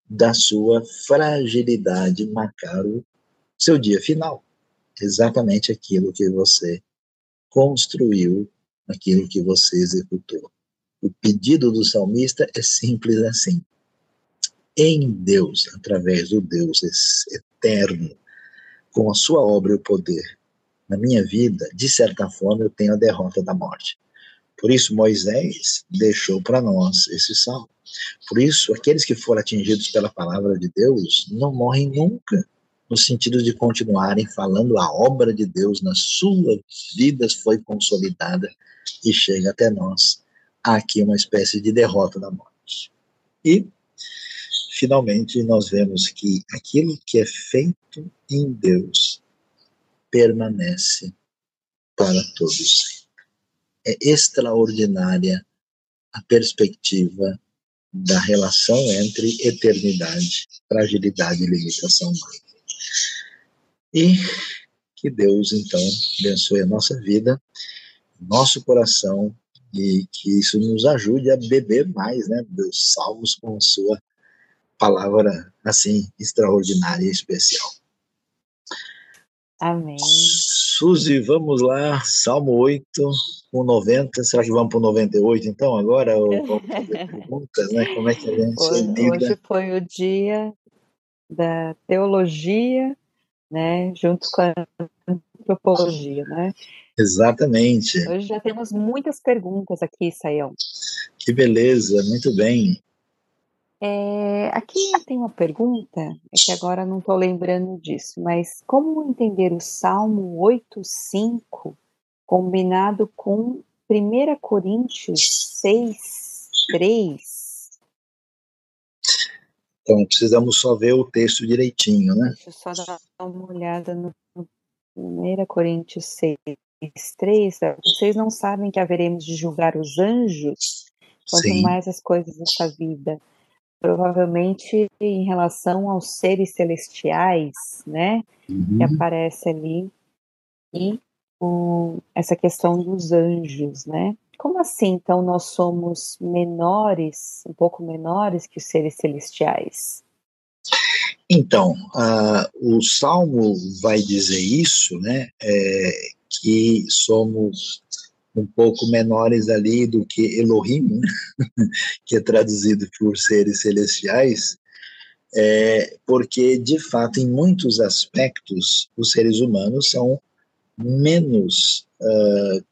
da 0.07 0.33
sua 0.33 0.85
fragilidade 1.05 2.27
marcar 2.27 2.85
o 2.85 3.03
seu 3.57 3.77
dia 3.77 3.99
final. 3.99 4.43
Exatamente 5.01 5.71
aquilo 5.71 6.13
que 6.13 6.29
você 6.29 6.81
construiu, 7.49 8.47
aquilo 8.87 9.27
que 9.27 9.41
você 9.41 9.77
executou. 9.77 10.51
O 11.01 11.09
pedido 11.09 11.71
do 11.71 11.83
salmista 11.83 12.47
é 12.55 12.61
simples 12.61 13.17
assim 13.23 13.63
em 14.77 15.11
Deus, 15.11 15.67
através 15.75 16.29
do 16.29 16.39
Deus 16.39 16.81
eterno, 17.31 18.15
com 18.91 19.09
a 19.09 19.13
sua 19.13 19.41
obra 19.41 19.73
e 19.73 19.75
o 19.75 19.79
poder 19.79 20.38
na 20.89 20.97
minha 20.97 21.23
vida, 21.23 21.69
de 21.73 21.87
certa 21.87 22.29
forma 22.29 22.63
eu 22.63 22.69
tenho 22.69 22.93
a 22.93 22.97
derrota 22.97 23.43
da 23.43 23.53
morte. 23.53 23.97
Por 24.59 24.71
isso 24.71 24.95
Moisés 24.95 25.85
deixou 25.89 26.41
para 26.41 26.61
nós 26.61 27.07
esse 27.09 27.35
salmo. 27.35 27.69
Por 28.27 28.39
isso, 28.41 28.73
aqueles 28.73 29.05
que 29.05 29.15
foram 29.15 29.41
atingidos 29.41 29.89
pela 29.89 30.09
palavra 30.09 30.57
de 30.57 30.69
Deus 30.75 31.27
não 31.31 31.53
morrem 31.53 31.89
nunca, 31.89 32.45
no 32.89 32.97
sentido 32.97 33.41
de 33.41 33.53
continuarem 33.53 34.25
falando 34.27 34.77
a 34.77 34.91
obra 34.91 35.33
de 35.33 35.45
Deus 35.45 35.81
nas 35.81 35.99
suas 35.99 36.59
vidas 36.95 37.35
foi 37.35 37.59
consolidada 37.59 38.49
e 39.05 39.13
chega 39.13 39.51
até 39.51 39.69
nós. 39.69 40.21
Há 40.63 40.75
aqui 40.75 41.03
uma 41.03 41.15
espécie 41.15 41.61
de 41.61 41.71
derrota 41.71 42.19
da 42.19 42.31
morte. 42.31 42.91
E 43.45 43.65
finalmente 44.71 45.41
nós 45.43 45.69
vemos 45.69 46.07
que 46.07 46.43
aquilo 46.51 46.97
que 47.05 47.19
é 47.19 47.25
feito 47.25 48.11
em 48.29 48.51
Deus 48.51 49.18
permanece 50.11 51.13
para 51.95 52.21
todos. 52.35 53.07
É 53.85 53.97
extraordinária 54.01 55.45
a 56.13 56.21
perspectiva 56.23 57.39
da 57.91 58.19
relação 58.19 58.77
entre 58.93 59.35
eternidade, 59.41 60.47
fragilidade 60.67 61.43
e 61.43 61.47
limitação 61.47 62.09
humana. 62.09 62.49
E 63.93 64.15
que 64.95 65.09
Deus, 65.09 65.53
então, 65.53 65.79
abençoe 66.19 66.61
a 66.61 66.65
nossa 66.65 66.99
vida, 66.99 67.41
nosso 68.19 68.61
coração, 68.63 69.35
e 69.73 70.05
que 70.11 70.39
isso 70.39 70.59
nos 70.59 70.85
ajude 70.85 71.31
a 71.31 71.37
beber 71.37 71.87
mais 71.89 72.27
né, 72.27 72.43
dos 72.49 72.93
salmos 72.93 73.35
com 73.35 73.59
sua 73.61 74.01
palavra 74.77 75.53
assim 75.63 76.07
extraordinária 76.19 77.05
e 77.05 77.11
especial. 77.11 77.78
Amém. 79.59 79.97
Suzy, 79.99 81.19
vamos 81.19 81.61
lá, 81.61 81.99
Salmo 82.05 82.53
8, 82.53 82.85
com 83.51 83.63
90. 83.63 84.23
Será 84.23 84.43
que 84.43 84.51
vamos 84.51 84.69
para 84.69 84.77
o 84.77 84.81
98 84.81 85.47
então 85.49 85.75
agora? 85.75 86.17
Ou 86.17 86.29
vamos 86.47 86.63
fazer 86.67 87.07
perguntas, 87.07 87.71
né? 87.73 87.85
Como 87.93 88.09
é 88.09 88.15
que 88.15 88.29
a 88.29 88.33
gente 88.33 88.61
hoje, 88.61 89.11
hoje 89.11 89.39
foi 89.43 89.71
o 89.77 89.81
dia 89.81 90.53
da 91.29 91.75
teologia, 91.85 92.95
né? 93.51 93.93
Junto 93.95 94.29
com 94.31 94.41
a 94.41 94.53
antropologia, 95.07 96.23
né? 96.23 96.53
Exatamente. 96.97 98.07
Hoje 98.07 98.27
já 98.27 98.39
temos 98.39 98.71
muitas 98.71 99.19
perguntas 99.19 99.83
aqui, 99.83 100.11
Saião. 100.11 100.53
Que 101.17 101.33
beleza, 101.33 102.01
muito 102.03 102.33
bem. 102.33 102.81
É, 103.81 104.49
aqui 104.49 104.91
tem 105.05 105.17
uma 105.17 105.29
pergunta, 105.29 106.01
é 106.01 106.35
que 106.35 106.51
agora 106.51 106.85
não 106.85 106.99
estou 106.99 107.15
lembrando 107.15 107.79
disso, 107.79 108.21
mas 108.21 108.61
como 108.67 109.09
entender 109.09 109.53
o 109.53 109.61
Salmo 109.61 110.37
8,5 110.41 111.77
combinado 112.25 113.09
com 113.15 113.63
1 113.89 114.35
Coríntios 114.41 115.59
6, 115.61 116.49
3? 116.67 117.79
Então, 119.81 120.05
precisamos 120.05 120.59
só 120.59 120.75
ver 120.75 120.93
o 120.93 121.09
texto 121.09 121.47
direitinho, 121.47 122.13
né? 122.15 122.33
Deixa 122.35 122.49
eu 122.49 122.75
só 122.75 122.83
dar 122.83 123.25
uma 123.25 123.47
olhada 123.47 123.95
no 123.95 124.13
1 124.93 125.45
Coríntios 125.47 126.05
6, 126.05 126.37
3. 127.17 127.59
Vocês 127.81 128.13
não 128.13 128.29
sabem 128.29 128.71
que 128.71 128.79
haveremos 128.79 129.23
de 129.23 129.35
julgar 129.35 129.77
os 129.77 129.97
anjos? 129.97 130.85
Quanto 131.29 131.43
Sim. 131.43 131.61
mais 131.61 131.87
as 131.87 132.01
coisas 132.01 132.35
dessa 132.37 132.67
vida 132.67 133.21
provavelmente 133.79 134.87
em 134.99 135.23
relação 135.23 135.89
aos 135.89 136.17
seres 136.17 136.53
celestiais, 136.53 137.53
né, 137.87 138.23
uhum. 138.49 138.77
que 138.77 138.83
aparece 138.83 139.49
ali, 139.49 139.89
e 140.73 140.99
o, 141.39 141.97
essa 142.13 142.35
questão 142.35 142.81
dos 142.83 143.11
anjos, 143.11 143.85
né? 143.85 144.15
Como 144.37 144.59
assim, 144.59 144.87
então, 144.87 145.21
nós 145.21 145.45
somos 145.45 146.17
menores, 146.21 147.43
um 147.45 147.53
pouco 147.53 147.83
menores 147.83 148.47
que 148.47 148.57
os 148.57 148.65
seres 148.65 148.95
celestiais? 148.95 150.03
Então, 151.29 151.73
uh, 151.93 152.75
o 152.75 152.81
Salmo 152.81 153.53
vai 153.81 153.99
dizer 153.99 154.39
isso, 154.39 154.97
né? 154.99 155.29
É, 155.41 155.91
que 156.29 156.85
somos 156.89 157.83
um 158.35 158.45
pouco 158.45 158.87
menores 158.87 159.49
ali 159.49 159.87
do 159.87 160.05
que 160.05 160.39
Elohim, 160.39 160.81
né? 160.81 161.07
que 162.05 162.15
é 162.15 162.19
traduzido 162.19 162.87
por 162.97 163.17
seres 163.17 163.61
celestiais, 163.61 164.57
é, 165.35 165.97
porque, 166.05 166.57
de 166.57 166.79
fato, 166.79 167.19
em 167.19 167.27
muitos 167.27 167.79
aspectos, 167.79 168.89
os 168.97 169.11
seres 169.11 169.39
humanos 169.41 169.91
são 169.91 170.19
menos 170.77 171.85
uh, 172.01 172.63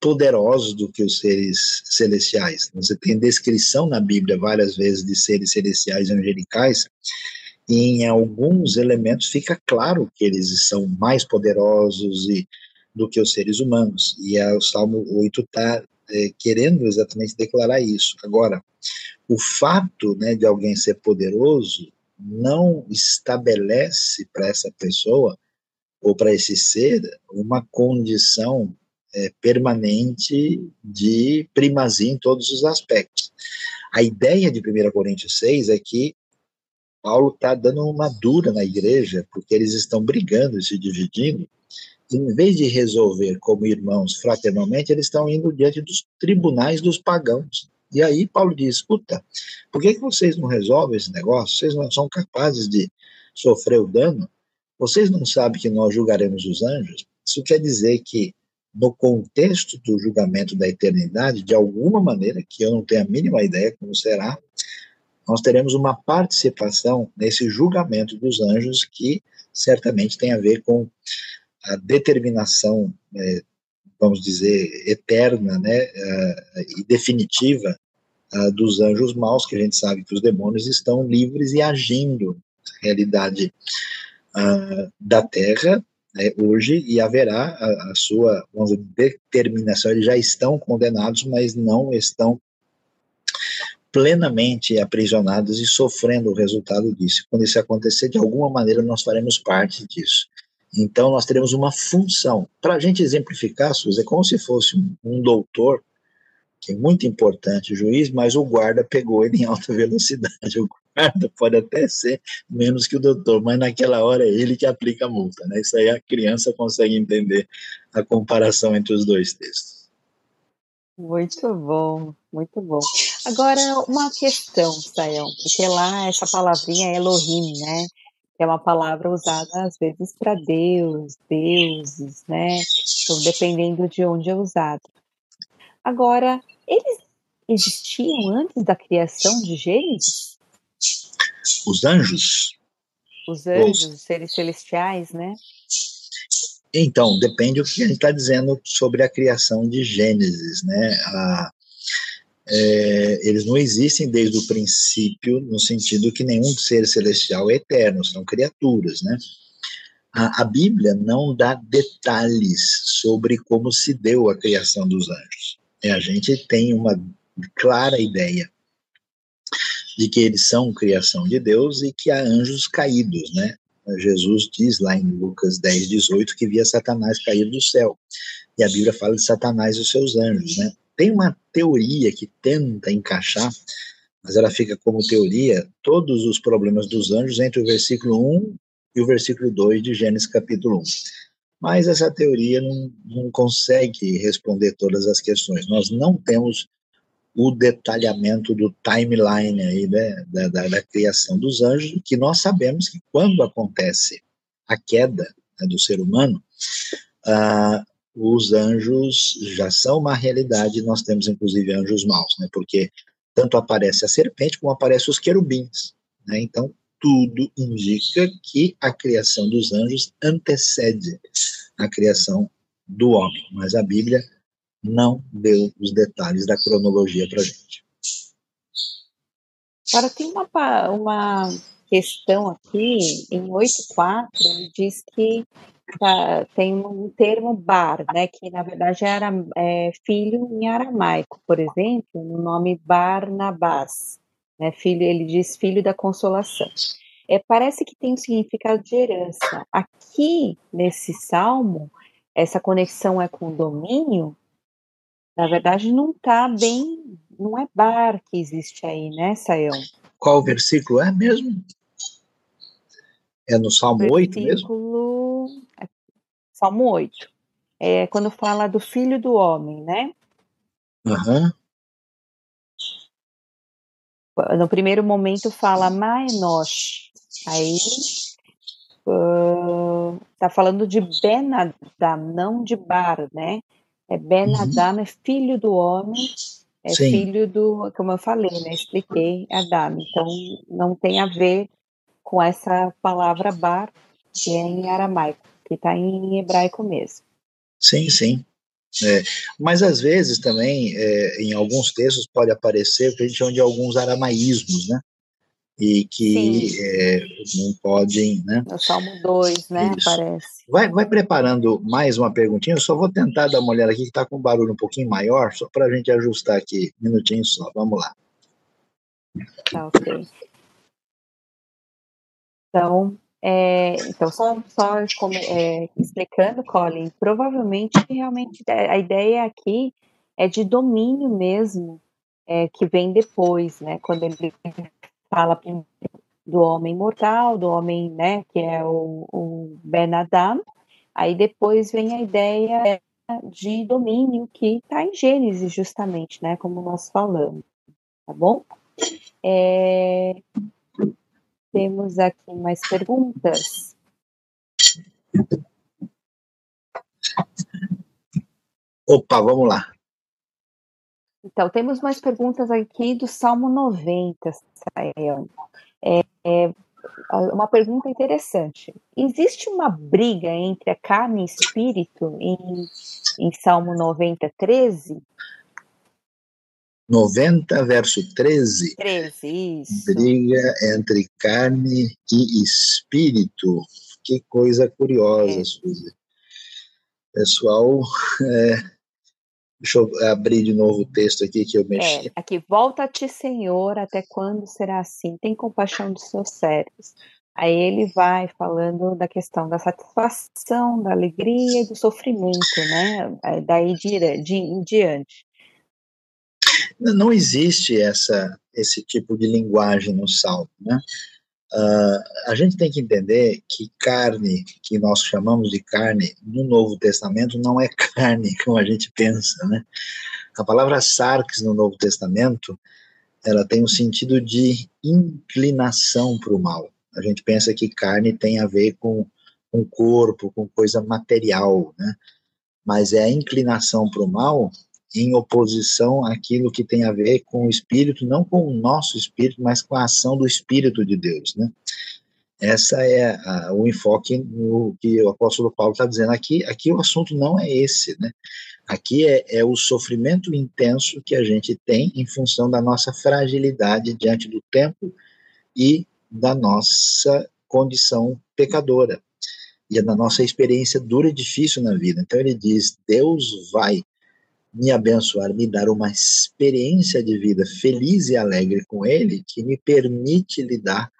poderosos 0.00 0.74
do 0.74 0.90
que 0.90 1.02
os 1.02 1.20
seres 1.20 1.82
celestiais. 1.84 2.70
Você 2.74 2.96
tem 2.96 3.18
descrição 3.18 3.86
na 3.86 4.00
Bíblia 4.00 4.36
várias 4.36 4.76
vezes 4.76 5.04
de 5.04 5.16
seres 5.16 5.52
celestiais 5.52 6.10
angelicais, 6.10 6.86
e 7.68 8.02
em 8.02 8.06
alguns 8.06 8.76
elementos 8.76 9.28
fica 9.28 9.58
claro 9.64 10.10
que 10.14 10.24
eles 10.24 10.68
são 10.68 10.86
mais 10.98 11.24
poderosos 11.24 12.28
e 12.28 12.46
do 12.94 13.08
que 13.08 13.20
os 13.20 13.32
seres 13.32 13.60
humanos. 13.60 14.16
E 14.20 14.38
a, 14.38 14.56
o 14.56 14.60
Salmo 14.60 15.04
8 15.08 15.40
está 15.42 15.84
é, 16.10 16.32
querendo 16.38 16.86
exatamente 16.86 17.36
declarar 17.36 17.80
isso. 17.80 18.16
Agora, 18.22 18.62
o 19.28 19.38
fato 19.38 20.16
né, 20.16 20.34
de 20.34 20.44
alguém 20.44 20.76
ser 20.76 20.94
poderoso 20.96 21.92
não 22.18 22.84
estabelece 22.88 24.26
para 24.32 24.48
essa 24.48 24.70
pessoa 24.78 25.38
ou 26.00 26.14
para 26.14 26.34
esse 26.34 26.56
ser 26.56 27.00
uma 27.32 27.64
condição 27.70 28.74
é, 29.14 29.32
permanente 29.40 30.60
de 30.82 31.48
primazia 31.54 32.10
em 32.10 32.18
todos 32.18 32.50
os 32.50 32.64
aspectos. 32.64 33.32
A 33.92 34.02
ideia 34.02 34.50
de 34.50 34.60
1 34.60 34.90
Coríntios 34.90 35.38
6 35.38 35.68
é 35.68 35.78
que 35.78 36.14
Paulo 37.02 37.32
está 37.34 37.54
dando 37.54 37.84
uma 37.88 38.08
dura 38.08 38.52
na 38.52 38.64
igreja, 38.64 39.26
porque 39.32 39.54
eles 39.54 39.74
estão 39.74 40.02
brigando 40.02 40.58
e 40.58 40.62
se 40.62 40.78
dividindo, 40.78 41.48
em 42.12 42.34
vez 42.34 42.56
de 42.56 42.66
resolver 42.66 43.38
como 43.38 43.66
irmãos 43.66 44.16
fraternalmente, 44.16 44.92
eles 44.92 45.06
estão 45.06 45.28
indo 45.28 45.52
diante 45.52 45.80
dos 45.80 46.04
tribunais 46.18 46.80
dos 46.80 46.98
pagãos. 46.98 47.70
E 47.92 48.02
aí 48.02 48.26
Paulo 48.26 48.54
diz: 48.54 48.76
escuta, 48.76 49.22
por 49.70 49.80
que, 49.80 49.94
que 49.94 50.00
vocês 50.00 50.36
não 50.36 50.48
resolvem 50.48 50.96
esse 50.96 51.12
negócio? 51.12 51.56
Vocês 51.56 51.74
não 51.74 51.90
são 51.90 52.08
capazes 52.08 52.68
de 52.68 52.90
sofrer 53.34 53.80
o 53.80 53.86
dano? 53.86 54.28
Vocês 54.78 55.10
não 55.10 55.24
sabem 55.24 55.60
que 55.60 55.70
nós 55.70 55.94
julgaremos 55.94 56.44
os 56.44 56.62
anjos? 56.62 57.04
Isso 57.26 57.42
quer 57.44 57.58
dizer 57.58 58.00
que, 58.04 58.34
no 58.74 58.92
contexto 58.92 59.78
do 59.84 59.98
julgamento 59.98 60.56
da 60.56 60.66
eternidade, 60.66 61.42
de 61.42 61.54
alguma 61.54 62.02
maneira, 62.02 62.42
que 62.48 62.64
eu 62.64 62.70
não 62.70 62.82
tenho 62.82 63.02
a 63.02 63.08
mínima 63.08 63.42
ideia 63.42 63.76
como 63.78 63.94
será, 63.94 64.36
nós 65.28 65.40
teremos 65.40 65.74
uma 65.74 65.94
participação 65.94 67.10
nesse 67.16 67.48
julgamento 67.48 68.16
dos 68.16 68.40
anjos 68.40 68.84
que 68.84 69.22
certamente 69.52 70.18
tem 70.18 70.32
a 70.32 70.38
ver 70.38 70.62
com 70.62 70.88
a 71.64 71.76
determinação, 71.76 72.92
é, 73.16 73.42
vamos 74.00 74.20
dizer, 74.20 74.68
eterna 74.86 75.58
né, 75.58 75.84
uh, 75.84 76.80
e 76.80 76.84
definitiva 76.84 77.78
uh, 78.34 78.52
dos 78.52 78.80
anjos 78.80 79.14
maus, 79.14 79.46
que 79.46 79.56
a 79.56 79.60
gente 79.60 79.76
sabe 79.76 80.04
que 80.04 80.14
os 80.14 80.20
demônios 80.20 80.66
estão 80.66 81.06
livres 81.06 81.52
e 81.52 81.62
agindo 81.62 82.32
na 82.34 82.88
realidade 82.88 83.54
uh, 84.36 84.92
da 85.00 85.22
Terra 85.22 85.84
né, 86.14 86.32
hoje 86.36 86.84
e 86.86 87.00
haverá 87.00 87.50
a, 87.50 87.90
a 87.90 87.94
sua 87.94 88.44
dizer, 88.52 88.76
determinação. 88.96 89.90
Eles 89.90 90.04
já 90.04 90.16
estão 90.16 90.58
condenados, 90.58 91.24
mas 91.24 91.54
não 91.54 91.92
estão 91.92 92.40
plenamente 93.92 94.78
aprisionados 94.78 95.60
e 95.60 95.66
sofrendo 95.66 96.30
o 96.30 96.34
resultado 96.34 96.94
disso. 96.96 97.26
Quando 97.30 97.44
isso 97.44 97.58
acontecer, 97.58 98.08
de 98.08 98.18
alguma 98.18 98.48
maneira 98.48 98.82
nós 98.82 99.02
faremos 99.02 99.38
parte 99.38 99.86
disso. 99.86 100.26
Então, 100.74 101.10
nós 101.10 101.26
teremos 101.26 101.52
uma 101.52 101.70
função. 101.70 102.48
Para 102.60 102.74
a 102.74 102.80
gente 102.80 103.02
exemplificar, 103.02 103.74
Suzy, 103.74 104.00
é 104.00 104.04
como 104.04 104.24
se 104.24 104.38
fosse 104.38 104.76
um, 105.04 105.20
doutor, 105.20 105.84
que 106.60 106.72
é 106.72 106.76
muito 106.76 107.06
importante, 107.06 107.72
o 107.72 107.76
juiz, 107.76 108.10
mas 108.10 108.34
o 108.34 108.44
guarda 108.44 108.82
pegou 108.82 109.24
ele 109.24 109.38
em 109.38 109.44
alta 109.44 109.72
velocidade. 109.74 110.60
O 110.60 110.68
guarda 110.96 111.30
pode 111.36 111.56
até 111.56 111.86
ser 111.88 112.22
menos 112.48 112.86
que 112.86 112.96
o 112.96 113.00
doutor, 113.00 113.42
mas 113.42 113.58
naquela 113.58 114.02
hora 114.02 114.24
é 114.24 114.28
ele 114.28 114.56
que 114.56 114.64
aplica 114.64 115.06
a 115.06 115.10
multa. 115.10 115.46
Né? 115.46 115.60
Isso 115.60 115.76
aí 115.76 115.90
a 115.90 116.00
criança 116.00 116.52
consegue 116.56 116.96
entender 116.96 117.46
a 117.92 118.02
comparação 118.02 118.74
entre 118.74 118.94
os 118.94 119.04
dois 119.04 119.34
textos. 119.34 119.82
Muito 120.96 121.52
bom, 121.54 122.14
muito 122.32 122.60
bom. 122.60 122.78
Agora, 123.26 123.60
uma 123.88 124.10
questão, 124.10 124.72
Sayão, 124.72 125.26
porque 125.42 125.66
lá 125.66 126.08
essa 126.08 126.26
palavrinha 126.26 126.92
é 126.92 126.96
Elohim, 126.96 127.58
né? 127.60 127.86
É 128.38 128.46
uma 128.46 128.58
palavra 128.58 129.10
usada 129.10 129.64
às 129.64 129.76
vezes 129.78 130.14
para 130.18 130.34
Deus, 130.34 131.16
deuses, 131.28 132.24
né? 132.26 132.58
Então, 133.02 133.22
dependendo 133.22 133.88
de 133.88 134.04
onde 134.04 134.30
é 134.30 134.34
usado. 134.34 134.82
Agora, 135.84 136.40
eles 136.66 136.98
existiam 137.48 138.28
antes 138.30 138.62
da 138.64 138.74
criação 138.74 139.40
de 139.42 139.56
Gênesis? 139.56 140.38
Os 141.66 141.84
anjos? 141.84 142.56
Os 143.28 143.46
anjos, 143.46 143.84
os 143.84 144.02
seres 144.02 144.32
celestiais, 144.32 145.10
né? 145.12 145.34
Então, 146.74 147.18
depende 147.18 147.60
do 147.60 147.64
que 147.64 147.82
a 147.82 147.86
gente 147.86 147.94
está 147.94 148.10
dizendo 148.10 148.60
sobre 148.64 149.02
a 149.02 149.08
criação 149.08 149.68
de 149.68 149.84
Gênesis, 149.84 150.62
né? 150.64 150.94
A, 151.06 151.52
é, 152.48 153.28
eles 153.28 153.44
não 153.44 153.56
existem 153.56 154.10
desde 154.10 154.36
o 154.36 154.46
princípio, 154.46 155.40
no 155.40 155.60
sentido 155.60 156.12
que 156.12 156.24
nenhum 156.24 156.56
ser 156.56 156.86
celestial 156.86 157.50
é 157.50 157.54
eterno, 157.54 158.04
são 158.04 158.24
criaturas, 158.24 159.02
né? 159.02 159.16
A, 160.12 160.42
a, 160.42 160.44
Bíblia 160.44 160.94
não 160.94 161.34
dá 161.34 161.54
detalhes 161.54 162.82
sobre 162.84 163.38
como 163.38 163.72
se 163.72 163.94
deu 163.94 164.28
a 164.28 164.36
criação 164.36 164.86
dos 164.86 165.08
anjos. 165.08 165.58
É, 165.82 165.92
a 165.92 166.00
gente 166.00 166.46
tem 166.48 166.74
uma 166.74 167.00
clara 167.56 167.98
ideia 167.98 168.50
de 169.96 170.08
que 170.08 170.20
eles 170.20 170.48
são 170.48 170.72
criação 170.72 171.24
de 171.24 171.38
Deus 171.38 171.82
e 171.82 171.92
que 171.92 172.10
há 172.10 172.22
anjos 172.22 172.66
caídos, 172.66 173.32
né? 173.34 173.56
Jesus 173.98 174.48
diz 174.52 174.78
lá 174.78 174.96
em 174.96 175.02
Lucas 175.02 175.58
10, 175.58 175.88
18 175.88 176.36
que 176.36 176.46
via 176.46 176.64
Satanás 176.64 177.22
cair 177.24 177.50
do 177.50 177.60
céu. 177.60 177.98
E 178.56 178.62
a 178.62 178.68
Bíblia 178.68 178.92
fala 178.92 179.16
de 179.16 179.24
Satanás 179.24 179.76
e 179.76 179.80
os 179.80 179.90
seus 179.90 180.16
anjos, 180.16 180.56
né? 180.58 180.72
Tem 180.96 181.10
uma 181.10 181.36
teoria 181.52 182.12
que 182.12 182.30
tenta 182.40 182.90
encaixar, 182.90 183.50
mas 184.22 184.36
ela 184.36 184.50
fica 184.50 184.76
como 184.76 185.04
teoria, 185.06 185.68
todos 185.82 186.24
os 186.24 186.38
problemas 186.38 186.88
dos 186.88 187.10
anjos 187.10 187.40
entre 187.40 187.60
o 187.60 187.66
versículo 187.66 188.36
1 188.36 188.56
e 188.96 189.00
o 189.00 189.06
versículo 189.06 189.50
2 189.50 189.82
de 189.82 189.94
Gênesis 189.94 190.28
capítulo 190.28 190.78
1. 190.78 190.82
Mas 191.60 191.86
essa 191.88 192.10
teoria 192.10 192.60
não, 192.60 192.92
não 193.04 193.30
consegue 193.30 194.18
responder 194.18 194.72
todas 194.72 195.06
as 195.06 195.20
questões. 195.20 195.68
Nós 195.68 195.90
não 195.90 196.16
temos 196.16 196.68
o 197.34 197.50
detalhamento 197.52 198.54
do 198.54 198.74
timeline 198.82 199.62
aí 199.62 199.86
né, 199.86 200.24
da, 200.28 200.48
da, 200.48 200.68
da, 200.68 200.82
criação 200.82 201.38
dos 201.38 201.62
anjos, 201.62 201.98
que 202.04 202.16
nós 202.16 202.40
sabemos 202.40 202.88
que 202.88 203.00
quando 203.10 203.42
acontece 203.42 204.22
a 204.68 204.76
queda 204.76 205.22
né, 205.58 205.66
do 205.66 205.78
ser 205.78 206.00
humano, 206.00 206.42
ah, 207.26 207.84
os 208.14 208.52
anjos 208.52 209.38
já 209.54 209.70
são 209.70 209.98
uma 209.98 210.14
realidade, 210.14 210.82
nós 210.82 211.02
temos 211.02 211.28
inclusive 211.28 211.72
anjos 211.72 212.04
maus, 212.04 212.34
né, 212.38 212.48
porque 212.52 212.90
tanto 213.34 213.56
aparece 213.56 214.04
a 214.04 214.08
serpente 214.08 214.58
como 214.58 214.72
aparece 214.72 215.10
os 215.10 215.18
querubins, 215.18 215.94
né, 216.26 216.40
então 216.40 216.72
tudo 217.00 217.50
indica 217.56 218.30
que 218.42 218.76
a 218.80 218.92
criação 218.92 219.48
dos 219.48 219.72
anjos 219.72 220.12
antecede 220.22 221.18
a 221.78 221.88
criação 221.88 222.48
do 222.86 223.10
homem, 223.10 223.44
mas 223.52 223.74
a 223.74 223.82
Bíblia 223.82 224.22
não 224.82 225.24
deu 225.32 225.72
os 225.80 225.92
detalhes 225.92 226.46
da 226.46 226.56
cronologia 226.56 227.28
para 227.28 227.40
a 227.40 227.44
gente. 227.44 227.82
Agora, 229.92 230.10
tem 230.10 230.32
uma, 230.32 230.90
uma 230.90 231.48
questão 231.86 232.48
aqui, 232.48 233.26
em 233.30 233.48
8.4, 233.48 234.28
ele 234.44 234.70
diz 234.74 235.04
que 235.14 235.44
tem 236.54 236.74
um 236.74 237.10
termo 237.16 237.54
bar, 237.54 238.04
né, 238.12 238.26
que 238.26 238.50
na 238.50 238.62
verdade 238.62 239.04
era 239.04 239.30
é, 239.56 239.90
filho 240.04 240.48
em 240.50 240.68
aramaico, 240.68 241.40
por 241.46 241.58
exemplo, 241.58 242.04
no 242.14 242.38
nome 242.38 242.80
Barnabás, 242.84 244.18
né, 244.58 244.72
filho, 244.72 245.02
ele 245.02 245.24
diz 245.24 245.56
filho 245.56 245.82
da 245.82 245.94
consolação. 245.94 246.68
É, 247.28 247.38
parece 247.38 247.84
que 247.84 247.96
tem 247.96 248.12
um 248.14 248.16
significado 248.16 248.82
de 248.82 248.94
herança. 248.94 249.66
Aqui, 249.72 250.58
nesse 250.72 251.12
salmo, 251.14 251.90
essa 252.34 252.60
conexão 252.60 253.20
é 253.20 253.28
com 253.28 253.54
domínio, 253.54 254.36
na 255.36 255.48
verdade, 255.48 255.90
não 255.90 256.10
está 256.10 256.48
bem, 256.48 257.18
não 257.38 257.58
é 257.58 257.66
bar 257.74 258.20
que 258.30 258.38
existe 258.38 258.84
aí, 258.84 259.10
né, 259.10 259.34
Sayão? 259.34 259.78
Qual 260.18 260.42
versículo 260.42 261.00
é 261.00 261.10
mesmo? 261.10 261.64
É 263.48 263.58
no 263.58 263.70
Salmo 263.70 263.98
versículo, 263.98 264.20
8 264.20 264.40
mesmo? 264.40 265.61
Salmo 266.62 266.88
8. 266.92 267.28
É 267.80 268.06
quando 268.06 268.30
fala 268.30 268.68
do 268.68 268.78
filho 268.78 269.20
do 269.20 269.34
homem, 269.34 269.82
né? 269.82 270.12
Uhum. 271.04 271.50
No 274.56 274.68
primeiro 274.68 275.02
momento 275.02 275.50
fala 275.50 275.90
Maenosh. 275.90 277.10
Aí 277.48 277.76
uh, 279.04 280.20
tá 280.38 280.48
falando 280.48 280.86
de 280.86 281.00
Benadam, 281.00 282.32
não 282.32 282.62
de 282.62 282.76
Bar, 282.76 283.28
né? 283.34 283.60
É 284.08 284.16
Ben 284.16 284.46
uhum. 284.46 285.00
É 285.00 285.04
filho 285.04 285.58
do 285.58 285.72
homem, 285.72 286.28
é 286.84 286.90
Sim. 286.90 287.10
filho 287.10 287.48
do, 287.48 287.92
como 287.96 288.12
eu 288.12 288.18
falei, 288.18 288.50
né? 288.62 288.72
Expliquei 288.72 289.48
Adam. 289.50 289.98
Então 290.00 290.26
não 290.68 290.94
tem 290.94 291.20
a 291.20 291.26
ver 291.26 291.68
com 292.22 292.40
essa 292.40 292.94
palavra 293.02 293.50
bar, 293.50 293.92
que 294.32 294.54
é 294.54 294.60
em 294.60 294.88
aramaico, 294.88 295.51
que 295.72 295.86
está 295.86 295.96
em 295.96 296.38
hebraico 296.38 296.82
mesmo. 296.82 297.24
Sim, 297.80 298.08
sim. 298.10 298.44
É, 299.02 299.22
mas 299.58 299.82
às 299.82 300.00
vezes 300.00 300.38
também, 300.38 300.94
é, 300.94 301.42
em 301.42 301.54
alguns 301.54 301.92
textos, 301.92 302.26
pode 302.26 302.50
aparecer 302.50 303.10
o 303.10 303.16
que 303.16 303.22
a 303.22 303.26
gente 303.26 303.38
chama 303.38 303.52
de 303.52 303.60
alguns 303.60 303.96
aramaísmos, 303.96 304.88
né? 304.88 305.00
e 305.78 306.04
que 306.04 306.78
é, 306.80 307.20
não 307.56 307.72
podem, 307.82 308.42
né? 308.44 308.62
No 308.70 308.78
Salmo 308.78 309.10
2, 309.22 309.70
né, 309.70 309.94
Isso. 309.96 310.04
parece. 310.04 310.64
Vai, 310.68 310.88
vai 310.90 311.06
preparando 311.06 311.80
mais 311.80 312.18
uma 312.18 312.32
perguntinha, 312.32 312.76
eu 312.76 312.80
só 312.80 312.94
vou 312.94 313.10
tentar 313.10 313.48
dar 313.48 313.60
uma 313.60 313.72
olhada 313.72 313.90
aqui, 313.90 314.02
que 314.02 314.08
está 314.08 314.26
com 314.26 314.36
um 314.36 314.42
barulho 314.42 314.74
um 314.74 314.76
pouquinho 314.76 315.08
maior, 315.08 315.52
só 315.54 315.68
para 315.72 315.86
a 315.86 315.96
gente 315.96 316.10
ajustar 316.12 316.58
aqui, 316.58 316.92
um 317.00 317.08
minutinho 317.08 317.44
só, 317.44 317.70
vamos 317.74 317.98
lá. 317.98 318.14
Tá, 319.70 319.86
ok. 319.86 320.28
Então, 322.68 323.18
é, 323.44 323.96
então 324.08 324.30
só, 324.30 324.56
só 324.68 325.00
é, 325.48 325.88
explicando, 325.96 326.62
Colin, 326.62 327.10
provavelmente, 327.18 327.98
realmente, 328.08 328.62
a 328.68 328.96
ideia 328.96 329.44
aqui 329.44 329.92
é 330.36 330.46
de 330.46 330.62
domínio 330.62 331.28
mesmo, 331.28 332.00
é, 332.46 332.68
que 332.68 332.86
vem 332.86 333.12
depois, 333.12 333.80
né, 333.80 333.98
quando 334.00 334.22
ele 334.22 334.54
fala 335.28 335.60
do 336.46 336.60
homem 336.60 336.94
mortal, 336.94 337.58
do 337.58 337.68
homem, 337.68 338.10
né, 338.10 338.44
que 338.52 338.60
é 338.60 338.84
o, 338.84 339.26
o 339.32 339.76
Ben 339.82 340.14
Adam, 340.14 340.62
aí 341.12 341.34
depois 341.34 341.90
vem 341.90 342.14
a 342.14 342.22
ideia 342.22 343.00
de 343.44 343.84
domínio 343.84 344.48
que 344.52 344.76
está 344.76 345.02
em 345.02 345.14
Gênesis 345.14 345.72
justamente, 345.72 346.40
né, 346.42 346.56
como 346.56 346.80
nós 346.80 347.10
falamos, 347.10 347.64
tá 348.24 348.32
bom? 348.32 348.62
É, 349.42 350.36
temos 351.72 352.18
aqui 352.18 352.54
mais 352.54 352.80
perguntas. 352.88 353.96
Opa, 359.08 359.40
vamos 359.40 359.68
lá. 359.68 359.92
Então, 361.44 361.68
temos 361.68 362.00
mais 362.00 362.20
perguntas 362.20 362.70
aqui 362.70 363.14
do 363.14 363.26
Salmo 363.26 363.68
90, 363.68 364.52
Sael. 364.52 365.48
É, 366.00 366.20
é, 366.44 366.72
uma 367.52 367.66
pergunta 367.66 368.08
interessante. 368.08 368.94
Existe 369.16 369.68
uma 369.68 369.88
briga 369.88 370.48
entre 370.48 370.90
a 370.90 370.96
carne 370.96 371.42
e 371.42 371.44
espírito 371.44 372.36
em, 372.40 372.56
em 373.40 373.52
Salmo 373.52 373.94
90, 373.94 374.52
13? 374.56 375.20
90, 377.08 377.84
verso 377.84 378.34
13. 378.34 378.96
13, 378.96 379.82
isso. 379.82 380.04
Briga 380.14 380.74
entre 380.94 381.28
carne 381.38 382.16
e 382.32 382.62
espírito. 382.62 383.82
Que 384.24 384.42
coisa 384.48 384.88
curiosa, 384.88 385.60
é. 385.60 385.64
Suzy. 385.64 386.14
Pessoal, 387.34 388.00
é, 388.42 388.76
Deixa 389.82 389.98
eu 389.98 390.08
abrir 390.30 390.62
de 390.62 390.72
novo 390.72 391.00
o 391.00 391.04
texto 391.04 391.44
aqui 391.44 391.64
que 391.64 391.76
eu 391.76 391.84
mexi. 391.84 392.28
É, 392.28 392.32
aqui, 392.36 392.62
volta-te, 392.68 393.28
Senhor, 393.28 393.98
até 393.98 394.22
quando 394.28 394.64
será 394.64 395.00
assim? 395.00 395.36
Tem 395.38 395.56
compaixão 395.56 396.12
dos 396.12 396.30
seus 396.30 396.50
servos. 396.50 397.14
Aí 397.52 397.74
ele 397.74 398.06
vai 398.14 398.48
falando 398.56 399.16
da 399.16 399.26
questão 399.26 399.68
da 399.68 399.80
satisfação, 399.80 401.02
da 401.02 401.10
alegria 401.10 401.82
e 401.82 401.88
do 401.88 401.96
sofrimento, 401.96 402.58
né? 402.90 403.60
Daí 403.66 403.94
de, 403.94 404.40
de 404.40 404.54
em 404.54 404.82
diante. 404.82 405.44
Não 406.98 407.32
existe 407.32 408.00
essa, 408.00 408.58
esse 408.74 409.02
tipo 409.02 409.36
de 409.36 409.46
linguagem 409.46 410.14
no 410.14 410.28
Salmo, 410.28 410.70
né? 410.80 410.98
Uh, 411.74 412.50
a 412.50 412.54
gente 412.54 412.76
tem 412.76 412.90
que 412.90 413.00
entender 413.00 413.62
que 413.66 413.90
carne, 413.98 414.62
que 414.82 414.98
nós 414.98 415.20
chamamos 415.20 415.70
de 415.70 415.82
carne, 415.82 416.34
no 416.42 416.64
Novo 416.64 416.98
Testamento 416.98 417.58
não 417.58 417.80
é 417.80 417.88
carne 417.88 418.54
como 418.62 418.76
a 418.76 418.84
gente 418.84 419.10
pensa, 419.12 419.66
né? 419.66 419.82
A 420.58 420.62
palavra 420.62 421.00
sarx 421.00 421.62
no 421.62 421.72
Novo 421.72 421.96
Testamento, 421.96 422.78
ela 423.42 423.66
tem 423.66 423.82
um 423.82 423.88
sentido 423.88 424.38
de 424.38 424.86
inclinação 425.02 426.38
para 426.38 426.52
o 426.52 426.58
mal. 426.58 426.90
A 427.16 427.22
gente 427.22 427.42
pensa 427.42 427.72
que 427.72 427.88
carne 427.88 428.34
tem 428.34 428.60
a 428.60 428.66
ver 428.66 428.92
com 429.00 429.26
o 429.72 429.86
corpo, 429.86 430.52
com 430.54 430.68
coisa 430.68 431.02
material, 431.02 431.94
né? 431.98 432.14
Mas 432.84 433.14
é 433.14 433.24
a 433.24 433.30
inclinação 433.30 434.10
para 434.10 434.22
o 434.22 434.28
mal 434.28 434.70
em 435.14 435.34
oposição 435.34 436.24
àquilo 436.24 436.70
que 436.70 436.84
tem 436.84 437.04
a 437.04 437.12
ver 437.12 437.40
com 437.40 437.66
o 437.66 437.70
espírito, 437.70 438.26
não 438.26 438.44
com 438.44 438.66
o 438.66 438.74
nosso 438.74 439.18
espírito, 439.18 439.62
mas 439.62 439.82
com 439.82 439.94
a 439.94 440.04
ação 440.04 440.36
do 440.36 440.46
espírito 440.46 441.04
de 441.04 441.16
Deus, 441.16 441.54
né? 441.56 441.70
Essa 442.60 443.04
é 443.04 443.34
a, 443.44 443.74
o 443.74 443.88
enfoque 443.88 444.38
no 444.38 444.96
que 445.00 445.20
o 445.20 445.30
apóstolo 445.30 445.72
Paulo 445.72 445.92
está 445.92 446.06
dizendo 446.06 446.30
aqui. 446.30 446.64
Aqui 446.64 446.92
o 446.92 447.00
assunto 447.00 447.34
não 447.34 447.58
é 447.58 447.68
esse, 447.68 448.16
né? 448.20 448.30
Aqui 448.86 449.26
é, 449.26 449.44
é 449.48 449.64
o 449.64 449.74
sofrimento 449.74 450.54
intenso 450.54 451.20
que 451.26 451.34
a 451.34 451.42
gente 451.42 451.78
tem 451.84 452.12
em 452.14 452.24
função 452.24 452.70
da 452.70 452.80
nossa 452.80 453.12
fragilidade 453.12 454.14
diante 454.14 454.48
do 454.48 454.62
tempo 454.70 455.12
e 455.76 456.06
da 456.30 456.54
nossa 456.54 457.48
condição 457.66 458.40
pecadora 458.54 459.20
e 459.90 460.00
da 460.00 460.14
nossa 460.14 460.44
experiência 460.44 461.00
dura 461.00 461.28
e 461.28 461.32
difícil 461.32 461.82
na 461.82 461.94
vida. 461.94 462.20
Então 462.20 462.38
ele 462.38 462.54
diz: 462.54 462.96
Deus 463.06 463.70
vai 463.72 464.02
me 464.72 464.90
abençoar, 464.90 465.52
me 465.52 465.66
dar 465.66 465.88
uma 465.88 466.10
experiência 466.10 467.22
de 467.22 467.38
vida 467.38 467.64
feliz 467.80 468.28
e 468.28 468.36
alegre 468.36 468.84
com 468.86 469.04
Ele, 469.04 469.44
que 469.46 469.62
me 469.62 469.76
permite 469.76 470.62
lidar 470.62 471.10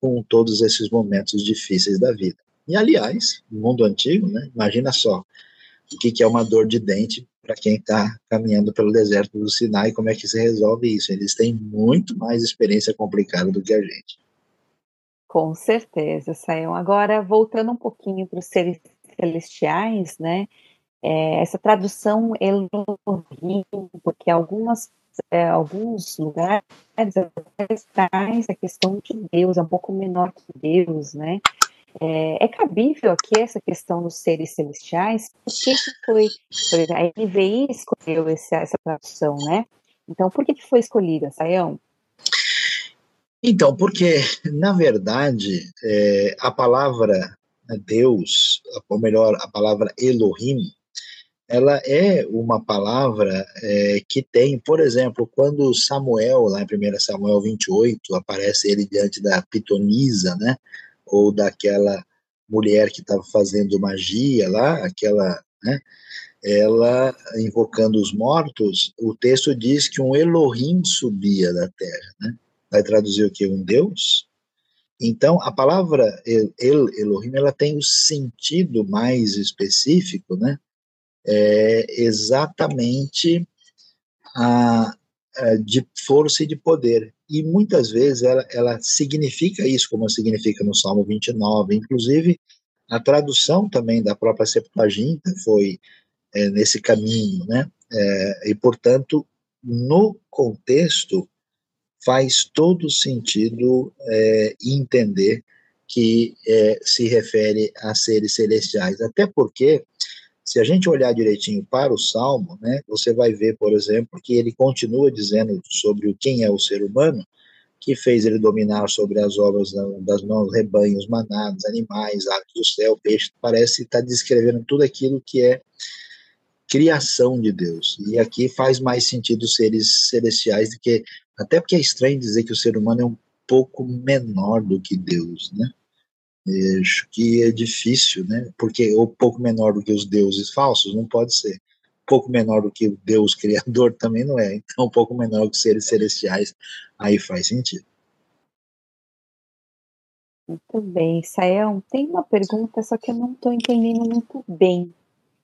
com 0.00 0.22
todos 0.22 0.60
esses 0.60 0.90
momentos 0.90 1.42
difíceis 1.42 1.98
da 1.98 2.12
vida. 2.12 2.36
E, 2.66 2.76
aliás, 2.76 3.42
no 3.50 3.60
mundo 3.60 3.84
antigo, 3.84 4.28
né, 4.28 4.50
imagina 4.54 4.92
só 4.92 5.24
o 5.92 5.98
que, 5.98 6.22
é 6.22 6.26
uma 6.26 6.44
dor 6.44 6.66
de 6.66 6.78
dente 6.78 7.26
para 7.42 7.54
quem 7.54 7.76
está 7.76 8.14
caminhando 8.28 8.74
pelo 8.74 8.92
deserto 8.92 9.38
do 9.38 9.48
Sinai, 9.48 9.92
como 9.92 10.10
é 10.10 10.14
que 10.14 10.28
se 10.28 10.38
resolve 10.38 10.94
isso? 10.94 11.10
Eles 11.10 11.34
têm 11.34 11.54
muito 11.54 12.16
mais 12.16 12.42
experiência 12.42 12.92
complicada 12.92 13.50
do 13.50 13.62
que 13.62 13.72
a 13.72 13.80
gente. 13.80 14.18
Com 15.26 15.54
certeza, 15.54 16.34
Sayão. 16.34 16.74
Agora, 16.74 17.22
voltando 17.22 17.72
um 17.72 17.76
pouquinho 17.76 18.26
para 18.26 18.38
os 18.38 18.46
seres 18.46 18.78
celestiais, 19.18 20.18
né? 20.18 20.46
É, 21.02 21.40
essa 21.40 21.58
tradução 21.58 22.32
Elohim, 22.40 23.64
porque 24.02 24.30
algumas 24.30 24.90
é, 25.30 25.48
alguns 25.48 26.16
lugares 26.18 26.62
traz 27.92 28.48
a 28.48 28.54
questão 28.54 29.00
de 29.02 29.28
Deus, 29.32 29.56
é 29.56 29.62
um 29.62 29.66
pouco 29.66 29.92
menor 29.92 30.32
que 30.32 30.44
Deus, 30.56 31.14
né? 31.14 31.40
É, 32.00 32.44
é, 32.44 32.48
cabível 32.48 33.10
aqui 33.10 33.40
essa 33.40 33.60
questão 33.60 34.02
dos 34.02 34.16
seres 34.16 34.54
celestiais? 34.54 35.32
Por 35.44 35.52
que, 35.52 35.74
que 35.74 35.90
foi, 36.06 36.26
por 36.70 36.78
exemplo, 36.78 36.96
a 36.96 37.20
NVI 37.20 37.66
escolheu 37.70 38.28
esse, 38.28 38.54
essa 38.54 38.76
tradução, 38.84 39.36
né? 39.38 39.66
Então, 40.08 40.30
por 40.30 40.44
que, 40.44 40.54
que 40.54 40.64
foi 40.64 40.78
escolhida, 40.78 41.30
Sayão? 41.32 41.80
Então, 43.42 43.76
porque, 43.76 44.20
na 44.44 44.72
verdade, 44.72 45.70
é, 45.84 46.36
a 46.40 46.50
palavra 46.50 47.36
Deus, 47.84 48.62
ou 48.88 48.98
melhor, 48.98 49.36
a 49.40 49.48
palavra 49.48 49.92
Elohim, 49.98 50.58
ela 51.48 51.78
é 51.78 52.26
uma 52.26 52.62
palavra 52.62 53.46
é, 53.62 54.02
que 54.06 54.22
tem, 54.22 54.58
por 54.58 54.80
exemplo, 54.80 55.26
quando 55.26 55.74
Samuel, 55.74 56.42
lá 56.42 56.60
em 56.60 56.64
1 56.64 57.00
Samuel 57.00 57.40
28, 57.40 58.14
aparece 58.14 58.70
ele 58.70 58.86
diante 58.86 59.22
da 59.22 59.40
pitonisa, 59.42 60.36
né, 60.36 60.56
ou 61.06 61.32
daquela 61.32 62.04
mulher 62.48 62.90
que 62.90 63.00
estava 63.00 63.22
fazendo 63.32 63.80
magia 63.80 64.48
lá, 64.48 64.84
aquela, 64.84 65.42
né, 65.64 65.80
ela 66.44 67.16
invocando 67.36 68.00
os 68.00 68.12
mortos, 68.12 68.92
o 68.98 69.14
texto 69.14 69.54
diz 69.54 69.88
que 69.88 70.02
um 70.02 70.14
Elohim 70.14 70.84
subia 70.84 71.52
da 71.52 71.68
terra, 71.68 72.14
né? 72.20 72.34
Vai 72.70 72.82
traduzir 72.82 73.24
o 73.24 73.30
que? 73.30 73.46
Um 73.46 73.62
Deus? 73.62 74.28
Então, 75.00 75.40
a 75.42 75.50
palavra 75.50 76.04
El, 76.26 76.88
Elohim, 76.96 77.32
ela 77.34 77.52
tem 77.52 77.74
o 77.74 77.78
um 77.78 77.82
sentido 77.82 78.84
mais 78.84 79.36
específico, 79.36 80.36
né? 80.36 80.58
É 81.30 82.02
exatamente 82.02 83.46
a, 84.34 84.94
a, 85.36 85.56
de 85.56 85.86
força 86.06 86.42
e 86.42 86.46
de 86.46 86.56
poder. 86.56 87.14
E 87.28 87.42
muitas 87.42 87.90
vezes 87.90 88.22
ela, 88.22 88.46
ela 88.50 88.78
significa 88.80 89.66
isso, 89.66 89.88
como 89.90 90.08
significa 90.08 90.64
no 90.64 90.74
Salmo 90.74 91.04
29. 91.04 91.74
Inclusive, 91.74 92.40
a 92.90 92.98
tradução 92.98 93.68
também 93.68 94.02
da 94.02 94.14
própria 94.14 94.46
Septuaginta 94.46 95.30
foi 95.44 95.78
é, 96.34 96.48
nesse 96.50 96.80
caminho, 96.80 97.44
né? 97.46 97.70
É, 97.92 98.50
e, 98.50 98.54
portanto, 98.54 99.26
no 99.62 100.18
contexto, 100.30 101.28
faz 102.04 102.44
todo 102.44 102.90
sentido 102.90 103.92
é, 104.00 104.56
entender 104.64 105.44
que 105.86 106.34
é, 106.46 106.78
se 106.82 107.08
refere 107.08 107.72
a 107.78 107.94
seres 107.94 108.34
celestiais. 108.34 109.00
Até 109.00 109.26
porque, 109.26 109.84
se 110.48 110.58
a 110.58 110.64
gente 110.64 110.88
olhar 110.88 111.12
direitinho 111.12 111.62
para 111.62 111.92
o 111.92 111.98
Salmo, 111.98 112.58
né, 112.62 112.80
você 112.88 113.12
vai 113.12 113.34
ver, 113.34 113.58
por 113.58 113.74
exemplo, 113.74 114.18
que 114.22 114.32
ele 114.32 114.50
continua 114.50 115.12
dizendo 115.12 115.60
sobre 115.68 116.16
quem 116.18 116.42
é 116.42 116.50
o 116.50 116.58
ser 116.58 116.82
humano, 116.82 117.22
que 117.78 117.94
fez 117.94 118.24
ele 118.24 118.38
dominar 118.38 118.88
sobre 118.88 119.20
as 119.20 119.36
obras 119.36 119.72
das 120.00 120.22
mãos, 120.22 120.50
rebanhos, 120.54 121.06
manados, 121.06 121.66
animais, 121.66 122.26
aves 122.26 122.52
do 122.56 122.64
céu, 122.64 122.98
peixe, 123.02 123.30
parece 123.42 123.82
estar 123.82 124.00
descrevendo 124.00 124.64
tudo 124.66 124.84
aquilo 124.84 125.22
que 125.24 125.42
é 125.42 125.60
criação 126.66 127.38
de 127.38 127.52
Deus. 127.52 127.98
E 128.08 128.18
aqui 128.18 128.48
faz 128.48 128.80
mais 128.80 129.06
sentido 129.06 129.46
seres 129.46 130.08
celestiais 130.08 130.70
do 130.70 130.80
que 130.80 131.04
até 131.38 131.60
porque 131.60 131.76
é 131.76 131.80
estranho 131.80 132.18
dizer 132.18 132.42
que 132.44 132.52
o 132.52 132.56
ser 132.56 132.74
humano 132.78 133.02
é 133.02 133.04
um 133.04 133.16
pouco 133.46 133.84
menor 133.84 134.62
do 134.62 134.80
que 134.80 134.96
Deus, 134.96 135.52
né? 135.52 135.70
Acho 136.80 137.08
que 137.10 137.42
é 137.42 137.50
difícil, 137.50 138.24
né? 138.26 138.50
Porque 138.56 138.94
ou 138.94 139.06
pouco 139.06 139.40
menor 139.40 139.72
do 139.72 139.82
que 139.82 139.92
os 139.92 140.04
deuses 140.04 140.50
falsos 140.50 140.94
não 140.94 141.06
pode 141.06 141.34
ser. 141.34 141.60
Pouco 142.06 142.30
menor 142.30 142.62
do 142.62 142.70
que 142.70 142.88
o 142.88 142.98
Deus 143.04 143.34
criador 143.34 143.94
também 143.98 144.24
não 144.24 144.38
é. 144.38 144.54
Então, 144.54 144.86
um 144.86 144.90
pouco 144.90 145.14
menor 145.14 145.44
do 145.44 145.50
que 145.50 145.58
seres 145.58 145.86
celestiais, 145.86 146.54
aí 146.98 147.18
faz 147.18 147.48
sentido. 147.48 147.84
Muito 150.48 150.80
bem, 150.80 151.22
Sael, 151.22 151.82
tem 151.90 152.06
uma 152.06 152.22
pergunta, 152.22 152.82
só 152.82 152.96
que 152.96 153.10
eu 153.10 153.14
não 153.14 153.32
estou 153.32 153.52
entendendo 153.52 154.00
muito 154.00 154.42
bem. 154.48 154.94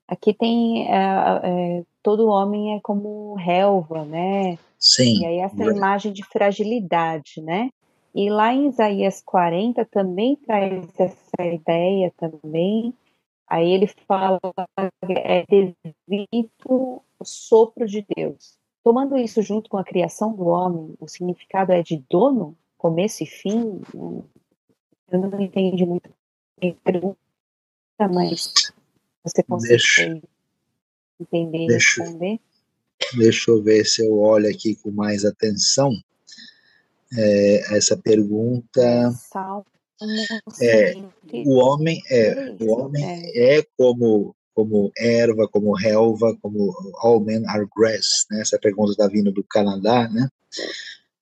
Aqui 0.07 0.33
tem 0.33 0.87
é, 0.91 0.95
é, 1.43 1.83
todo 2.01 2.27
homem 2.27 2.75
é 2.75 2.79
como 2.81 3.35
relva, 3.35 4.03
né? 4.03 4.57
Sim. 4.79 5.21
E 5.21 5.25
aí 5.25 5.37
essa 5.39 5.63
imagem 5.63 6.11
de 6.11 6.23
fragilidade, 6.23 7.41
né? 7.41 7.69
E 8.15 8.29
lá 8.29 8.53
em 8.53 8.69
Isaías 8.69 9.21
40 9.25 9.83
também 9.83 10.37
traz 10.37 10.87
essa 10.97 11.45
ideia 11.45 12.13
também. 12.15 12.93
Aí 13.45 13.69
ele 13.69 13.87
fala 14.07 14.39
é 15.03 15.45
devido 15.45 16.47
o 17.19 17.25
sopro 17.25 17.85
de 17.85 18.05
Deus. 18.15 18.57
Tomando 18.81 19.17
isso 19.17 19.41
junto 19.41 19.69
com 19.69 19.77
a 19.77 19.83
criação 19.83 20.33
do 20.33 20.45
homem, 20.45 20.95
o 20.97 21.09
significado 21.09 21.73
é 21.73 21.83
de 21.83 22.01
dono, 22.09 22.57
começo 22.77 23.21
e 23.21 23.25
fim. 23.25 23.81
Eu 25.11 25.19
não 25.19 25.41
entendi 25.41 25.85
muito 25.85 26.09
a 26.09 26.73
pergunta, 26.83 27.17
mas 27.99 28.53
você 29.25 29.43
consegue 29.43 29.69
deixa, 29.69 30.21
entender 31.19 31.65
e 31.65 31.73
responder? 31.73 32.39
Deixa 33.17 33.51
eu 33.51 33.61
ver 33.61 33.83
se 33.83 34.05
eu 34.05 34.17
olho 34.17 34.49
aqui 34.49 34.73
com 34.77 34.89
mais 34.89 35.25
atenção 35.25 35.91
é, 37.13 37.77
essa 37.77 37.97
pergunta. 37.97 39.13
É, 40.61 40.93
o 41.45 41.55
homem 41.55 42.01
é 42.11 42.53
o 42.59 42.71
homem 42.71 43.03
é. 43.03 43.59
é 43.59 43.65
como 43.77 44.35
como 44.53 44.89
erva, 44.97 45.49
como 45.49 45.75
relva, 45.75 46.33
como 46.41 46.73
all 46.99 47.19
men 47.19 47.45
are 47.47 47.67
grass, 47.75 48.25
né? 48.31 48.39
Essa 48.39 48.57
pergunta 48.57 48.91
está 48.91 49.05
vindo 49.05 49.29
do 49.29 49.43
Canadá, 49.43 50.07
né? 50.07 50.29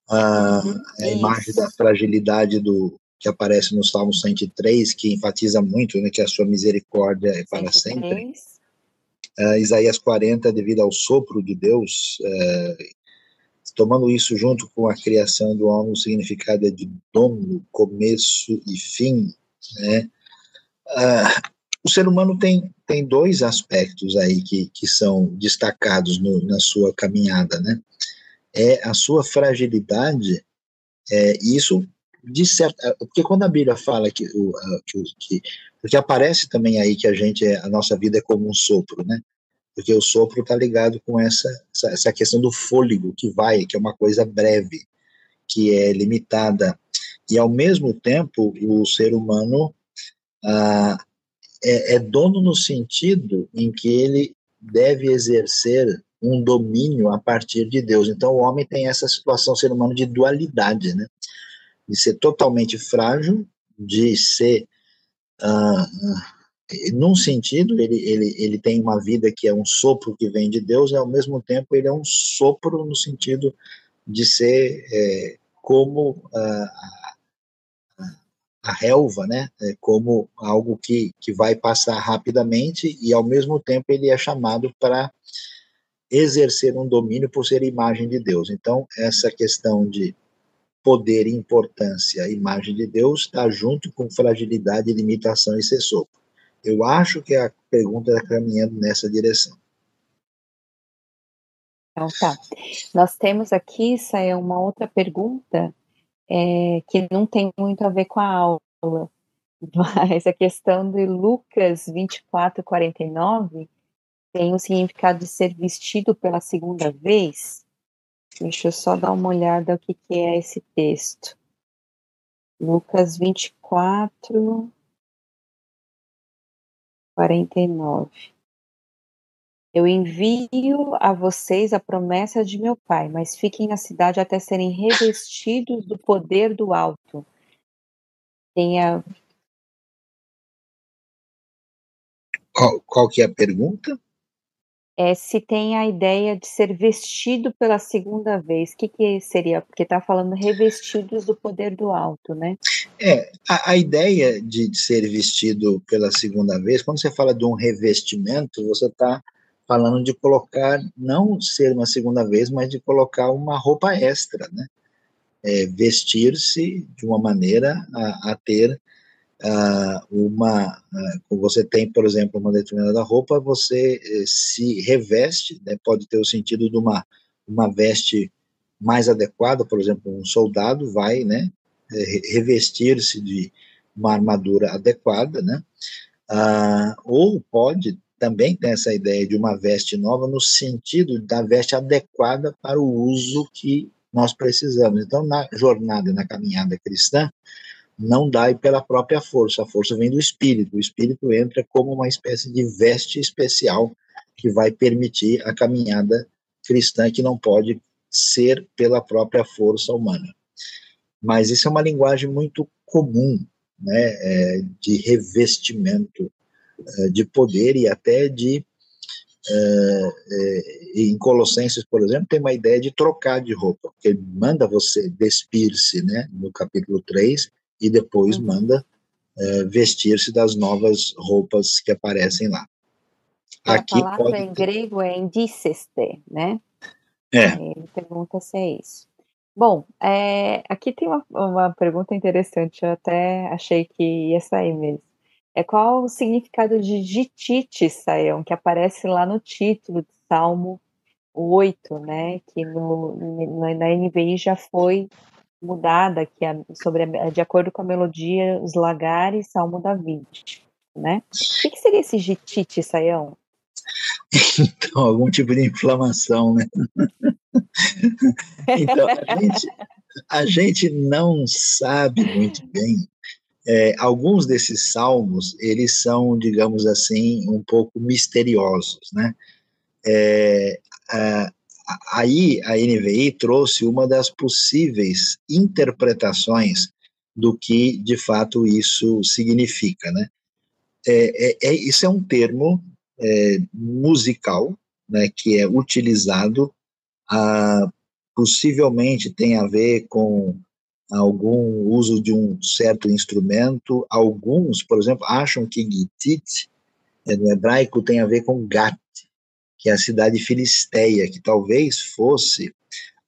Ah, 0.07 0.61
uhum, 0.63 0.81
a 0.99 1.07
imagem 1.07 1.53
da 1.55 1.69
fragilidade 1.71 2.59
do 2.59 2.95
que 3.19 3.29
aparece 3.29 3.73
no 3.73 3.83
Salmo 3.83 4.13
103, 4.13 4.93
que 4.93 5.13
enfatiza 5.13 5.61
muito, 5.61 5.97
né, 5.99 6.09
que 6.09 6.21
a 6.21 6.27
sua 6.27 6.45
misericórdia 6.45 7.29
é 7.29 7.45
para 7.49 7.71
103. 7.71 7.81
sempre. 7.81 8.33
Uh, 9.39 9.57
Isaías 9.57 9.97
40, 9.97 10.51
devido 10.51 10.81
ao 10.81 10.91
sopro 10.91 11.41
de 11.41 11.55
Deus, 11.55 12.19
uh, 12.21 12.83
tomando 13.75 14.09
isso 14.09 14.37
junto 14.37 14.69
com 14.75 14.87
a 14.87 14.95
criação 14.95 15.55
do 15.55 15.67
homem, 15.67 15.93
o 15.93 15.97
significado 15.97 16.65
é 16.65 16.71
de 16.71 16.89
dono, 17.13 17.65
começo 17.71 18.61
e 18.67 18.77
fim, 18.77 19.33
né? 19.79 20.09
Uh, 20.89 21.49
o 21.83 21.89
ser 21.89 22.07
humano 22.07 22.37
tem, 22.37 22.73
tem 22.87 23.05
dois 23.05 23.41
aspectos 23.41 24.15
aí 24.15 24.41
que, 24.41 24.69
que 24.73 24.87
são 24.87 25.25
destacados 25.35 26.17
no, 26.19 26.41
na 26.45 26.59
sua 26.59 26.93
caminhada, 26.93 27.59
né? 27.59 27.79
É 28.55 28.87
a 28.87 28.93
sua 28.93 29.23
fragilidade, 29.23 30.45
é, 31.11 31.37
isso 31.41 31.85
de 32.23 32.45
certa, 32.45 32.95
porque 32.99 33.21
quando 33.21 33.43
a 33.43 33.49
Bíblia 33.49 33.75
fala 33.75 34.09
que, 34.09 34.25
o, 34.33 34.53
que, 34.85 35.03
que 35.19 35.41
porque 35.81 35.97
aparece 35.97 36.47
também 36.47 36.79
aí 36.79 36.95
que 36.95 37.07
a 37.07 37.13
gente, 37.13 37.45
é, 37.45 37.57
a 37.57 37.67
nossa 37.67 37.97
vida 37.97 38.17
é 38.17 38.21
como 38.21 38.49
um 38.49 38.53
sopro, 38.53 39.05
né? 39.05 39.19
Porque 39.75 39.93
o 39.93 40.01
sopro 40.01 40.41
está 40.41 40.55
ligado 40.55 41.01
com 41.05 41.19
essa, 41.19 41.49
essa, 41.73 41.89
essa 41.89 42.13
questão 42.13 42.39
do 42.39 42.51
fôlego 42.51 43.13
que 43.17 43.29
vai, 43.31 43.65
que 43.65 43.75
é 43.75 43.79
uma 43.79 43.93
coisa 43.95 44.23
breve, 44.25 44.85
que 45.47 45.75
é 45.75 45.91
limitada. 45.91 46.77
E 47.29 47.37
ao 47.37 47.49
mesmo 47.49 47.93
tempo, 47.93 48.53
o 48.61 48.85
ser 48.85 49.13
humano 49.13 49.73
ah, 50.43 50.97
é, 51.63 51.95
é 51.95 51.99
dono 51.99 52.41
no 52.41 52.55
sentido 52.55 53.49
em 53.53 53.71
que 53.71 53.87
ele 53.87 54.35
deve 54.59 55.11
exercer 55.11 56.03
um 56.21 56.41
domínio 56.41 57.09
a 57.09 57.19
partir 57.19 57.67
de 57.67 57.81
Deus. 57.81 58.07
Então, 58.07 58.31
o 58.31 58.41
homem 58.41 58.65
tem 58.65 58.87
essa 58.87 59.07
situação, 59.07 59.55
ser 59.55 59.71
humano, 59.71 59.93
de 59.93 60.05
dualidade, 60.05 60.95
né? 60.95 61.05
De 61.87 61.97
ser 61.97 62.13
totalmente 62.15 62.77
frágil, 62.77 63.45
de 63.77 64.15
ser 64.15 64.65
uh, 65.41 66.42
num 66.93 67.15
sentido, 67.15 67.79
ele, 67.79 67.97
ele, 67.97 68.35
ele 68.37 68.57
tem 68.57 68.81
uma 68.81 69.01
vida 69.01 69.31
que 69.31 69.47
é 69.47 69.53
um 69.53 69.65
sopro 69.65 70.15
que 70.15 70.29
vem 70.29 70.49
de 70.49 70.61
Deus, 70.61 70.91
e 70.91 70.95
ao 70.95 71.07
mesmo 71.07 71.41
tempo 71.41 71.75
ele 71.75 71.87
é 71.87 71.93
um 71.93 72.03
sopro 72.03 72.85
no 72.85 72.95
sentido 72.95 73.53
de 74.07 74.25
ser 74.25 74.85
é, 74.91 75.37
como 75.61 76.23
a, 76.33 76.71
a 78.63 78.73
relva, 78.73 79.27
né? 79.27 79.49
É 79.61 79.75
como 79.79 80.29
algo 80.37 80.79
que, 80.81 81.11
que 81.19 81.33
vai 81.33 81.55
passar 81.55 81.99
rapidamente 81.99 82.97
e 83.01 83.13
ao 83.13 83.23
mesmo 83.23 83.59
tempo 83.59 83.85
ele 83.89 84.09
é 84.09 84.17
chamado 84.17 84.73
para 84.79 85.11
exercer 86.09 86.77
um 86.77 86.87
domínio 86.87 87.29
por 87.29 87.45
ser 87.45 87.61
imagem 87.63 88.07
de 88.07 88.19
Deus. 88.19 88.49
Então, 88.49 88.87
essa 88.97 89.29
questão 89.29 89.85
de 89.85 90.15
poder, 90.83 91.27
importância, 91.27 92.29
imagem 92.29 92.75
de 92.75 92.85
Deus, 92.87 93.21
está 93.21 93.49
junto 93.49 93.91
com 93.91 94.09
fragilidade, 94.09 94.93
limitação 94.93 95.57
e 95.57 95.63
ser 95.63 95.81
sopro. 95.81 96.22
Eu 96.63 96.83
acho 96.83 97.21
que 97.21 97.35
a 97.35 97.51
pergunta 97.69 98.11
está 98.11 98.27
caminhando 98.27 98.79
nessa 98.79 99.09
direção. 99.09 99.57
Então 101.91 102.07
tá. 102.19 102.35
Nós 102.93 103.17
temos 103.17 103.53
aqui, 103.53 103.95
é 104.13 104.35
uma 104.35 104.59
outra 104.59 104.87
pergunta 104.87 105.73
é, 106.29 106.81
que 106.89 107.07
não 107.11 107.25
tem 107.25 107.51
muito 107.57 107.83
a 107.83 107.89
ver 107.89 108.05
com 108.05 108.19
a 108.19 108.27
aula, 108.27 109.09
mas 109.75 110.25
a 110.25 110.33
questão 110.33 110.89
de 110.89 111.05
Lucas 111.05 111.85
24, 111.87 112.63
49 112.63 113.69
tem 114.33 114.53
o 114.53 114.59
significado 114.59 115.19
de 115.19 115.27
ser 115.27 115.53
vestido 115.53 116.15
pela 116.15 116.41
segunda 116.41 116.91
vez. 116.91 117.63
Deixa 118.41 118.69
eu 118.69 118.71
só 118.71 118.95
dar 118.95 119.11
uma 119.11 119.29
olhada 119.29 119.75
o 119.75 119.79
que, 119.79 119.93
que 119.93 120.15
é 120.15 120.39
esse 120.39 120.59
texto. 120.75 121.37
Lucas 122.59 123.17
24, 123.17 124.71
49. 127.15 128.33
Eu 129.73 129.87
envio 129.87 130.93
a 130.99 131.11
vocês 131.13 131.73
a 131.73 131.79
promessa 131.79 132.45
de 132.45 132.59
meu 132.59 132.75
Pai, 132.75 133.09
mas 133.09 133.35
fiquem 133.35 133.67
na 133.67 133.75
cidade 133.75 134.19
até 134.19 134.37
serem 134.37 134.69
revestidos 134.69 135.85
do 135.85 135.97
poder 135.97 136.55
do 136.55 136.73
alto. 136.73 137.25
Tenha. 138.55 139.03
Qual, 142.53 142.81
qual 142.81 143.09
que 143.09 143.23
é 143.23 143.25
a 143.25 143.33
pergunta? 143.33 143.99
É, 144.95 145.15
se 145.15 145.41
tem 145.41 145.75
a 145.75 145.87
ideia 145.87 146.37
de 146.37 146.45
ser 146.45 146.75
vestido 146.77 147.51
pela 147.57 147.79
segunda 147.79 148.37
vez. 148.39 148.71
O 148.71 148.77
que, 148.77 148.87
que 148.87 149.19
seria? 149.21 149.61
Porque 149.61 149.83
está 149.83 149.99
falando 149.99 150.35
revestidos 150.35 151.25
do 151.25 151.35
poder 151.35 151.75
do 151.75 151.91
alto, 151.91 152.35
né? 152.35 152.57
É, 152.99 153.31
a, 153.49 153.71
a 153.71 153.77
ideia 153.77 154.39
de, 154.39 154.67
de, 154.67 154.77
ser 154.77 155.01
vestido 155.09 155.81
pela 155.87 156.11
segunda 156.11 156.59
vez, 156.59 156.83
quando 156.83 157.01
você 157.01 157.09
fala 157.09 157.33
de 157.33 157.43
um 157.43 157.53
revestimento, 157.53 158.67
você 158.67 158.85
está 158.85 159.23
falando 159.67 160.03
de 160.03 160.13
colocar, 160.13 160.79
não 160.95 161.41
ser 161.41 161.73
uma 161.73 161.87
segunda 161.87 162.23
vez, 162.23 162.51
mas 162.51 162.69
de 162.69 162.79
colocar 162.79 163.31
uma 163.31 163.57
roupa 163.57 163.95
extra, 163.95 164.47
né? 164.53 164.67
É, 165.43 165.65
vestir-se 165.65 166.87
de 166.95 167.05
uma 167.05 167.19
maneira 167.19 167.75
a, 167.93 168.31
a 168.31 168.35
ter 168.45 168.79
uma. 170.09 170.81
Uh, 171.29 171.37
você 171.37 171.63
tem, 171.63 171.91
por 171.91 172.05
exemplo, 172.05 172.39
uma 172.39 172.51
determinada 172.51 173.01
roupa, 173.01 173.39
você 173.39 173.97
uh, 173.97 174.27
se 174.27 174.81
reveste, 174.81 175.61
né, 175.65 175.77
pode 175.83 176.07
ter 176.07 176.17
o 176.17 176.25
sentido 176.25 176.69
de 176.69 176.77
uma, 176.77 177.05
uma 177.47 177.71
veste 177.71 178.31
mais 178.79 179.09
adequada, 179.09 179.65
por 179.65 179.79
exemplo, 179.79 180.17
um 180.17 180.25
soldado 180.25 180.91
vai 180.91 181.23
né, 181.23 181.49
eh, 181.91 182.21
revestir-se 182.33 183.21
de 183.21 183.51
uma 183.95 184.13
armadura 184.13 184.71
adequada, 184.73 185.41
né? 185.41 185.63
Uh, 186.29 186.95
ou 187.05 187.41
pode 187.51 187.97
também 188.17 188.55
ter 188.55 188.69
essa 188.69 188.93
ideia 188.93 189.27
de 189.27 189.35
uma 189.35 189.57
veste 189.57 189.97
nova 189.97 190.27
no 190.27 190.39
sentido 190.39 191.21
da 191.21 191.41
veste 191.41 191.75
adequada 191.75 192.55
para 192.61 192.79
o 192.79 193.05
uso 193.09 193.49
que 193.53 193.91
nós 194.11 194.33
precisamos. 194.33 195.03
Então, 195.03 195.25
na 195.25 195.47
jornada, 195.53 196.13
na 196.13 196.25
caminhada 196.25 196.77
cristã, 196.77 197.29
não 197.97 198.29
dá 198.29 198.53
pela 198.55 198.81
própria 198.81 199.21
força, 199.21 199.63
a 199.63 199.67
força 199.67 199.95
vem 199.95 200.09
do 200.09 200.19
espírito. 200.19 200.75
O 200.75 200.79
espírito 200.79 201.31
entra 201.31 201.63
como 201.63 201.93
uma 201.93 202.07
espécie 202.07 202.51
de 202.51 202.63
veste 202.63 203.19
especial 203.19 203.95
que 204.35 204.49
vai 204.49 204.71
permitir 204.71 205.41
a 205.47 205.53
caminhada 205.53 206.27
cristã 206.65 207.11
que 207.11 207.21
não 207.21 207.37
pode 207.37 207.79
ser 208.09 208.67
pela 208.75 209.01
própria 209.01 209.43
força 209.43 209.93
humana. 209.93 210.33
Mas 211.21 211.49
isso 211.49 211.67
é 211.67 211.71
uma 211.71 211.81
linguagem 211.81 212.29
muito 212.29 212.67
comum, 212.85 213.39
né, 213.79 214.01
é, 214.21 214.61
de 214.79 214.97
revestimento 214.97 216.31
é, 216.87 217.09
de 217.09 217.25
poder 217.25 217.75
e 217.75 217.87
até 217.87 218.27
de 218.27 218.65
é, 219.45 220.11
em 220.95 221.17
Colossenses, 221.17 221.83
por 221.83 222.01
exemplo, 222.01 222.27
tem 222.29 222.39
uma 222.39 222.53
ideia 222.53 222.79
de 222.79 222.91
trocar 222.91 223.41
de 223.41 223.53
roupa, 223.53 223.89
porque 223.89 224.09
ele 224.09 224.23
manda 224.25 224.65
você 224.67 225.09
despir-se, 225.09 226.01
né, 226.01 226.29
no 226.31 226.51
capítulo 226.51 227.01
3, 227.01 227.51
e 227.83 227.89
depois 227.89 228.37
uhum. 228.37 228.45
manda 228.45 228.85
é, 229.37 229.63
vestir-se 229.65 230.31
das 230.31 230.55
novas 230.55 231.13
roupas 231.17 231.79
que 231.79 231.91
aparecem 231.91 232.47
lá. 232.47 232.67
A 233.65 233.75
Aqui 233.75 233.99
palavra 233.99 234.23
pode... 234.23 234.37
em 234.37 234.53
grego 234.53 235.01
é 235.01 235.17
indiceste, 235.17 236.21
né? 236.29 236.59
É. 237.33 237.53
Ele 237.53 237.87
pergunta 237.93 238.39
se 238.39 238.57
é 238.57 238.79
isso. 238.79 239.07
Bom, 239.55 239.85
é, 240.01 240.63
aqui 240.67 240.91
tem 240.91 241.07
uma, 241.07 241.23
uma 241.29 241.73
pergunta 241.73 242.15
interessante, 242.15 242.83
eu 242.83 242.91
até 242.91 243.47
achei 243.47 243.85
que 243.85 244.31
ia 244.31 244.39
sair 244.39 244.73
mesmo. 244.73 245.01
É 245.55 245.63
qual 245.63 246.03
o 246.03 246.09
significado 246.09 246.79
de 246.79 247.03
Gitite, 247.03 247.89
Saião, 247.89 248.43
que 248.43 248.53
aparece 248.53 249.07
lá 249.07 249.25
no 249.25 249.39
título 249.39 250.01
de 250.01 250.07
Salmo 250.27 250.81
8, 251.33 251.99
né? 251.99 252.39
Que 252.47 252.65
no, 252.65 253.15
no, 253.15 253.75
na 253.75 253.95
NVI 253.95 254.37
já 254.37 254.55
foi 254.55 255.07
mudada 255.63 256.25
que 256.25 256.45
é 256.45 256.59
sobre 256.81 257.03
a, 257.03 257.29
de 257.29 257.41
acordo 257.41 257.71
com 257.71 257.81
a 257.81 257.85
melodia 257.85 258.59
os 258.61 258.73
lagares 258.73 259.49
Salmo 259.49 259.79
Davi, 259.79 260.21
né? 260.95 261.23
O 261.33 261.61
que, 261.61 261.69
que 261.71 261.79
seria 261.79 262.01
esse 262.01 262.17
gitite, 262.17 262.83
Saião? 262.83 263.37
Então, 264.59 265.03
algum 265.03 265.29
tipo 265.29 265.53
de 265.53 265.67
inflamação, 265.67 266.55
né? 266.55 266.65
então, 268.67 269.07
a 269.27 269.39
gente, 269.39 269.67
a 270.29 270.45
gente 270.45 270.89
não 270.89 271.45
sabe 271.47 272.23
muito 272.35 272.65
bem. 272.67 273.07
É, 273.65 273.95
alguns 273.97 274.45
desses 274.45 274.91
salmos, 274.91 275.57
eles 275.59 276.01
são, 276.01 276.37
digamos 276.37 276.85
assim, 276.85 277.49
um 277.49 277.63
pouco 277.63 277.99
misteriosos, 277.99 279.09
né? 279.13 279.33
É, 280.05 280.79
a, 281.09 281.51
aí 282.11 282.61
a 282.63 282.75
NVI 282.75 283.31
trouxe 283.31 283.85
uma 283.85 284.07
das 284.07 284.29
possíveis 284.29 285.37
interpretações 285.49 286.89
do 287.35 287.57
que 287.57 287.97
de 287.97 288.17
fato 288.17 288.65
isso 288.65 289.23
significa, 289.23 290.11
né? 290.11 290.29
É, 291.05 291.49
é, 291.49 291.57
é 291.69 291.73
isso 291.73 292.05
é 292.05 292.09
um 292.09 292.23
termo 292.23 292.83
é, 293.19 293.57
musical, 293.73 294.77
né, 295.09 295.29
que 295.35 295.59
é 295.59 295.67
utilizado, 295.67 296.73
a, 297.29 297.91
possivelmente 298.35 299.29
tem 299.29 299.57
a 299.57 299.67
ver 299.67 300.05
com 300.07 300.57
algum 301.11 301.87
uso 301.87 302.21
de 302.21 302.33
um 302.33 302.61
certo 302.61 303.09
instrumento. 303.09 304.05
Alguns, 304.09 304.81
por 304.81 304.97
exemplo, 304.97 305.25
acham 305.25 305.65
que 305.67 305.83
gitit 305.83 306.69
é, 307.27 307.35
no 307.35 307.51
hebraico 307.51 308.01
tem 308.01 308.19
a 308.19 308.25
ver 308.25 308.43
com 308.43 308.67
gat, 308.67 308.97
que 309.83 309.89
é 309.89 309.93
a 309.93 309.97
cidade 309.97 310.39
filisteia, 310.39 311.29
que 311.29 311.41
talvez 311.41 311.99
fosse 311.99 312.73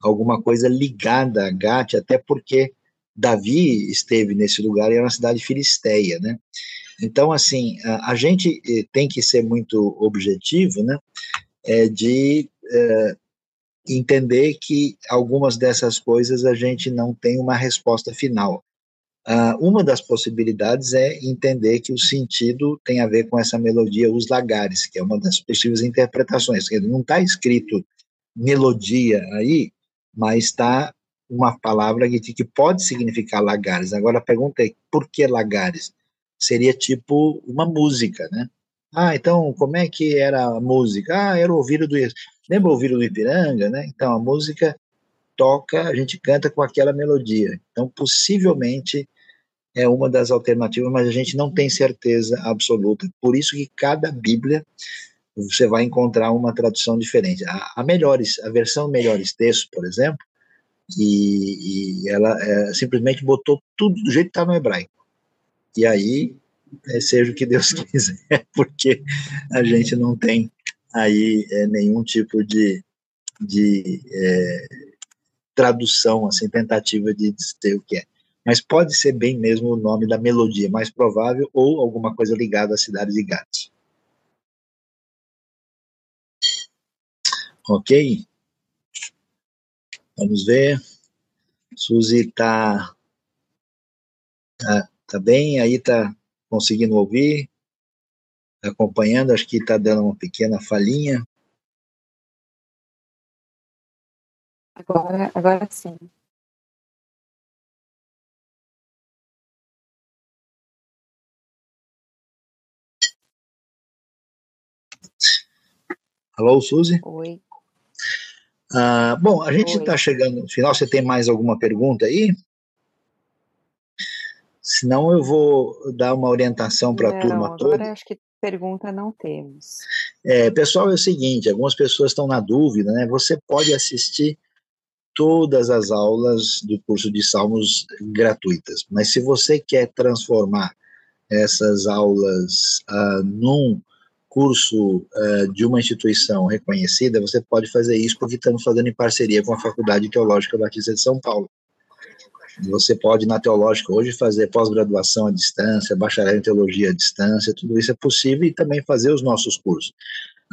alguma 0.02 0.41
coisa 0.41 0.69
ligada 0.69 1.45
a 1.45 1.52
Gate, 1.52 1.95
até 1.95 2.18
porque 2.18 2.72
Davi 3.14 3.91
esteve 3.91 4.34
nesse 4.34 4.61
lugar 4.61 4.90
e 4.90 4.94
era 4.94 5.03
uma 5.03 5.10
cidade 5.10 5.44
filisteia, 5.44 6.18
né? 6.19 6.40
Então, 7.03 7.34
assim, 7.34 7.77
a, 7.84 8.11
a 8.11 8.15
gente 8.15 8.61
eh, 8.65 8.86
tem 8.90 9.06
que 9.06 9.22
ser 9.22 9.44
muito 9.44 9.98
objetivo, 9.99 10.82
né? 10.82 10.98
É 11.65 11.90
de 11.90 12.49
é, 12.72 13.18
entender 13.86 14.57
que 14.61 14.98
algumas 15.10 15.57
dessas 15.57 15.99
coisas 15.99 16.45
a 16.45 16.53
gente 16.53 16.90
não 16.90 17.14
tem 17.14 17.38
uma 17.38 17.56
resposta 17.56 18.14
final. 18.14 18.64
Uh, 19.28 19.58
uma 19.68 19.84
das 19.84 20.02
possibilidades 20.02 20.94
é 20.94 21.18
entender 21.24 21.80
que 21.80 21.92
o 21.92 21.98
sentido 21.98 22.80
tem 22.86 23.00
a 23.00 23.08
ver 23.08 23.28
com 23.28 23.40
essa 23.40 23.58
melodia 23.58 24.12
Os 24.12 24.28
Lagares, 24.28 24.86
que 24.86 25.00
é 25.00 25.04
uma 25.04 25.20
das 25.20 25.40
possíveis 25.40 25.82
interpretações. 25.82 26.66
Não 26.84 27.02
está 27.02 27.20
escrito 27.20 27.84
melodia 28.36 29.24
aí, 29.34 29.72
mas 30.16 30.46
está 30.46 30.94
uma 31.30 31.58
palavra 31.58 32.08
que, 32.08 32.20
que 32.20 32.44
pode 32.44 32.84
significar 32.84 33.42
lagares. 33.42 33.94
Agora 33.94 34.20
a 34.20 34.22
pergunta 34.22 34.64
é, 34.64 34.72
por 34.92 35.10
que 35.10 35.26
lagares? 35.26 35.92
Seria 36.38 36.74
tipo 36.74 37.42
uma 37.48 37.66
música, 37.66 38.28
né? 38.32 38.48
Ah, 38.94 39.16
então 39.16 39.52
como 39.54 39.76
é 39.76 39.88
que 39.88 40.18
era 40.18 40.46
a 40.46 40.62
música? 40.62 41.32
Ah, 41.32 41.40
era 41.40 41.52
o 41.52 41.58
ouvido 41.58 41.88
do... 41.88 41.96
Lembra 42.50 42.70
o 42.70 42.74
ouvido 42.74 42.96
do 42.96 43.04
Ipiranga, 43.04 43.70
né? 43.70 43.86
Então 43.88 44.14
a 44.14 44.20
música 44.20 44.80
toca, 45.36 45.82
a 45.88 45.96
gente 45.96 46.20
canta 46.20 46.50
com 46.50 46.62
aquela 46.62 46.94
melodia. 46.94 47.60
Então 47.72 47.90
possivelmente 47.90 49.10
é 49.76 49.88
uma 49.88 50.10
das 50.10 50.32
alternativas, 50.32 50.92
mas 50.92 51.08
a 51.08 51.12
gente 51.12 51.36
não 51.36 51.52
tem 51.52 51.70
certeza 51.70 52.40
absoluta. 52.44 53.08
Por 53.20 53.36
isso 53.36 53.56
que 53.56 53.70
cada 53.76 54.10
Bíblia 54.10 54.66
você 55.36 55.68
vai 55.68 55.84
encontrar 55.84 56.32
uma 56.32 56.56
tradução 56.56 56.98
diferente. 56.98 57.44
A, 57.46 57.74
a 57.76 57.84
melhores, 57.84 58.40
a 58.40 58.50
versão 58.50 58.88
melhores 58.88 59.34
textos, 59.34 59.66
por 59.66 59.86
exemplo, 59.86 60.26
e, 60.98 62.04
e 62.04 62.10
ela 62.10 62.42
é, 62.42 62.74
simplesmente 62.74 63.26
botou 63.26 63.62
tudo 63.76 64.02
do 64.02 64.12
jeito 64.12 64.28
que 64.28 64.30
está 64.30 64.46
no 64.46 64.56
hebraico. 64.56 65.06
E 65.76 65.86
aí 65.86 66.38
é, 66.88 67.02
seja 67.02 67.32
o 67.32 67.36
que 67.36 67.46
Deus 67.46 67.74
quiser, 67.92 68.48
porque 68.56 69.04
a 69.52 69.62
gente 69.62 69.94
não 69.98 70.16
tem 70.16 70.50
aí 70.94 71.46
é, 71.52 71.68
nenhum 71.68 72.02
tipo 72.02 72.42
de, 72.46 72.82
de 73.42 74.02
é, 74.10 74.68
tradução, 75.54 76.28
assim, 76.28 76.48
tentativa 76.48 77.14
de 77.14 77.34
dizer 77.34 77.76
o 77.76 77.82
que 77.82 77.98
é 77.98 78.04
mas 78.46 78.62
pode 78.62 78.96
ser 78.96 79.12
bem 79.14 79.38
mesmo 79.38 79.70
o 79.74 79.76
nome 79.76 80.08
da 80.08 80.20
melodia, 80.20 80.70
mais 80.70 80.92
provável, 80.92 81.50
ou 81.52 81.82
alguma 81.82 82.16
coisa 82.16 82.36
ligada 82.36 82.76
à 82.76 82.78
cidade 82.78 83.12
de 83.12 83.24
Gats. 83.24 83.72
Ok? 87.68 88.26
Vamos 90.16 90.46
ver. 90.46 90.80
Suzy 91.76 92.28
está 92.28 92.96
tá, 94.58 94.90
tá 95.08 95.20
bem? 95.20 95.60
Aí 95.60 95.74
está 95.76 96.16
conseguindo 96.48 96.96
ouvir? 96.96 97.50
Tá 98.62 98.70
acompanhando? 98.70 99.34
Acho 99.34 99.48
que 99.48 99.58
está 99.58 99.78
dando 99.78 100.04
uma 100.04 100.16
pequena 100.16 100.62
falhinha. 100.62 101.26
Agora, 104.76 105.32
agora 105.34 105.68
sim. 105.72 105.98
Alô, 116.38 116.60
Suzy? 116.62 116.99
Oi. 117.03 117.40
Ah, 118.74 119.18
bom, 119.22 119.41
a 119.41 119.53
gente 119.53 119.78
está 119.78 119.95
chegando 119.95 120.41
no 120.41 120.49
final. 120.49 120.74
Você 120.74 120.88
tem 120.88 121.02
mais 121.02 121.30
alguma 121.30 121.57
pergunta 121.57 122.06
aí? 122.06 122.36
Senão 124.62 125.14
eu 125.14 125.24
vou 125.24 125.94
dar 125.94 126.14
uma 126.14 126.28
orientação 126.28 126.95
para 126.95 127.10
a 127.10 127.22
turma 127.22 127.45
agora 127.45 127.57
toda. 127.57 127.76
Agora 127.76 127.91
acho 127.94 128.03
que 128.03 128.20
pergunta 128.41 128.91
não 128.91 129.12
temos. 129.12 129.78
É, 130.26 130.52
pessoal, 130.52 130.90
é 130.90 130.95
o 130.95 130.98
seguinte: 130.98 131.49
algumas 131.49 131.76
pessoas 131.76 132.12
estão 132.12 132.28
na 132.28 132.40
dúvida, 132.40 132.91
né? 132.91 133.07
Você 133.07 133.40
pode 133.48 133.74
assistir 133.74 134.38
todas 135.14 135.70
as 135.70 135.91
aulas 135.91 136.62
do 136.64 136.80
curso 136.82 137.10
de 137.10 137.24
Salmos 137.24 137.86
gratuitas, 138.02 138.86
mas 138.91 139.14
se 139.14 139.22
você 139.22 139.57
quer 139.57 139.88
transformar 139.94 140.76
essas 141.32 141.88
aulas 141.88 142.82
uh, 142.90 143.24
num 143.24 143.82
curso 144.36 144.98
uh, 144.98 145.53
de 145.53 145.66
uma 145.66 145.80
instituição 145.80 146.45
reconhecida, 146.45 147.22
você 147.22 147.41
pode 147.41 147.72
fazer 147.72 147.95
isso 147.95 148.20
porque 148.20 148.36
estamos 148.36 148.64
fazendo 148.64 148.90
em 148.90 148.94
parceria 148.94 149.41
com 149.41 149.53
a 149.53 149.60
Faculdade 149.62 150.10
Teológica 150.10 150.57
Batista 150.57 150.94
de 150.94 150.99
São 150.99 151.22
Paulo. 151.22 151.49
Você 152.64 152.95
pode, 152.95 153.26
na 153.26 153.40
Teológica, 153.40 153.94
hoje 153.94 154.12
fazer 154.12 154.48
pós-graduação 154.48 155.28
à 155.28 155.32
distância, 155.32 155.95
bacharel 155.95 156.36
em 156.36 156.41
teologia 156.41 156.90
à 156.90 156.94
distância, 156.94 157.53
tudo 157.56 157.80
isso 157.80 157.91
é 157.91 157.95
possível 157.95 158.44
e 158.44 158.53
também 158.53 158.84
fazer 158.84 159.14
os 159.14 159.22
nossos 159.22 159.57
cursos. 159.57 159.94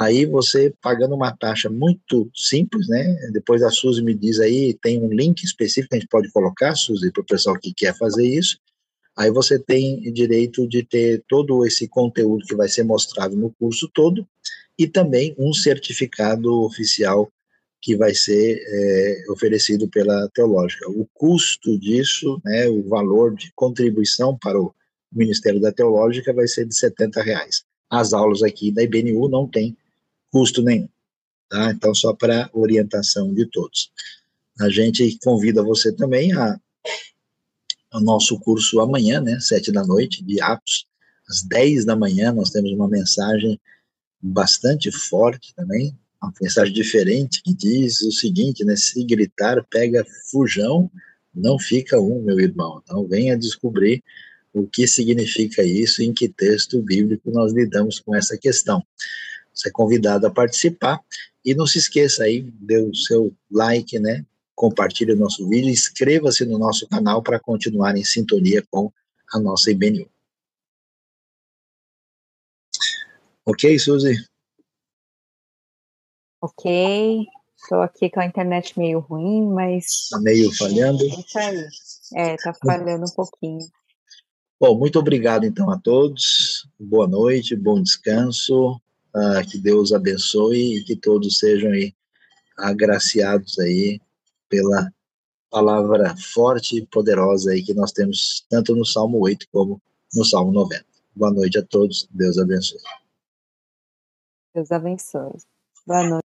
Aí 0.01 0.27
você 0.27 0.73
pagando 0.81 1.17
uma 1.17 1.37
taxa 1.37 1.69
muito 1.69 2.31
simples, 2.37 2.89
né? 2.89 3.17
Depois 3.33 3.65
a 3.65 3.71
Suzy 3.71 4.01
me 4.01 4.15
diz 4.15 4.39
aí, 4.39 4.79
tem 4.81 5.03
um 5.03 5.13
link 5.13 5.43
específico 5.43 5.89
que 5.91 5.97
a 5.97 5.99
gente 5.99 6.09
pode 6.09 6.31
colocar, 6.31 6.77
Suzy, 6.77 7.11
para 7.11 7.23
o 7.23 7.27
pessoal 7.27 7.59
que 7.59 7.75
quer 7.75 7.97
fazer 7.99 8.27
isso. 8.27 8.59
Aí 9.17 9.31
você 9.31 9.59
tem 9.59 10.01
direito 10.13 10.67
de 10.67 10.83
ter 10.83 11.23
todo 11.29 11.67
esse 11.67 11.87
conteúdo 11.87 12.47
que 12.47 12.55
vai 12.55 12.69
ser 12.69 12.83
mostrado 12.83 13.37
no 13.37 13.51
curso 13.51 13.89
todo 13.93 14.27
e 14.79 14.87
também 14.87 15.35
um 15.39 15.53
certificado 15.53 16.63
oficial 16.63 17.31
que 17.81 17.97
vai 17.97 18.15
ser 18.15 18.63
é, 18.65 19.25
oferecido 19.31 19.89
pela 19.89 20.29
Teológica. 20.31 20.89
O 20.89 21.07
custo 21.13 21.77
disso, 21.79 22.41
né, 22.45 22.69
o 22.69 22.89
valor 22.89 23.35
de 23.35 23.53
contribuição 23.55 24.39
para 24.39 24.59
o 24.59 24.73
Ministério 25.13 25.61
da 25.61 25.73
Teológica 25.73 26.33
vai 26.33 26.47
ser 26.47 26.65
de 26.65 26.77
70 26.77 27.21
reais. 27.23 27.65
As 27.91 28.13
aulas 28.13 28.43
aqui 28.43 28.71
da 28.71 28.83
IBNU 28.83 29.29
não 29.29 29.47
tem 29.47 29.77
custo 30.31 30.63
nenhum, 30.63 30.89
tá? 31.51 31.71
Então, 31.73 31.95
só 31.95 32.15
para 32.15 32.49
orientação 32.55 33.35
de 33.35 33.45
todos. 33.47 33.91
A 34.61 34.71
gente 34.71 35.19
convida 35.23 35.63
você 35.63 35.93
também 35.93 36.33
a 36.33 36.59
ao 37.93 38.01
nosso 38.01 38.39
curso 38.41 38.81
amanhã, 38.81 39.21
né, 39.21 39.39
sete 39.41 39.71
da 39.71 39.85
noite, 39.85 40.25
de 40.25 40.41
Atos, 40.41 40.87
às 41.29 41.43
dez 41.43 41.85
da 41.85 41.95
manhã, 41.95 42.33
nós 42.33 42.51
temos 42.51 42.73
uma 42.73 42.89
mensagem 42.89 43.61
bastante 44.21 44.91
forte 44.91 45.55
também, 45.55 45.97
uma 46.23 46.33
mensagem 46.41 46.73
diferente 46.73 47.43
que 47.43 47.53
diz 47.53 48.01
o 48.03 48.13
seguinte, 48.13 48.65
né? 48.65 48.77
Se 48.77 49.05
gritar, 49.05 49.65
pega 49.69 50.07
fujão, 50.31 50.91
não 51.35 51.59
fica 51.59 52.01
um, 52.01 52.23
meu 52.23 52.39
irmão. 52.39 52.81
Então 52.83 53.07
venha 53.07 53.37
descobrir 53.37 54.03
o 54.53 54.67
que 54.67 54.87
significa 54.87 55.65
isso, 55.65 56.03
em 56.03 56.13
que 56.13 56.29
texto 56.29 56.81
bíblico 56.81 57.31
nós 57.31 57.53
lidamos 57.53 57.99
com 57.99 58.15
essa 58.15 58.37
questão. 58.37 58.85
Você 59.53 59.69
é 59.69 59.73
convidado 59.73 60.27
a 60.27 60.31
participar 60.31 61.01
e 61.45 61.55
não 61.55 61.67
se 61.67 61.79
esqueça 61.79 62.25
aí, 62.25 62.43
dê 62.61 62.79
o 62.79 62.95
seu 62.95 63.35
like, 63.51 63.99
né? 63.99 64.25
Compartilhe 64.63 65.11
o 65.15 65.17
nosso 65.17 65.49
vídeo, 65.49 65.69
inscreva-se 65.69 66.45
no 66.45 66.57
nosso 66.57 66.87
canal 66.87 67.21
para 67.21 67.41
continuar 67.41 67.97
em 67.97 68.05
sintonia 68.05 68.65
com 68.71 68.93
a 69.35 69.41
nossa 69.41 69.73
IBNU. 69.73 70.09
Ok, 73.45 73.77
Suzy? 73.77 74.25
Ok, 76.41 77.27
estou 77.61 77.83
aqui 77.83 78.09
com 78.09 78.21
a 78.21 78.25
internet 78.25 78.79
meio 78.79 79.01
ruim, 79.01 79.53
mas. 79.53 79.85
Está 80.05 80.21
meio 80.21 80.57
falhando? 80.57 81.03
É 81.03 81.09
isso 81.09 81.39
aí. 81.41 81.69
É, 82.15 82.35
está 82.37 82.55
falhando 82.55 83.05
um 83.05 83.15
pouquinho. 83.17 83.67
Bom, 84.61 84.79
muito 84.79 84.97
obrigado 84.97 85.43
então 85.43 85.69
a 85.73 85.77
todos. 85.77 86.69
Boa 86.79 87.09
noite, 87.09 87.57
bom 87.57 87.83
descanso. 87.83 88.81
Uh, 89.13 89.45
que 89.51 89.59
Deus 89.59 89.93
abençoe 89.93 90.77
e 90.77 90.85
que 90.85 90.95
todos 90.95 91.41
sejam 91.41 91.73
aí 91.73 91.93
agraciados 92.57 93.59
aí 93.59 94.01
pela 94.53 94.93
palavra 95.51 96.15
forte 96.35 96.77
e 96.77 96.87
poderosa 96.87 97.53
aí 97.53 97.63
que 97.65 97.73
nós 97.73 97.91
temos 97.91 98.45
tanto 98.51 98.77
no 98.77 98.85
Salmo 98.85 99.19
8 99.23 99.47
como 99.51 99.81
no 100.15 100.25
Salmo 100.27 100.53
90. 100.53 100.85
Boa 101.17 101.33
noite 101.33 101.59
a 101.59 101.65
todos. 101.65 102.07
Deus 102.11 102.37
abençoe. 102.37 102.79
Deus 104.55 104.71
abençoe. 104.71 105.39
Boa 105.87 106.07
noite. 106.07 106.32